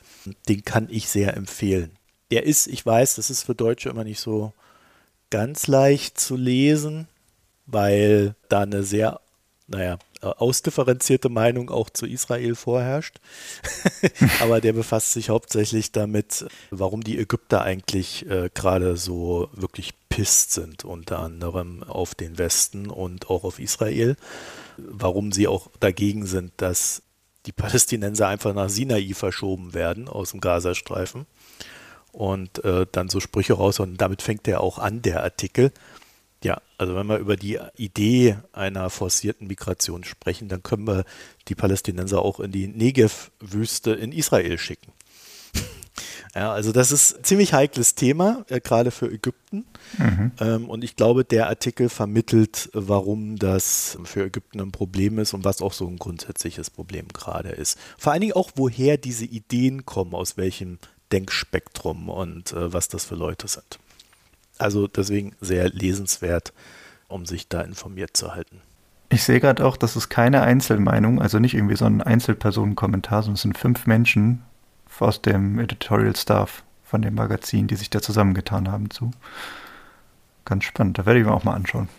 Den 0.47 0.63
kann 0.63 0.88
ich 0.91 1.09
sehr 1.09 1.36
empfehlen. 1.36 1.99
Der 2.32 2.44
ist, 2.46 2.68
ich 2.68 2.86
weiß, 2.86 3.16
das 3.16 3.30
ist 3.30 3.44
für 3.44 3.56
Deutsche 3.56 3.90
immer 3.90 4.04
nicht 4.04 4.20
so 4.20 4.54
ganz 5.30 5.68
leicht 5.68 6.20
zu 6.20 6.36
lesen, 6.36 7.08
weil 7.66 8.36
da 8.50 8.62
eine 8.62 8.84
sehr 8.84 9.20
naja, 9.70 10.00
ausdifferenzierte 10.22 11.30
Meinung 11.30 11.70
auch 11.70 11.90
zu 11.90 12.06
Israel 12.06 12.56
vorherrscht. 12.56 13.20
Aber 14.42 14.62
der 14.62 14.74
befasst 14.74 15.14
sich 15.14 15.30
hauptsächlich 15.30 15.92
damit, 15.92 16.46
warum 16.72 17.04
die 17.04 17.20
Ägypter 17.20 17.62
eigentlich 17.62 18.28
äh, 18.30 18.50
gerade 18.54 18.98
so 18.98 19.50
wirklich 19.54 19.94
pisst 20.10 20.54
sind, 20.54 20.86
unter 20.86 21.20
anderem 21.20 21.84
auf 21.84 22.16
den 22.16 22.38
Westen 22.38 22.90
und 22.90 23.30
auch 23.30 23.44
auf 23.44 23.60
Israel. 23.60 24.16
Warum 24.78 25.32
sie 25.32 25.48
auch 25.48 25.70
dagegen 25.80 26.26
sind, 26.26 26.52
dass 26.58 27.04
die 27.46 27.52
Palästinenser 27.52 28.28
einfach 28.28 28.54
nach 28.54 28.70
Sinai 28.70 29.14
verschoben 29.14 29.74
werden 29.74 30.08
aus 30.08 30.32
dem 30.32 30.42
Gazastreifen. 30.42 31.26
Und 32.20 32.61
äh, 32.65 32.86
dann 32.91 33.07
so 33.07 33.22
Sprüche 33.22 33.53
raus 33.53 33.80
und 33.80 33.95
damit 33.95 34.22
fängt 34.22 34.45
er 34.49 34.59
auch 34.59 34.78
an, 34.78 35.01
der 35.01 35.24
Artikel. 35.24 35.72
Ja, 36.43 36.61
also 36.78 36.93
wenn 36.93 37.07
wir 37.07 37.17
über 37.17 37.38
die 37.38 37.57
Idee 37.78 38.38
einer 38.51 38.89
forcierten 38.89 39.47
Migration 39.47 40.03
sprechen, 40.03 40.49
dann 40.49 40.61
können 40.61 40.86
wir 40.86 41.05
die 41.47 41.55
Palästinenser 41.55 42.22
auch 42.22 42.41
in 42.41 42.51
die 42.51 42.67
Negev-Wüste 42.67 43.91
in 43.91 44.11
Israel 44.11 44.57
schicken. 44.57 44.91
Ja, 46.36 46.53
also 46.53 46.72
das 46.72 46.91
ist 46.91 47.17
ein 47.17 47.24
ziemlich 47.24 47.53
heikles 47.53 47.95
Thema, 47.95 48.45
äh, 48.49 48.59
gerade 48.61 48.91
für 48.91 49.11
Ägypten. 49.11 49.65
Mhm. 49.97 50.32
Ähm, 50.39 50.70
und 50.70 50.84
ich 50.84 50.95
glaube, 50.95 51.26
der 51.26 51.47
Artikel 51.47 51.89
vermittelt, 51.89 52.70
warum 52.74 53.38
das 53.38 53.97
für 54.03 54.26
Ägypten 54.26 54.61
ein 54.61 54.72
Problem 54.72 55.17
ist 55.17 55.34
und 55.34 55.43
was 55.43 55.63
auch 55.63 55.74
so 55.74 55.88
ein 55.88 55.97
grundsätzliches 55.97 56.70
Problem 56.70 57.07
gerade 57.07 57.49
ist. 57.49 57.80
Vor 57.97 58.11
allen 58.11 58.22
Dingen 58.22 58.34
auch, 58.34 58.51
woher 58.55 58.97
diese 58.97 59.26
Ideen 59.26 59.88
kommen, 59.88 60.13
aus 60.13 60.38
welchem 60.38 60.78
Denkspektrum 61.12 62.10
und 62.10 62.53
äh, 62.53 62.74
was 62.74 62.88
das 62.88 63.05
für 63.05 63.16
Leute 63.16 63.47
sind. 63.47 63.80
Also 64.57 64.88
deswegen 64.88 65.36
sehr 65.41 65.70
lesenswert, 65.70 66.53
um 67.07 67.26
sich 67.26 67.47
da 67.47 67.62
informiert 67.62 68.16
zu 68.16 68.36
halten. 68.36 68.62
Ich 69.10 69.24
sehe 69.24 69.39
gerade 69.39 69.66
auch, 69.66 69.78
das 69.78 69.95
ist 69.95 70.10
keine 70.10 70.41
Einzelmeinung, 70.41 71.22
also 71.22 71.39
nicht 71.39 71.55
irgendwie 71.55 71.76
so 71.76 71.86
ein 71.86 72.01
Einzelpersonenkommentar, 72.01 73.24
sondern 73.24 73.36
es 73.36 73.41
sind 73.41 73.57
fünf 73.57 73.88
Menschen 73.88 74.43
aus 74.99 75.22
dem 75.22 75.60
Editorial 75.60 76.16
Staff 76.16 76.64
von 76.84 77.01
dem 77.01 77.16
Magazin, 77.16 77.68
die 77.68 77.76
sich 77.76 77.89
da 77.89 78.01
zusammengetan 78.01 78.72
haben 78.72 78.89
zu. 78.89 79.12
Ganz 80.45 80.66
spannend, 80.66 80.97
da 80.97 81.05
werde 81.05 81.20
ich 81.20 81.26
mir 81.26 81.34
auch 81.34 81.43
mal 81.43 81.53
anschauen. 81.53 81.89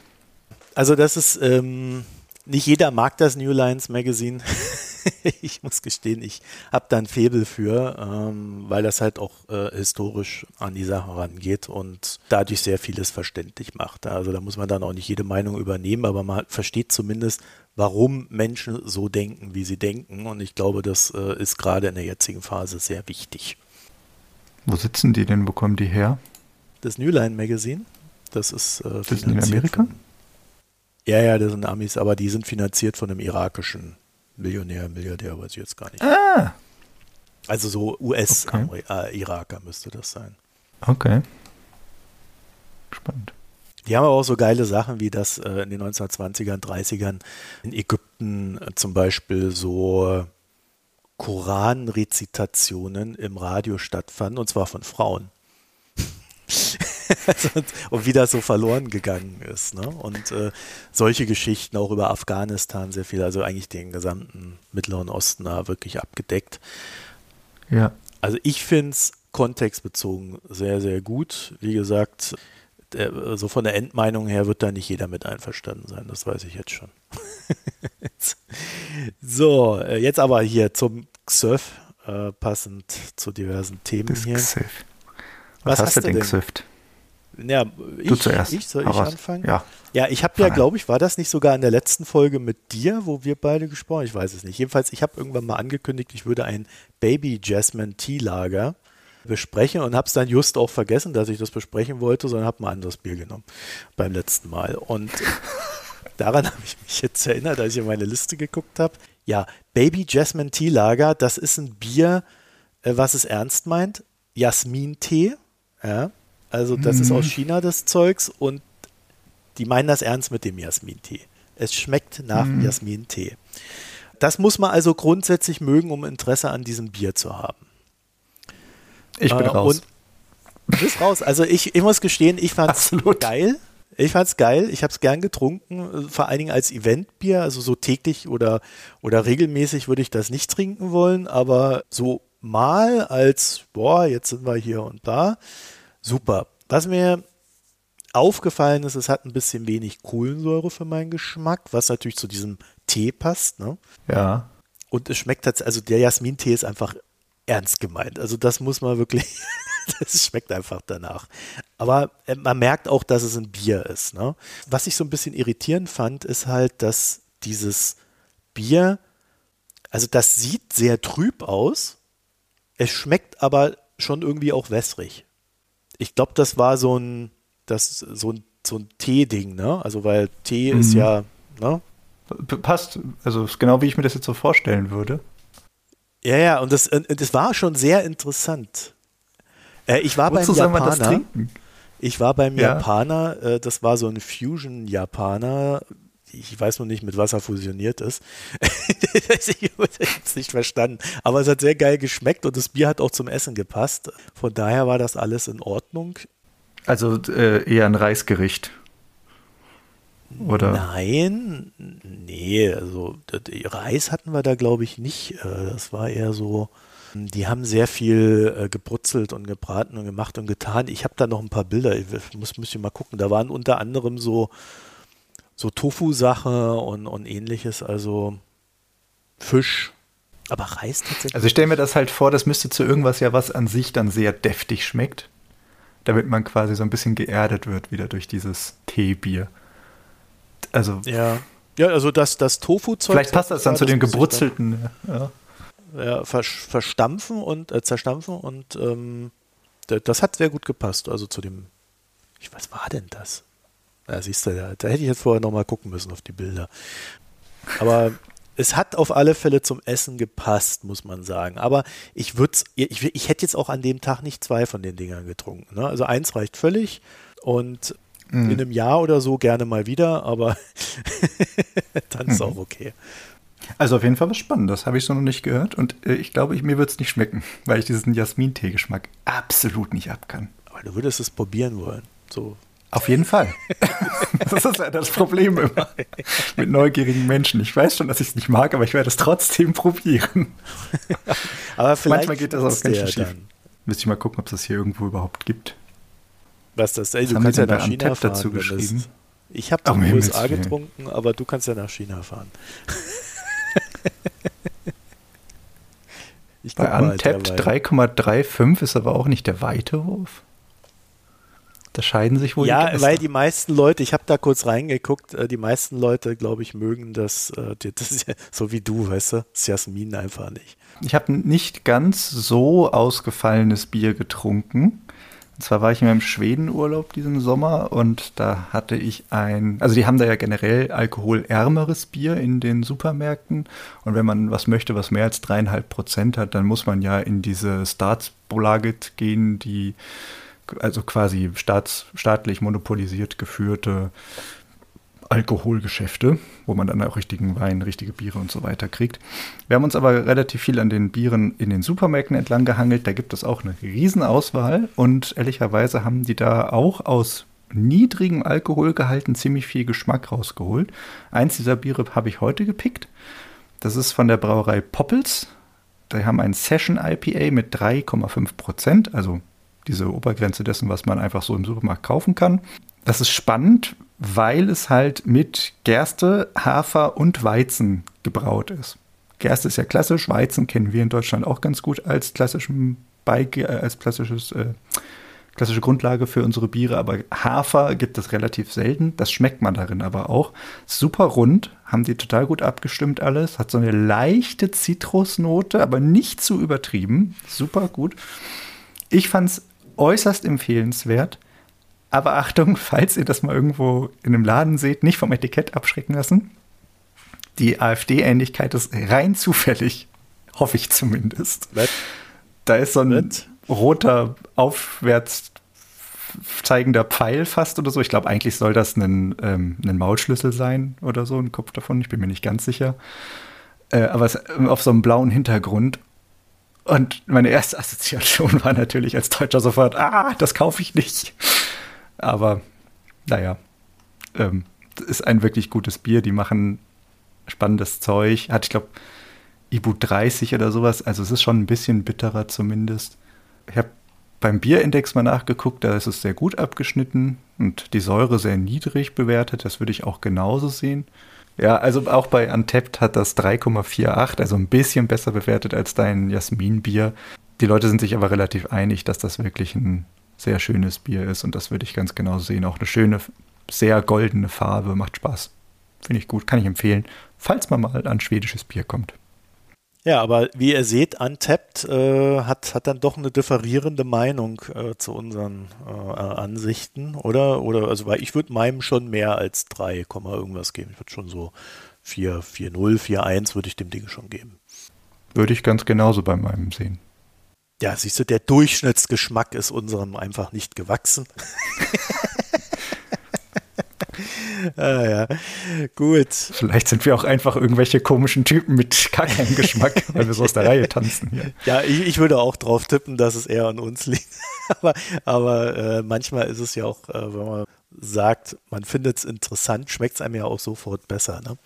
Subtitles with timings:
[0.75, 2.05] Also das ist, ähm,
[2.45, 4.43] nicht jeder mag das New Lines Magazine.
[5.43, 6.43] ich muss gestehen, ich
[6.73, 11.17] habe da ein Febel für, ähm, weil das halt auch äh, historisch an die Sache
[11.17, 14.07] rangeht und dadurch sehr vieles verständlich macht.
[14.07, 17.41] Also da muss man dann auch nicht jede Meinung übernehmen, aber man versteht zumindest,
[17.77, 20.27] warum Menschen so denken, wie sie denken.
[20.27, 23.57] Und ich glaube, das äh, ist gerade in der jetzigen Phase sehr wichtig.
[24.67, 25.49] Wo sitzen die denn?
[25.49, 26.19] Wo kommen die her?
[26.81, 27.83] Das New Line Magazine.
[28.33, 29.85] Das ist äh, das in Amerika?
[29.85, 29.95] Von,
[31.07, 33.97] ja, ja, das sind Amis, aber die sind finanziert von einem irakischen
[34.41, 36.03] Millionär, Milliardär, weiß ich jetzt gar nicht.
[36.03, 36.55] Ah.
[37.47, 39.57] Also so US-Iraker okay.
[39.57, 40.37] äh, müsste das sein.
[40.81, 41.23] Okay.
[42.91, 43.33] Spannend.
[43.87, 47.21] Die haben aber auch so geile Sachen, wie das äh, in den 1920ern, 30ern
[47.63, 50.27] in Ägypten äh, zum Beispiel so
[51.17, 55.31] Koranrezitationen im Radio stattfanden, und zwar von Frauen.
[57.91, 59.75] und wie das so verloren gegangen ist.
[59.75, 59.89] Ne?
[59.89, 60.51] Und äh,
[60.93, 66.01] solche Geschichten auch über Afghanistan sehr viel, also eigentlich den gesamten Mittleren Osten da wirklich
[66.01, 66.61] abgedeckt.
[67.71, 67.93] Ja.
[68.21, 71.55] Also ich finde es kontextbezogen sehr, sehr gut.
[71.61, 72.35] Wie gesagt,
[72.93, 76.45] der, so von der Endmeinung her wird da nicht jeder mit einverstanden sein, das weiß
[76.45, 76.91] ich jetzt schon.
[79.23, 81.73] so, äh, jetzt aber hier zum XÖF,
[82.07, 82.85] äh, passend
[83.17, 84.37] zu diversen Themen Das hier.
[84.37, 84.85] XÖF.
[85.63, 86.65] Was Was, hast hast du du denn denn?
[87.49, 87.65] Ja,
[87.99, 88.53] ich, Du zuerst.
[88.53, 89.45] Ich, soll ich anfangen?
[89.47, 89.65] Ja.
[89.93, 92.73] Ja, ich habe ja, glaube ich, war das nicht sogar in der letzten Folge mit
[92.73, 94.59] dir, wo wir beide gesprochen Ich weiß es nicht.
[94.59, 96.67] Jedenfalls, ich habe irgendwann mal angekündigt, ich würde ein
[97.01, 98.77] Baby Jasmine Tea Lager
[99.25, 102.65] besprechen und habe es dann just auch vergessen, dass ich das besprechen wollte, sondern habe
[102.65, 103.45] ein anderes Bier genommen
[103.97, 104.77] beim letzten Mal.
[104.77, 105.11] Und
[106.17, 108.95] daran habe ich mich jetzt erinnert, als ich in meine Liste geguckt habe.
[109.25, 112.23] Ja, Baby Jasmine Tea Lager, das ist ein Bier,
[112.83, 114.05] äh, was es ernst meint.
[114.35, 115.37] Jasmin-Tee,
[115.83, 116.11] ja.
[116.51, 118.61] Also das ist aus China das Zeugs und
[119.59, 121.21] die meinen das ernst mit dem Jasmin-Tee.
[121.57, 123.37] Es schmeckt nach Jasmin-Tee.
[124.19, 127.67] Das muss man also grundsätzlich mögen, um Interesse an diesem Bier zu haben.
[129.19, 129.83] Ich bin Äh, raus.
[130.69, 131.23] Du bist raus.
[131.23, 133.57] Also ich, ich muss gestehen, ich fand es geil.
[133.97, 134.69] Ich fand's geil.
[134.71, 137.43] Ich habe es gern getrunken, vor allen Dingen als Eventbier.
[137.43, 138.61] Also so täglich oder,
[139.03, 144.47] oder regelmäßig würde ich das nicht trinken wollen, aber so mal als, boah, jetzt sind
[144.47, 145.39] wir hier und da.
[146.11, 146.49] Super.
[146.69, 147.23] Was mir
[148.13, 152.59] aufgefallen ist, es hat ein bisschen wenig Kohlensäure für meinen Geschmack, was natürlich zu diesem
[152.89, 153.61] Tee passt.
[153.61, 153.79] Ne?
[154.09, 154.51] ja.
[154.89, 156.97] Und es schmeckt tatsächlich, also der Jasmin-Tee ist einfach
[157.47, 158.19] ernst gemeint.
[158.19, 159.25] Also das muss man wirklich,
[160.01, 161.29] das schmeckt einfach danach.
[161.79, 164.15] Aber äh, man merkt auch, dass es ein Bier ist.
[164.15, 164.35] Ne?
[164.67, 167.99] Was ich so ein bisschen irritierend fand, ist halt, dass dieses
[168.53, 168.99] Bier,
[169.91, 171.99] also das sieht sehr trüb aus,
[172.79, 175.25] es schmeckt aber schon irgendwie auch wässrig.
[176.01, 177.31] Ich glaube, das war so ein,
[177.67, 179.85] das, so ein, so ein Tee-Ding, ne?
[179.85, 180.99] Also weil Tee ist Mhm.
[181.01, 181.25] ja,
[181.61, 181.81] ne?
[182.63, 182.99] Passt.
[183.25, 185.21] Also ist genau wie ich mir das jetzt so vorstellen würde.
[186.25, 188.95] Ja, ja, und das, das war schon sehr interessant.
[189.87, 190.97] Äh, ich war Wozu beim Japaner.
[191.07, 191.51] trinken?
[191.99, 192.75] Ich war beim Ja.
[192.75, 195.81] Japaner, äh, das war so ein Fusion-Japaner.
[196.33, 198.23] Ich weiß noch nicht, mit was er fusioniert ist.
[199.15, 199.89] ich habe
[200.25, 200.99] es nicht verstanden.
[201.25, 204.13] Aber es hat sehr geil geschmeckt und das Bier hat auch zum Essen gepasst.
[204.35, 206.19] Von daher war das alles in Ordnung.
[206.87, 208.71] Also äh, eher ein Reisgericht.
[210.39, 210.73] Oder?
[210.73, 211.73] Nein,
[212.05, 213.17] nee, also
[213.65, 215.33] Reis hatten wir da glaube ich nicht.
[215.45, 216.69] Äh, Das war eher so,
[217.15, 220.87] die haben sehr viel äh, gebrutzelt und gebraten und gemacht und getan.
[220.89, 222.07] Ich habe da noch ein paar Bilder, ich
[222.37, 223.19] muss, muss ich mal gucken.
[223.19, 224.51] Da waren unter anderem so,
[225.61, 228.39] so Tofu-Sache und, und ähnliches, also
[229.39, 229.93] Fisch.
[230.49, 231.35] Aber Reis tatsächlich.
[231.35, 233.93] Also ich stelle mir das halt vor, das müsste zu irgendwas ja, was an sich
[233.93, 235.29] dann sehr deftig schmeckt.
[236.05, 239.49] Damit man quasi so ein bisschen geerdet wird wieder durch dieses Teebier.
[240.73, 241.39] Also ja.
[241.79, 243.15] Ja, also das, das Tofu-Zeug.
[243.15, 244.91] vielleicht passt das dann zu den muss ich dann- gebrutzelten.
[245.07, 245.31] Ja.
[245.95, 249.31] ja, versch- verstampfen und äh, zerstampfen und ähm,
[249.87, 251.11] das hat sehr gut gepasst.
[251.11, 251.67] Also zu dem,
[252.41, 253.43] ich, was war denn das?
[254.11, 256.69] Ja, siehst du, da, da hätte ich jetzt vorher nochmal gucken müssen auf die Bilder.
[257.79, 258.13] Aber
[258.57, 261.59] es hat auf alle Fälle zum Essen gepasst, muss man sagen.
[261.59, 261.85] Aber
[262.15, 265.27] ich würde ich, ich hätte jetzt auch an dem Tag nicht zwei von den Dingern
[265.27, 265.75] getrunken.
[265.75, 265.87] Ne?
[265.87, 267.01] Also eins reicht völlig
[267.43, 267.95] und
[268.33, 268.51] Mhm.
[268.51, 270.57] in einem Jahr oder so gerne mal wieder, aber
[272.11, 272.93] dann ist auch okay.
[273.79, 275.75] Also auf jeden Fall was Spannendes, habe ich so noch nicht gehört.
[275.75, 279.93] Und äh, ich glaube, ich, mir wird es nicht schmecken, weil ich diesen Jasmin-Tee-Geschmack absolut
[279.95, 280.49] nicht ab kann.
[280.67, 282.03] Aber du würdest es probieren wollen.
[282.31, 282.57] So
[282.93, 283.53] Auf jeden Fall.
[284.51, 285.89] das ist ja das Problem immer
[286.57, 287.61] mit neugierigen Menschen.
[287.61, 290.53] Ich weiß schon, dass ich es nicht mag, aber ich werde es trotzdem probieren.
[291.77, 293.35] Aber vielleicht Manchmal geht das auch ganz schön schief.
[293.87, 295.77] Müsste ich mal gucken, ob es das hier irgendwo überhaupt gibt.
[296.75, 297.15] Was das?
[297.15, 298.33] Ey, Was du kannst ja nach China fahren.
[298.35, 299.05] dazu das- geschrieben?
[299.53, 302.49] Ich habe Um in den USA getrunken, aber du kannst ja nach China fahren.
[306.63, 307.79] ich Bei Untapped derweil.
[307.81, 310.43] 3,35 ist aber auch nicht der weite Wurf.
[311.93, 313.07] Da scheiden sich wohl Ja, Geister.
[313.07, 316.73] weil die meisten Leute, ich habe da kurz reingeguckt, äh, die meisten Leute, glaube ich,
[316.75, 320.51] mögen das, äh, die- das ist ja so wie du, weißt du, das Jasmin einfach
[320.51, 320.77] nicht.
[321.03, 325.01] Ich habe nicht ganz so ausgefallenes Bier getrunken.
[325.57, 329.95] Und zwar war ich in meinem Schwedenurlaub diesen Sommer und da hatte ich ein, also
[329.95, 333.67] die haben da ja generell alkoholärmeres Bier in den Supermärkten.
[334.05, 337.19] Und wenn man was möchte, was mehr als dreieinhalb Prozent hat, dann muss man ja
[337.19, 339.95] in diese Staatsbolaget gehen, die
[340.81, 344.11] also quasi staats, staatlich monopolisiert geführte
[345.31, 349.21] Alkoholgeschäfte, wo man dann auch richtigen Wein, richtige Biere und so weiter kriegt.
[349.69, 353.07] Wir haben uns aber relativ viel an den Bieren in den Supermärkten entlang gehangelt.
[353.07, 359.37] Da gibt es auch eine Riesenauswahl und ehrlicherweise haben die da auch aus niedrigem Alkoholgehalten
[359.37, 360.93] ziemlich viel Geschmack rausgeholt.
[361.31, 363.07] Eins dieser Biere habe ich heute gepickt.
[363.79, 365.47] Das ist von der Brauerei Poppels
[366.13, 369.41] Die haben ein Session IPA mit 3,5 Prozent, also
[369.91, 372.61] diese Obergrenze dessen, was man einfach so im Supermarkt kaufen kann.
[373.05, 378.99] Das ist spannend, weil es halt mit Gerste, Hafer und Weizen gebraut ist.
[379.39, 383.63] Gerste ist ja klassisch, Weizen kennen wir in Deutschland auch ganz gut als, klassischen Beige,
[383.63, 384.75] äh, als klassisches, äh,
[385.57, 389.15] klassische Grundlage für unsere Biere, aber Hafer gibt es relativ selten.
[389.17, 390.53] Das schmeckt man darin aber auch.
[390.87, 393.59] Super rund, haben die total gut abgestimmt alles.
[393.59, 397.35] Hat so eine leichte Zitrusnote, aber nicht zu übertrieben.
[397.49, 398.15] Super gut.
[399.09, 399.63] Ich fand es
[400.01, 401.39] äußerst empfehlenswert.
[402.11, 406.15] Aber Achtung, falls ihr das mal irgendwo in einem Laden seht, nicht vom Etikett abschrecken
[406.15, 406.51] lassen.
[407.59, 410.09] Die AfD-Ähnlichkeit ist rein zufällig,
[410.59, 411.69] hoffe ich zumindest.
[411.73, 411.91] Was?
[412.65, 413.47] Da ist so ein Was?
[413.69, 415.53] roter, aufwärts
[416.63, 418.01] zeigender Pfeil fast oder so.
[418.01, 422.01] Ich glaube, eigentlich soll das ein, ähm, ein Maulschlüssel sein oder so, ein Kopf davon.
[422.01, 422.95] Ich bin mir nicht ganz sicher.
[423.91, 425.99] Äh, aber es, auf so einem blauen Hintergrund.
[426.91, 431.35] Und meine erste Assoziation war natürlich als Deutscher sofort, ah, das kaufe ich nicht.
[432.19, 432.63] Aber
[433.27, 433.59] naja,
[434.35, 434.65] ähm,
[435.07, 436.21] ist ein wirklich gutes Bier.
[436.21, 436.81] Die machen
[437.47, 438.49] spannendes Zeug.
[438.51, 438.89] Hat, ich glaube,
[439.71, 441.01] Ibu 30 oder sowas.
[441.01, 443.19] Also es ist schon ein bisschen bitterer zumindest.
[443.71, 443.91] Ich habe
[444.41, 449.15] beim Bierindex mal nachgeguckt, da ist es sehr gut abgeschnitten und die Säure sehr niedrig
[449.15, 449.65] bewertet.
[449.65, 451.05] Das würde ich auch genauso sehen.
[451.59, 456.31] Ja, also auch bei Untapped hat das 3,48, also ein bisschen besser bewertet als dein
[456.31, 457.13] Jasminbier.
[457.61, 460.07] Die Leute sind sich aber relativ einig, dass das wirklich ein
[460.39, 462.65] sehr schönes Bier ist und das würde ich ganz genau sehen.
[462.65, 463.21] Auch eine schöne,
[463.71, 465.51] sehr goldene Farbe, macht Spaß.
[466.01, 467.05] Finde ich gut, kann ich empfehlen,
[467.37, 469.13] falls man mal an schwedisches Bier kommt.
[470.05, 474.95] Ja, aber wie ihr seht, Untapped äh, hat, hat dann doch eine differierende Meinung äh,
[474.97, 477.61] zu unseren äh, Ansichten, oder?
[477.61, 480.93] Oder also weil ich würde meinem schon mehr als 3, irgendwas geben.
[480.93, 481.53] Ich würde schon so
[482.03, 484.59] 4, 4, 0, 4, 1 würde ich dem Ding schon geben.
[485.35, 486.99] Würde ich ganz genauso bei meinem sehen.
[487.83, 491.27] Ja, siehst du, der Durchschnittsgeschmack ist unserem einfach nicht gewachsen.
[494.77, 495.29] ah, ja,
[495.95, 496.33] gut.
[496.33, 500.45] Vielleicht sind wir auch einfach irgendwelche komischen Typen mit gar keinem Geschmack, weil wir so
[500.45, 501.31] aus der Reihe tanzen.
[501.31, 501.53] Hier.
[501.65, 504.29] Ja, ich, ich, würde auch drauf tippen, dass es eher an uns liegt.
[504.69, 504.95] aber,
[505.25, 507.65] aber äh, manchmal ist es ja auch, äh, wenn man
[508.01, 511.41] sagt, man findet es interessant, schmeckt es einem ja auch sofort besser.
[511.43, 511.57] Ne?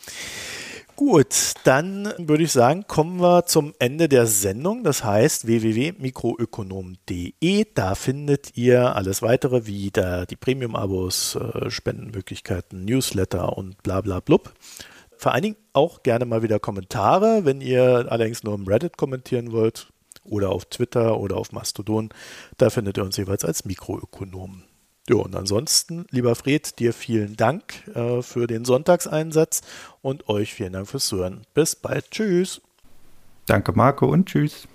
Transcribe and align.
Gut, 0.97 1.55
dann 1.65 2.15
würde 2.19 2.45
ich 2.45 2.53
sagen, 2.53 2.87
kommen 2.87 3.21
wir 3.21 3.47
zum 3.47 3.75
Ende 3.81 4.09
der 4.09 4.29
Sendung. 4.29 4.85
Das 4.85 5.03
heißt 5.03 5.45
www.mikroökonom.de. 5.45 7.67
Da 7.75 7.97
findet 7.97 8.57
ihr 8.57 8.95
alles 8.95 9.21
weitere 9.21 9.67
wie 9.67 9.91
da 9.91 10.25
die 10.25 10.37
Premium-Abos, 10.37 11.35
äh, 11.35 11.69
Spendenmöglichkeiten, 11.69 12.85
Newsletter 12.85 13.59
und 13.59 13.83
bla 13.83 14.03
bla 14.03 14.21
blub. 14.21 14.55
Vor 15.17 15.33
allen 15.33 15.43
Dingen 15.43 15.57
auch 15.73 16.05
gerne 16.05 16.27
mal 16.27 16.45
wieder 16.45 16.61
Kommentare, 16.61 17.45
wenn 17.45 17.61
ihr 17.61 18.07
allerdings 18.09 18.45
nur 18.45 18.55
im 18.55 18.69
Reddit 18.69 18.97
kommentieren 18.97 19.51
wollt 19.51 19.89
oder 20.23 20.51
auf 20.51 20.67
Twitter 20.67 21.19
oder 21.19 21.39
auf 21.39 21.51
Mastodon. 21.51 22.11
Da 22.57 22.71
findet 22.71 22.99
ihr 22.99 23.05
uns 23.05 23.17
jeweils 23.17 23.45
als 23.45 23.65
Mikroökonomen. 23.65 24.63
Ja, 25.09 25.17
und 25.17 25.37
ansonsten, 25.37 26.07
lieber 26.11 26.35
Fred, 26.35 26.79
dir 26.79 26.95
vielen 26.95 27.37
Dank 27.37 27.87
äh, 27.95 28.23
für 28.23 28.47
den 28.47 28.65
Sonntagseinsatz 28.65 29.61
und 30.01 30.29
euch 30.29 30.55
vielen 30.55 30.73
Dank 30.73 30.89
fürs 30.89 31.07
Zuhören. 31.07 31.43
Bis 31.53 31.77
bald. 31.77 32.11
Tschüss. 32.11 32.63
Danke, 33.47 33.73
Marco, 33.73 34.07
und 34.07 34.27
tschüss. 34.27 34.67